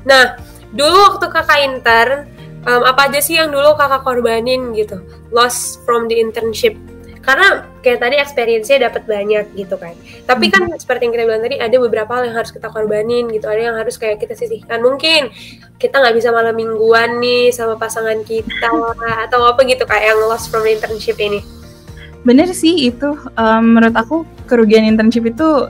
nah 0.00 0.36
dulu 0.76 0.96
waktu 1.12 1.26
kakak 1.32 1.60
intern 1.64 2.28
um, 2.68 2.82
apa 2.84 3.08
aja 3.08 3.20
sih 3.24 3.40
yang 3.40 3.48
dulu 3.48 3.72
kakak 3.76 4.04
korbanin 4.04 4.76
gitu? 4.76 5.00
Loss 5.32 5.80
from 5.88 6.08
the 6.12 6.20
internship 6.20 6.76
karena 7.20 7.68
kayak 7.84 8.00
tadi 8.00 8.16
experience-nya 8.16 8.88
dapat 8.88 9.04
banyak 9.04 9.44
gitu 9.52 9.76
kan 9.76 9.92
tapi 10.24 10.48
kan 10.48 10.72
hmm. 10.72 10.80
seperti 10.80 11.08
yang 11.08 11.12
kita 11.12 11.24
bilang 11.28 11.42
tadi 11.44 11.56
ada 11.60 11.76
beberapa 11.76 12.10
hal 12.16 12.32
yang 12.32 12.36
harus 12.36 12.52
kita 12.52 12.68
korbanin 12.72 13.28
gitu 13.28 13.46
ada 13.48 13.60
yang 13.60 13.76
harus 13.76 14.00
kayak 14.00 14.20
kita 14.24 14.32
sisihkan 14.32 14.80
mungkin 14.80 15.28
kita 15.76 16.00
nggak 16.00 16.16
bisa 16.16 16.32
malam 16.32 16.56
mingguan 16.56 17.20
nih 17.20 17.52
sama 17.52 17.76
pasangan 17.76 18.24
kita 18.24 18.68
atau 19.28 19.40
apa 19.44 19.60
gitu 19.68 19.84
kayak 19.84 20.16
yang 20.16 20.20
lost 20.28 20.48
from 20.48 20.64
internship 20.64 21.20
ini 21.20 21.44
bener 22.24 22.48
sih 22.52 22.88
itu 22.92 23.16
um, 23.36 23.64
menurut 23.76 23.96
aku 23.96 24.28
kerugian 24.48 24.84
internship 24.84 25.24
itu 25.28 25.68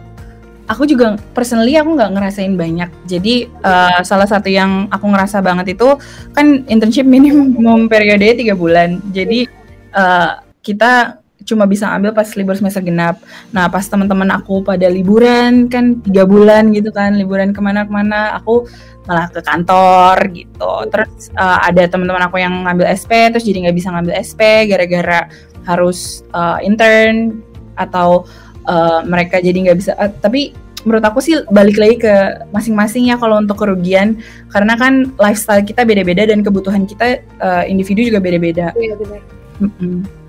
aku 0.71 0.87
juga 0.87 1.19
personally 1.35 1.75
aku 1.75 1.99
nggak 1.99 2.15
ngerasain 2.15 2.55
banyak. 2.55 2.91
Jadi 3.11 3.51
uh, 3.67 4.03
salah 4.07 4.31
satu 4.31 4.47
yang 4.47 4.87
aku 4.87 5.11
ngerasa 5.11 5.43
banget 5.43 5.75
itu 5.75 5.99
kan 6.31 6.63
internship 6.71 7.03
minimum 7.03 7.87
periode 7.93 8.39
tiga 8.39 8.55
bulan. 8.55 9.03
Jadi 9.11 9.51
uh, 9.95 10.39
kita 10.63 11.20
cuma 11.51 11.67
bisa 11.67 11.91
ambil 11.91 12.15
pas 12.15 12.31
libur 12.39 12.55
semester 12.55 12.79
genap. 12.79 13.19
Nah 13.51 13.67
pas 13.67 13.83
teman-teman 13.83 14.31
aku 14.31 14.63
pada 14.63 14.87
liburan 14.87 15.67
kan 15.67 15.99
tiga 16.07 16.23
bulan 16.23 16.71
gitu 16.71 16.95
kan 16.95 17.19
liburan 17.19 17.51
ke 17.51 17.59
mana-kemana, 17.59 18.39
aku 18.39 18.71
malah 19.11 19.27
ke 19.27 19.43
kantor 19.43 20.17
gitu. 20.31 20.73
Terus 20.95 21.35
uh, 21.35 21.59
ada 21.67 21.91
teman-teman 21.91 22.23
aku 22.31 22.39
yang 22.39 22.55
ngambil 22.63 22.87
SP, 22.95 23.35
terus 23.35 23.43
jadi 23.43 23.67
nggak 23.67 23.77
bisa 23.77 23.91
ngambil 23.91 24.15
SP 24.23 24.71
gara-gara 24.71 25.27
harus 25.67 26.23
uh, 26.31 26.63
intern 26.63 27.43
atau 27.75 28.25
uh, 28.71 29.03
mereka 29.03 29.43
jadi 29.43 29.59
nggak 29.67 29.79
bisa. 29.83 29.93
Uh, 29.99 30.09
tapi 30.23 30.55
menurut 30.85 31.05
aku 31.05 31.21
sih 31.21 31.37
balik 31.53 31.77
lagi 31.77 32.01
ke 32.01 32.15
masing-masing 32.57 33.13
ya 33.13 33.21
kalau 33.21 33.37
untuk 33.37 33.61
kerugian 33.61 34.17
karena 34.49 34.79
kan 34.81 35.13
lifestyle 35.21 35.61
kita 35.61 35.85
beda-beda 35.85 36.25
dan 36.25 36.41
kebutuhan 36.41 36.89
kita 36.89 37.21
uh, 37.43 37.65
individu 37.69 38.07
juga 38.07 38.23
beda-beda. 38.23 38.73
Iya 38.79 38.95
benar. 38.97 39.21
Mm 39.61 39.71
-mm. 39.77 40.20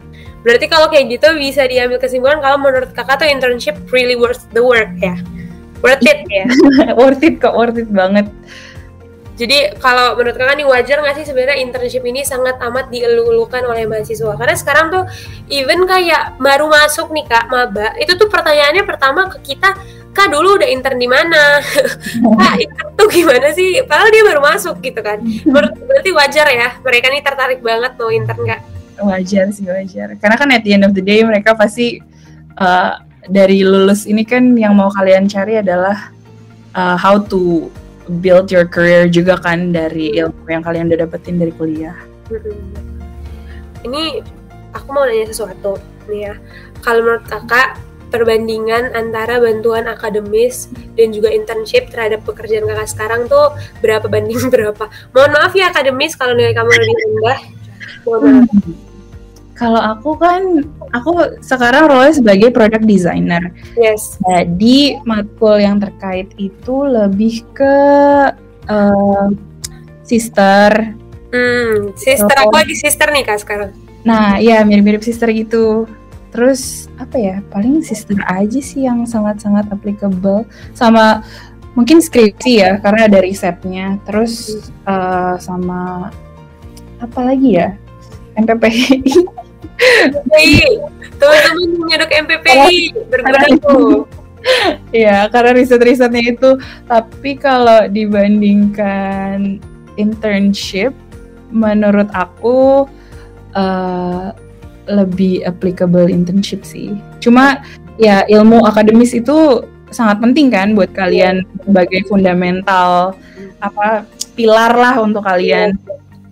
Berarti 0.42 0.66
kalau 0.66 0.90
kayak 0.90 1.06
gitu 1.18 1.28
bisa 1.38 1.70
diambil 1.70 2.02
kesimpulan 2.02 2.42
kalau 2.42 2.58
menurut 2.58 2.90
kakak 2.98 3.22
tuh 3.22 3.30
internship 3.30 3.78
really 3.94 4.18
worth 4.18 4.50
the 4.58 4.62
work 4.62 4.90
ya? 4.98 5.14
Worth 5.86 6.06
it 6.06 6.26
ya? 6.30 6.46
worth 7.00 7.22
it 7.22 7.38
kok, 7.38 7.54
worth 7.54 7.78
it 7.78 7.90
banget. 7.90 8.30
Jadi 9.42 9.74
kalau 9.82 10.14
menurut 10.14 10.38
kakak 10.38 10.54
nih 10.62 10.68
wajar 10.70 11.02
nggak 11.02 11.18
sih 11.18 11.26
sebenarnya 11.26 11.66
internship 11.66 12.06
ini 12.06 12.22
sangat 12.22 12.62
amat 12.62 12.94
dielu-elukan 12.94 13.66
oleh 13.66 13.90
mahasiswa? 13.90 14.38
Karena 14.38 14.54
sekarang 14.54 14.86
tuh 14.94 15.04
even 15.50 15.90
kayak 15.90 16.38
baru 16.38 16.70
masuk 16.70 17.10
nih 17.10 17.26
kak 17.26 17.50
maba, 17.50 17.98
itu 17.98 18.14
tuh 18.18 18.30
pertanyaannya 18.30 18.86
pertama 18.86 19.34
ke 19.34 19.42
kita, 19.54 19.74
kak 20.14 20.30
dulu 20.30 20.62
udah 20.62 20.70
intern 20.70 21.02
di 21.02 21.10
mana? 21.10 21.58
kak 22.42 22.56
intern 22.62 22.90
tuh 22.94 23.08
gimana 23.10 23.50
sih? 23.50 23.82
Padahal 23.82 24.10
dia 24.14 24.24
baru 24.30 24.42
masuk 24.46 24.78
gitu 24.78 25.02
kan. 25.02 25.18
Berarti 25.90 26.10
wajar 26.14 26.48
ya 26.50 26.78
mereka 26.86 27.10
nih 27.10 27.22
tertarik 27.26 27.60
banget 27.66 27.98
mau 27.98 28.14
intern 28.14 28.42
kak? 28.46 28.81
Wajar 29.06 29.50
sih 29.54 29.66
wajar 29.66 30.18
karena 30.18 30.36
kan 30.38 30.50
at 30.54 30.62
the 30.66 30.72
end 30.74 30.86
of 30.86 30.94
the 30.94 31.04
day 31.04 31.22
mereka 31.26 31.58
pasti 31.58 32.02
uh, 32.58 33.02
dari 33.30 33.62
lulus 33.62 34.10
ini 34.10 34.26
kan 34.26 34.58
yang 34.58 34.74
mau 34.74 34.90
kalian 34.90 35.30
cari 35.30 35.62
adalah 35.62 36.10
uh, 36.74 36.98
how 36.98 37.22
to 37.22 37.70
build 38.20 38.50
your 38.50 38.66
career 38.66 39.06
juga 39.08 39.38
kan 39.38 39.70
dari 39.70 40.18
ilmu 40.18 40.50
yang 40.50 40.66
kalian 40.66 40.90
udah 40.90 41.06
dapetin 41.06 41.38
dari 41.38 41.54
kuliah. 41.54 41.96
Ini 43.86 44.20
aku 44.74 44.88
mau 44.90 45.06
nanya 45.06 45.30
sesuatu 45.30 45.78
nih 46.10 46.32
ya. 46.32 46.34
Kalau 46.82 47.06
menurut 47.06 47.26
kakak 47.30 47.78
perbandingan 48.12 48.92
antara 48.92 49.40
bantuan 49.40 49.88
akademis 49.88 50.68
dan 51.00 51.16
juga 51.16 51.32
internship 51.32 51.88
terhadap 51.94 52.26
pekerjaan 52.28 52.68
kakak 52.68 52.90
sekarang 52.90 53.22
tuh 53.30 53.54
berapa 53.80 54.06
banding 54.10 54.50
berapa? 54.54 54.90
Mohon 55.14 55.32
maaf 55.38 55.54
ya 55.54 55.70
akademis 55.70 56.18
kalau 56.18 56.34
nilai 56.34 56.58
kamu 56.58 56.70
lebih 56.74 56.96
rendah. 56.98 57.40
Mohon 58.04 58.22
maaf. 58.26 58.90
Kalau 59.62 59.78
aku 59.78 60.18
kan 60.18 60.66
aku 60.90 61.38
sekarang 61.46 61.86
role 61.86 62.10
sebagai 62.10 62.50
product 62.50 62.82
designer. 62.90 63.54
Yes. 63.78 64.18
Jadi 64.26 64.98
matkul 65.06 65.62
yang 65.62 65.78
terkait 65.78 66.34
itu 66.42 66.82
lebih 66.90 67.46
ke 67.54 67.78
uh, 68.66 69.30
sister. 70.02 70.98
Hmm, 71.30 71.94
sister 71.94 72.34
so, 72.34 72.42
aku 72.42 72.58
lagi 72.58 72.74
sister 72.74 73.14
nih 73.14 73.22
kak 73.22 73.38
sekarang. 73.38 73.70
Nah, 74.02 74.42
iya 74.42 74.66
mirip-mirip 74.66 75.06
sister 75.06 75.30
gitu. 75.30 75.86
Terus 76.34 76.90
apa 76.98 77.22
ya? 77.22 77.36
Paling 77.54 77.86
sister 77.86 78.18
aja 78.26 78.60
sih 78.66 78.90
yang 78.90 79.06
sangat-sangat 79.06 79.70
applicable 79.70 80.42
sama 80.74 81.22
mungkin 81.78 82.02
skripsi 82.02 82.66
ya 82.66 82.82
karena 82.82 83.06
ada 83.06 83.22
risetnya. 83.22 84.02
Terus 84.10 84.58
uh, 84.90 85.38
sama 85.38 86.10
apa 86.98 87.20
lagi 87.22 87.62
ya? 87.62 87.78
MPPI. 88.34 89.38
Teman-teman 91.20 91.70
menyedok 91.82 92.12
MPPI 92.26 92.78
berguna 93.10 93.48
tuh 93.62 94.08
Iya, 94.90 95.30
karena 95.30 95.54
riset-risetnya 95.54 96.34
itu. 96.34 96.58
Tapi 96.90 97.38
kalau 97.38 97.86
dibandingkan 97.86 99.62
internship, 100.02 100.98
menurut 101.54 102.10
aku 102.10 102.90
uh, 103.54 104.34
lebih 104.90 105.46
applicable 105.46 106.10
internship 106.10 106.66
sih. 106.66 106.98
Cuma 107.22 107.62
ya 108.02 108.26
ilmu 108.26 108.66
akademis 108.66 109.14
itu 109.14 109.62
sangat 109.94 110.24
penting 110.24 110.50
kan 110.50 110.74
buat 110.74 110.90
kalian 110.96 111.44
sebagai 111.62 112.08
fundamental 112.08 113.14
apa 113.60 114.08
pilar 114.34 114.74
lah 114.74 114.96
untuk 115.04 115.22
kalian 115.22 115.76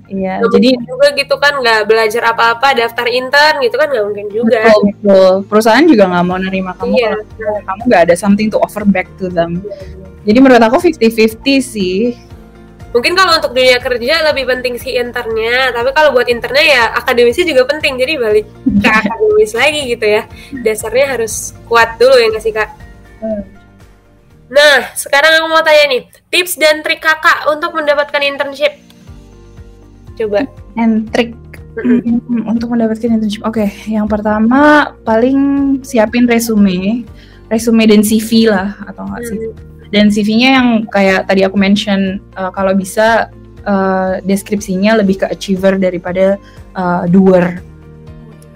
Iya, 0.09 0.41
gak 0.41 0.51
jadi 0.57 0.69
juga 0.89 1.07
gitu 1.13 1.35
kan 1.37 1.53
nggak 1.61 1.81
belajar 1.85 2.23
apa-apa, 2.33 2.73
daftar 2.73 3.05
intern 3.05 3.61
gitu 3.61 3.77
kan 3.77 3.87
nggak 3.93 4.05
mungkin 4.09 4.27
juga. 4.33 4.61
Betul, 4.65 4.81
betul. 4.89 5.33
Perusahaan 5.45 5.85
juga 5.85 6.03
nggak 6.09 6.25
mau 6.25 6.37
nerima 6.41 6.71
kamu 6.73 6.93
iya. 6.97 7.13
kalau 7.37 7.61
kamu 7.61 7.81
nggak 7.85 8.01
ada 8.09 8.15
something 8.17 8.49
to 8.49 8.57
offer 8.57 8.81
back 8.81 9.05
to 9.21 9.29
them. 9.29 9.61
Jadi 10.25 10.37
menurut 10.41 10.61
aku 10.65 10.81
50-50 10.81 11.45
sih. 11.61 12.17
Mungkin 12.89 13.13
kalau 13.13 13.37
untuk 13.37 13.53
dunia 13.53 13.77
kerja 13.77 14.33
lebih 14.33 14.49
penting 14.49 14.81
si 14.81 14.97
internnya, 14.97 15.69
tapi 15.77 15.93
kalau 15.93 16.09
buat 16.09 16.25
internnya 16.25 16.65
ya 16.65 16.83
akademisnya 16.97 17.45
juga 17.45 17.69
penting. 17.69 18.01
Jadi 18.01 18.13
balik 18.17 18.45
ke 18.65 18.89
akademis 18.89 19.53
lagi 19.53 19.81
gitu 19.93 20.05
ya. 20.09 20.25
Dasarnya 20.65 21.05
harus 21.13 21.53
kuat 21.69 22.01
dulu 22.01 22.17
ya 22.17 22.33
nggak 22.33 22.43
sih 22.43 22.49
kak? 22.49 22.69
Hmm. 23.21 23.45
Nah, 24.49 24.89
sekarang 24.97 25.37
aku 25.37 25.47
mau 25.53 25.61
tanya 25.61 25.85
nih, 25.93 26.01
tips 26.33 26.57
dan 26.57 26.81
trik 26.81 27.05
kakak 27.05 27.45
untuk 27.45 27.69
mendapatkan 27.77 28.17
internship 28.25 28.88
coba 30.25 30.45
and 30.75 31.07
trick 31.15 31.31
mm-hmm. 31.79 32.43
untuk 32.45 32.71
mendapatkan 32.71 33.09
internship 33.09 33.43
oke 33.47 33.59
okay, 33.59 33.69
yang 33.87 34.05
pertama 34.05 34.93
paling 35.07 35.39
siapin 35.81 36.27
resume 36.27 37.07
resume 37.49 37.83
dan 37.87 38.01
CV 38.03 38.51
lah 38.51 38.75
atau 38.85 39.07
enggak 39.07 39.23
sih 39.25 39.39
mm. 39.39 39.53
dan 39.89 40.05
CV-nya 40.13 40.49
yang 40.61 40.67
kayak 40.91 41.25
tadi 41.25 41.41
aku 41.47 41.57
mention 41.57 42.21
uh, 42.37 42.51
kalau 42.53 42.75
bisa 42.75 43.31
uh, 43.65 44.21
deskripsinya 44.21 44.99
lebih 45.01 45.23
ke 45.23 45.25
achiever 45.31 45.79
daripada 45.79 46.37
uh, 46.75 47.07
doer 47.09 47.63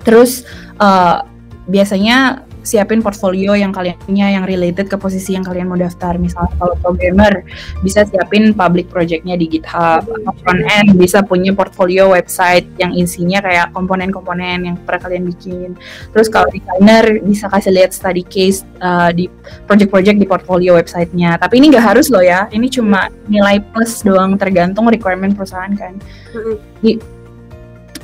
terus 0.04 0.44
uh, 0.84 1.24
biasanya 1.68 2.43
siapin 2.64 3.04
portfolio 3.04 3.54
yang 3.54 3.76
kalian 3.76 4.00
punya 4.02 4.32
yang 4.32 4.48
related 4.48 4.88
ke 4.88 4.96
posisi 4.96 5.36
yang 5.36 5.44
kalian 5.44 5.70
mau 5.70 5.78
daftar. 5.78 6.16
Misalnya 6.18 6.56
kalau 6.58 6.76
programmer 6.80 7.44
bisa 7.84 8.08
siapin 8.08 8.56
public 8.56 8.90
projectnya 8.90 9.36
di 9.36 9.46
GitHub. 9.52 10.08
Atau 10.08 10.34
front 10.42 10.64
end 10.64 10.96
bisa 10.96 11.22
punya 11.22 11.52
portfolio 11.52 12.10
website 12.10 12.66
yang 12.80 12.96
isinya 12.96 13.44
kayak 13.44 13.76
komponen-komponen 13.76 14.66
yang 14.66 14.76
pernah 14.88 15.02
kalian 15.06 15.24
bikin. 15.30 15.70
Terus 16.16 16.32
kalau 16.32 16.48
designer 16.50 17.20
bisa 17.22 17.52
kasih 17.52 17.76
lihat 17.76 17.92
study 17.92 18.24
case 18.24 18.64
uh, 18.80 19.12
di 19.12 19.28
project-project 19.68 20.18
di 20.18 20.28
portfolio 20.28 20.80
websitenya. 20.80 21.36
Tapi 21.38 21.60
ini 21.60 21.70
nggak 21.76 21.86
harus 21.94 22.08
loh 22.08 22.24
ya. 22.24 22.48
Ini 22.50 22.68
cuma 22.72 23.12
nilai 23.28 23.60
plus 23.60 24.02
doang 24.02 24.40
tergantung 24.40 24.88
requirement 24.88 25.36
perusahaan 25.36 25.72
kan. 25.76 26.00
Jadi, 26.80 26.92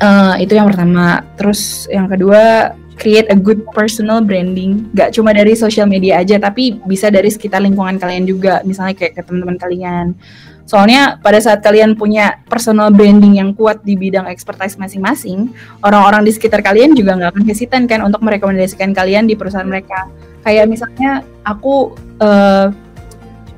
uh, 0.03 0.36
itu 0.38 0.53
yang 0.53 0.68
pertama. 0.68 1.24
Terus 1.39 1.88
yang 1.88 2.12
kedua 2.12 2.74
create 3.00 3.32
a 3.32 3.38
good 3.39 3.64
personal 3.72 4.20
branding. 4.20 4.91
Gak 4.91 5.16
cuma 5.16 5.32
dari 5.32 5.56
sosial 5.56 5.88
media 5.88 6.20
aja 6.20 6.36
tapi 6.38 6.78
bisa 6.84 7.08
dari 7.08 7.32
sekitar 7.32 7.64
lingkungan 7.64 7.95
kalian 7.97 8.28
juga. 8.28 8.60
Misalnya 8.68 8.93
kayak 9.00 9.18
ke 9.18 9.22
teman-teman 9.24 9.56
kalian. 9.56 10.08
Soalnya 10.70 11.18
pada 11.18 11.41
saat 11.41 11.66
kalian 11.66 11.97
punya 11.97 12.45
personal 12.45 12.93
branding 12.93 13.41
yang 13.41 13.58
kuat 13.58 13.82
di 13.82 13.97
bidang 13.97 14.30
expertise 14.30 14.78
masing-masing 14.78 15.50
orang-orang 15.82 16.22
di 16.22 16.30
sekitar 16.30 16.62
kalian 16.62 16.93
juga 16.93 17.18
nggak 17.18 17.34
akan 17.34 17.43
hesitan 17.50 17.89
kan 17.89 18.06
untuk 18.06 18.22
merekomendasikan 18.22 18.93
kalian 18.93 19.26
di 19.26 19.34
perusahaan 19.34 19.66
mereka. 19.66 20.06
Kayak 20.45 20.70
misalnya 20.70 21.26
aku 21.41 21.97
uh, 22.22 22.70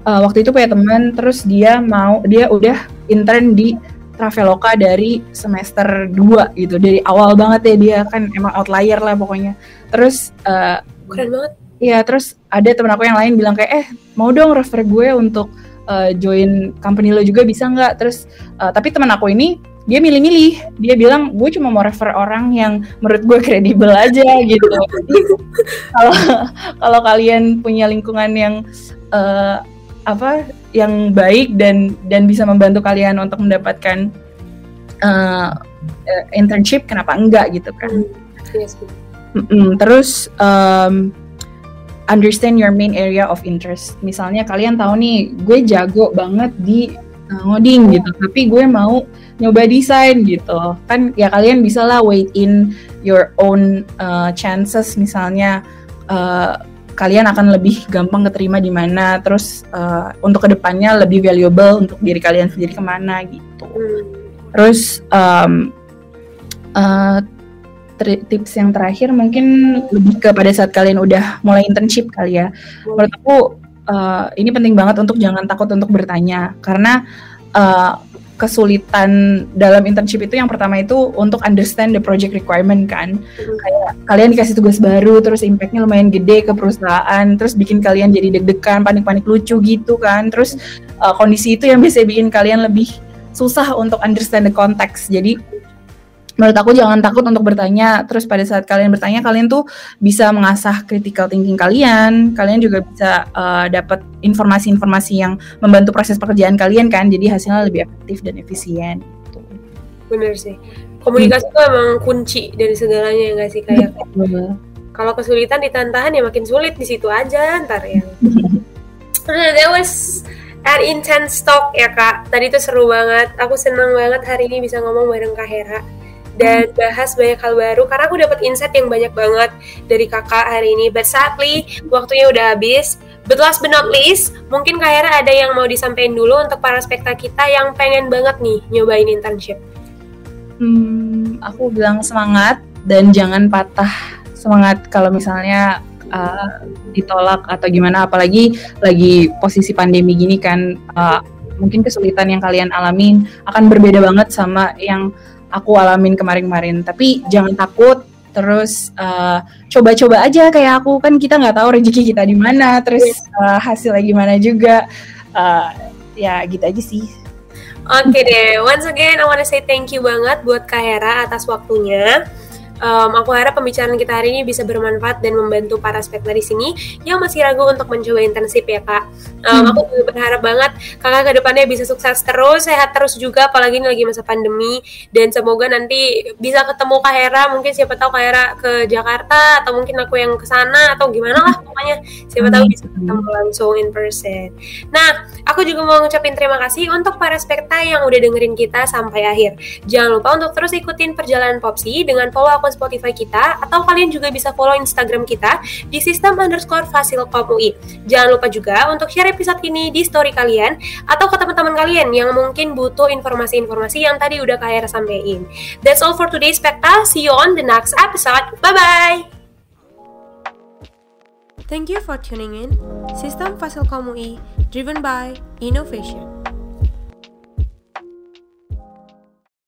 uh, 0.07 0.19
waktu 0.23 0.47
itu 0.47 0.55
punya 0.55 0.71
teman 0.71 1.11
terus 1.11 1.43
dia 1.43 1.83
mau 1.83 2.23
dia 2.23 2.47
udah 2.47 2.79
intern 3.11 3.59
di 3.59 3.75
Traveloka 4.21 4.77
dari 4.77 5.25
semester 5.33 6.05
2 6.05 6.53
gitu. 6.53 6.77
Dari 6.77 7.01
awal 7.09 7.33
banget 7.33 7.73
ya 7.73 7.75
dia 7.81 7.97
kan 8.05 8.29
emang 8.37 8.53
outlier 8.53 9.01
lah 9.01 9.17
pokoknya. 9.17 9.57
Terus 9.89 10.29
uh, 10.45 10.85
keren 11.09 11.33
banget. 11.33 11.51
Iya 11.81 12.05
terus 12.05 12.37
ada 12.53 12.69
temen 12.69 12.93
aku 12.93 13.09
yang 13.09 13.17
lain 13.17 13.33
bilang 13.33 13.57
kayak 13.57 13.71
eh 13.73 13.85
mau 14.13 14.29
dong 14.29 14.53
refer 14.53 14.85
gue 14.85 15.17
untuk 15.17 15.49
uh, 15.89 16.13
join 16.13 16.77
company 16.77 17.09
lo 17.09 17.25
juga 17.25 17.41
bisa 17.41 17.65
nggak? 17.65 17.97
Terus 17.97 18.29
uh, 18.61 18.69
tapi 18.69 18.93
teman 18.93 19.09
aku 19.09 19.33
ini 19.33 19.57
dia 19.89 19.97
milih-milih. 19.97 20.77
Dia 20.77 20.93
bilang 20.93 21.33
gue 21.33 21.49
cuma 21.57 21.73
mau 21.73 21.81
refer 21.81 22.13
orang 22.13 22.53
yang 22.53 22.85
menurut 23.01 23.25
gue 23.25 23.39
kredibel 23.41 23.89
aja 23.89 24.25
gitu. 24.45 24.69
Kalau 25.97 26.15
kalau 26.79 26.99
kalian 27.03 27.59
punya 27.59 27.89
lingkungan 27.89 28.31
yang 28.31 28.53
uh, 29.11 29.59
apa 30.03 30.49
yang 30.73 31.13
baik 31.13 31.55
dan 31.59 31.93
dan 32.09 32.25
bisa 32.25 32.41
membantu 32.47 32.81
kalian 32.81 33.21
untuk 33.21 33.37
mendapatkan 33.37 34.09
uh, 35.05 35.53
internship 36.33 36.89
kenapa 36.89 37.13
enggak 37.13 37.53
gitu 37.53 37.69
kan 37.77 37.91
mm, 37.91 38.57
yes. 38.57 38.73
mm 39.37 39.45
-mm. 39.45 39.67
terus 39.77 40.25
um, 40.41 41.13
understand 42.11 42.59
your 42.59 42.75
main 42.75 42.91
area 42.91 43.23
of 43.23 43.39
interest. 43.47 43.95
Misalnya 44.03 44.43
kalian 44.43 44.75
tahu 44.75 44.99
nih, 44.99 45.31
gue 45.47 45.63
jago 45.63 46.11
banget 46.11 46.51
di 46.59 46.91
uh, 47.31 47.41
ngoding 47.47 47.95
gitu, 47.95 48.09
tapi 48.19 48.51
gue 48.51 48.63
mau 48.67 49.07
nyoba 49.39 49.63
desain 49.63 50.27
gitu. 50.27 50.75
Kan 50.91 51.15
ya 51.15 51.31
kalian 51.31 51.63
bisa 51.63 51.87
lah 51.87 52.03
wait 52.03 52.27
in 52.35 52.75
your 53.01 53.31
own 53.39 53.87
uh, 53.97 54.29
chances 54.35 54.99
misalnya 54.99 55.63
uh, 56.11 56.59
kalian 56.93 57.25
akan 57.27 57.55
lebih 57.55 57.87
gampang 57.89 58.27
keterima 58.29 58.61
di 58.61 58.69
mana, 58.69 59.17
terus 59.23 59.63
uh, 59.71 60.13
untuk 60.21 60.45
ke 60.45 60.49
depannya 60.53 61.01
lebih 61.01 61.23
valuable 61.25 61.81
untuk 61.83 61.97
diri 61.99 62.19
kalian 62.21 62.51
sendiri 62.51 62.75
ke 62.75 62.83
mana 62.83 63.23
gitu. 63.25 63.65
Hmm. 63.65 64.01
Terus 64.51 64.99
um, 65.11 65.71
uh, 66.75 67.19
tips 68.01 68.57
yang 68.57 68.73
terakhir 68.73 69.13
mungkin 69.13 69.77
lebih 69.93 70.17
ke 70.17 70.29
pada 70.33 70.49
saat 70.49 70.73
kalian 70.73 70.97
udah 70.97 71.39
mulai 71.45 71.61
internship 71.69 72.09
kali 72.09 72.41
ya. 72.41 72.49
Menurut 72.83 73.13
aku 73.21 73.35
uh, 73.87 74.33
ini 74.35 74.49
penting 74.49 74.73
banget 74.73 74.99
untuk 75.01 75.21
jangan 75.21 75.45
takut 75.45 75.69
untuk 75.69 75.89
bertanya 75.93 76.57
karena 76.65 77.05
uh, 77.53 78.01
kesulitan 78.41 79.43
dalam 79.53 79.85
internship 79.85 80.25
itu 80.25 80.41
yang 80.41 80.49
pertama 80.49 80.81
itu 80.81 81.13
untuk 81.13 81.45
understand 81.45 81.93
the 81.93 82.01
project 82.01 82.33
requirement 82.33 82.89
kan. 82.89 83.21
Hmm. 83.21 83.57
Kayak 83.61 83.89
kalian 84.09 84.29
dikasih 84.33 84.57
tugas 84.57 84.81
baru 84.81 85.21
terus 85.21 85.45
impactnya 85.45 85.85
lumayan 85.85 86.09
gede 86.09 86.49
ke 86.49 86.53
perusahaan 86.57 87.25
terus 87.37 87.53
bikin 87.53 87.77
kalian 87.77 88.09
jadi 88.09 88.41
deg-degan, 88.41 88.81
panik-panik 88.81 89.21
lucu 89.29 89.61
gitu 89.61 90.01
kan. 90.01 90.33
Terus 90.33 90.57
uh, 90.97 91.13
kondisi 91.13 91.53
itu 91.53 91.69
yang 91.69 91.77
bisa 91.77 92.01
bikin 92.01 92.33
kalian 92.33 92.65
lebih 92.65 92.89
susah 93.37 93.77
untuk 93.77 94.01
understand 94.01 94.49
the 94.49 94.53
context. 94.53 95.13
Jadi 95.13 95.37
menurut 96.41 96.57
aku 96.57 96.73
jangan 96.73 96.97
takut 97.05 97.21
untuk 97.21 97.45
bertanya. 97.45 98.01
Terus 98.09 98.25
pada 98.25 98.41
saat 98.41 98.65
kalian 98.65 98.89
bertanya, 98.89 99.21
kalian 99.21 99.45
tuh 99.45 99.69
bisa 100.01 100.33
mengasah 100.33 100.81
critical 100.89 101.29
thinking 101.29 101.53
kalian. 101.53 102.33
Kalian 102.33 102.57
juga 102.57 102.81
bisa 102.81 103.29
uh, 103.37 103.69
dapat 103.69 104.01
informasi-informasi 104.25 105.21
yang 105.21 105.37
membantu 105.61 105.93
proses 105.93 106.17
pekerjaan 106.17 106.57
kalian 106.57 106.89
kan. 106.89 107.13
Jadi 107.13 107.29
hasilnya 107.29 107.69
lebih 107.69 107.85
efektif 107.85 108.25
dan 108.25 108.41
efisien. 108.41 109.05
Gitu. 109.29 109.37
Bener 110.09 110.33
sih. 110.33 110.57
Komunikasi 111.05 111.45
itu 111.45 111.59
hmm. 111.61 111.69
emang 111.69 111.89
kunci 112.01 112.43
dari 112.57 112.73
segalanya 112.73 113.21
ya 113.21 113.31
nggak 113.37 113.49
sih 113.53 113.61
kayak. 113.61 113.89
Kalau 114.97 115.13
kesulitan 115.13 115.61
ditahan-tahan 115.61 116.17
ya 116.17 116.25
makin 116.25 116.41
sulit 116.41 116.73
di 116.73 116.89
situ 116.89 117.05
aja 117.05 117.61
ntar 117.69 117.85
ya. 117.85 118.01
That 119.29 119.69
was 119.69 120.25
an 120.65 120.81
intense 120.81 121.45
talk 121.45 121.77
ya 121.77 121.93
kak. 121.93 122.33
Tadi 122.33 122.49
tuh 122.49 122.61
seru 122.61 122.89
banget. 122.89 123.29
Aku 123.37 123.53
senang 123.53 123.93
banget 123.93 124.25
hari 124.25 124.49
ini 124.49 124.65
bisa 124.65 124.81
ngomong 124.81 125.05
bareng 125.05 125.37
Kak 125.37 125.45
Hera 125.45 125.81
dan 126.39 126.71
bahas 126.75 127.15
banyak 127.15 127.39
hal 127.39 127.53
baru 127.55 127.83
karena 127.87 128.03
aku 128.07 128.15
dapat 128.19 128.39
insight 128.43 128.71
yang 128.75 128.87
banyak 128.87 129.11
banget 129.11 129.51
dari 129.87 130.05
kakak 130.07 130.47
hari 130.47 130.71
ini. 130.71 130.87
But 130.87 131.07
sadly 131.07 131.67
waktunya 131.91 132.31
udah 132.31 132.55
habis. 132.55 132.99
But 133.21 133.37
last 133.37 133.61
but 133.61 133.69
not 133.69 133.87
least, 133.93 134.33
mungkin 134.49 134.81
Kak 134.81 134.89
Hera 134.89 135.21
ada 135.21 135.29
yang 135.29 135.53
mau 135.53 135.69
disampaikan 135.69 136.17
dulu 136.17 136.41
untuk 136.41 136.57
para 136.57 136.81
spekta 136.81 137.13
kita 137.13 137.45
yang 137.53 137.77
pengen 137.77 138.09
banget 138.09 138.41
nih 138.41 138.59
nyobain 138.73 139.05
internship. 139.05 139.61
Hmm, 140.57 141.37
aku 141.45 141.69
bilang 141.69 142.01
semangat 142.01 142.59
dan 142.89 143.13
jangan 143.13 143.45
patah 143.45 143.93
semangat 144.33 144.89
kalau 144.89 145.13
misalnya 145.13 145.85
uh, 146.09 146.65
ditolak 146.97 147.45
atau 147.45 147.69
gimana 147.69 148.09
apalagi 148.09 148.57
lagi 148.81 149.29
posisi 149.37 149.69
pandemi 149.71 150.17
gini 150.17 150.41
kan 150.41 150.75
uh, 150.97 151.21
mungkin 151.61 151.85
kesulitan 151.85 152.25
yang 152.25 152.41
kalian 152.41 152.73
alamin 152.73 153.29
akan 153.45 153.69
berbeda 153.69 154.01
banget 154.01 154.33
sama 154.33 154.73
yang 154.81 155.13
aku 155.51 155.75
alamin 155.75 156.15
kemarin-kemarin. 156.15 156.81
Tapi 156.81 157.27
jangan 157.27 157.53
takut, 157.53 158.07
terus 158.31 158.95
uh, 158.95 159.43
coba-coba 159.67 160.23
aja 160.23 160.47
kayak 160.49 160.81
aku 160.81 160.97
kan 161.03 161.19
kita 161.19 161.35
nggak 161.37 161.59
tahu 161.59 161.69
rezeki 161.75 162.15
kita 162.15 162.23
di 162.23 162.35
mana, 162.39 162.79
terus 162.81 163.03
uh, 163.37 163.59
hasilnya 163.59 164.01
gimana 164.01 164.39
juga. 164.39 164.87
Uh, 165.31 165.91
ya 166.15 166.43
gitu 166.47 166.63
aja 166.63 166.81
sih. 166.81 167.05
Oke 167.87 168.13
okay 168.13 168.23
deh, 168.23 168.49
once 168.61 168.85
again 168.85 169.17
I 169.19 169.25
wanna 169.25 169.43
say 169.43 169.59
thank 169.65 169.89
you 169.91 169.99
banget 170.05 170.43
buat 170.47 170.69
Kak 170.69 171.01
atas 171.01 171.49
waktunya. 171.49 172.23
Um, 172.81 173.13
aku 173.13 173.29
harap 173.37 173.53
pembicaraan 173.53 173.93
kita 173.93 174.09
hari 174.09 174.33
ini 174.33 174.41
bisa 174.41 174.65
bermanfaat 174.65 175.21
dan 175.21 175.37
membantu 175.37 175.77
para 175.77 176.01
spekler 176.01 176.33
di 176.33 176.41
sini 176.41 176.73
yang 177.05 177.21
masih 177.21 177.45
ragu 177.45 177.61
untuk 177.69 177.85
mencoba 177.85 178.25
intensif 178.25 178.65
ya 178.65 178.81
kak. 178.81 179.05
Um, 179.45 179.61
hmm. 179.61 179.69
Aku 179.69 179.79
juga 179.93 180.03
berharap 180.09 180.41
banget 180.41 180.71
kakak 180.97 181.21
ke 181.29 181.31
depannya 181.37 181.69
bisa 181.69 181.85
sukses 181.85 182.25
terus, 182.25 182.65
sehat 182.65 182.89
terus 182.97 183.21
juga, 183.21 183.53
apalagi 183.53 183.77
ini 183.77 183.85
lagi 183.85 184.01
masa 184.01 184.25
pandemi 184.25 184.81
dan 185.13 185.29
semoga 185.29 185.69
nanti 185.69 186.33
bisa 186.41 186.65
ketemu 186.65 186.95
Kak 187.05 187.13
Hera, 187.13 187.43
mungkin 187.53 187.71
siapa 187.77 187.93
tahu 187.93 188.09
Kak 188.17 188.23
Hera 188.25 188.43
ke 188.57 188.71
Jakarta 188.89 189.61
atau 189.61 189.77
mungkin 189.77 190.01
aku 190.01 190.17
yang 190.17 190.33
ke 190.41 190.49
sana 190.49 190.97
atau 190.97 191.13
gimana 191.13 191.37
lah 191.37 191.55
pokoknya 191.61 192.01
siapa 192.33 192.49
tahu 192.49 192.65
bisa 192.65 192.89
ketemu 192.89 193.29
langsung 193.29 193.77
in 193.77 193.93
person. 193.93 194.49
Nah, 194.89 195.29
aku 195.45 195.61
juga 195.61 195.85
mau 195.85 196.01
ngucapin 196.01 196.33
terima 196.33 196.57
kasih 196.57 196.89
untuk 196.89 197.21
para 197.21 197.37
spekta 197.37 197.85
yang 197.85 198.01
udah 198.09 198.17
dengerin 198.17 198.57
kita 198.57 198.89
sampai 198.89 199.21
akhir. 199.29 199.61
Jangan 199.85 200.17
lupa 200.17 200.33
untuk 200.33 200.57
terus 200.57 200.73
ikutin 200.73 201.13
perjalanan 201.13 201.61
Popsi 201.61 202.01
dengan 202.01 202.33
follow 202.33 202.49
akun 202.49 202.70
Spotify 202.71 203.11
kita 203.11 203.59
atau 203.59 203.83
kalian 203.83 204.07
juga 204.07 204.31
bisa 204.31 204.55
follow 204.55 204.73
Instagram 204.79 205.27
kita 205.27 205.59
di 205.91 205.99
sistem 205.99 206.39
underscore 206.39 206.87
fasilkom 206.87 207.51
UI. 207.51 207.75
Jangan 208.07 208.39
lupa 208.39 208.47
juga 208.47 208.87
untuk 208.89 209.11
share 209.11 209.29
episode 209.29 209.59
ini 209.61 209.91
di 209.91 210.07
story 210.07 210.31
kalian 210.31 210.79
atau 211.05 211.27
ke 211.27 211.35
teman-teman 211.35 211.75
kalian 211.75 212.09
yang 212.15 212.31
mungkin 212.31 212.73
butuh 212.73 213.11
informasi-informasi 213.11 214.07
yang 214.07 214.15
tadi 214.15 214.39
udah 214.39 214.55
kaya 214.55 214.83
sampaikan. 214.87 215.43
That's 215.83 215.99
all 215.99 216.15
for 216.15 216.31
today's 216.31 216.57
Spekta. 216.61 217.03
See 217.09 217.25
you 217.25 217.33
on 217.33 217.57
the 217.57 217.65
next 217.65 217.97
episode. 217.97 218.53
Bye-bye! 218.61 219.41
Thank 221.71 221.87
you 221.87 222.03
for 222.03 222.19
tuning 222.19 222.53
in. 222.53 222.75
Sistem 223.15 223.55
Fasilkom 223.55 224.11
UI, 224.11 224.43
driven 224.69 224.99
by 224.99 225.39
innovation. 225.63 226.50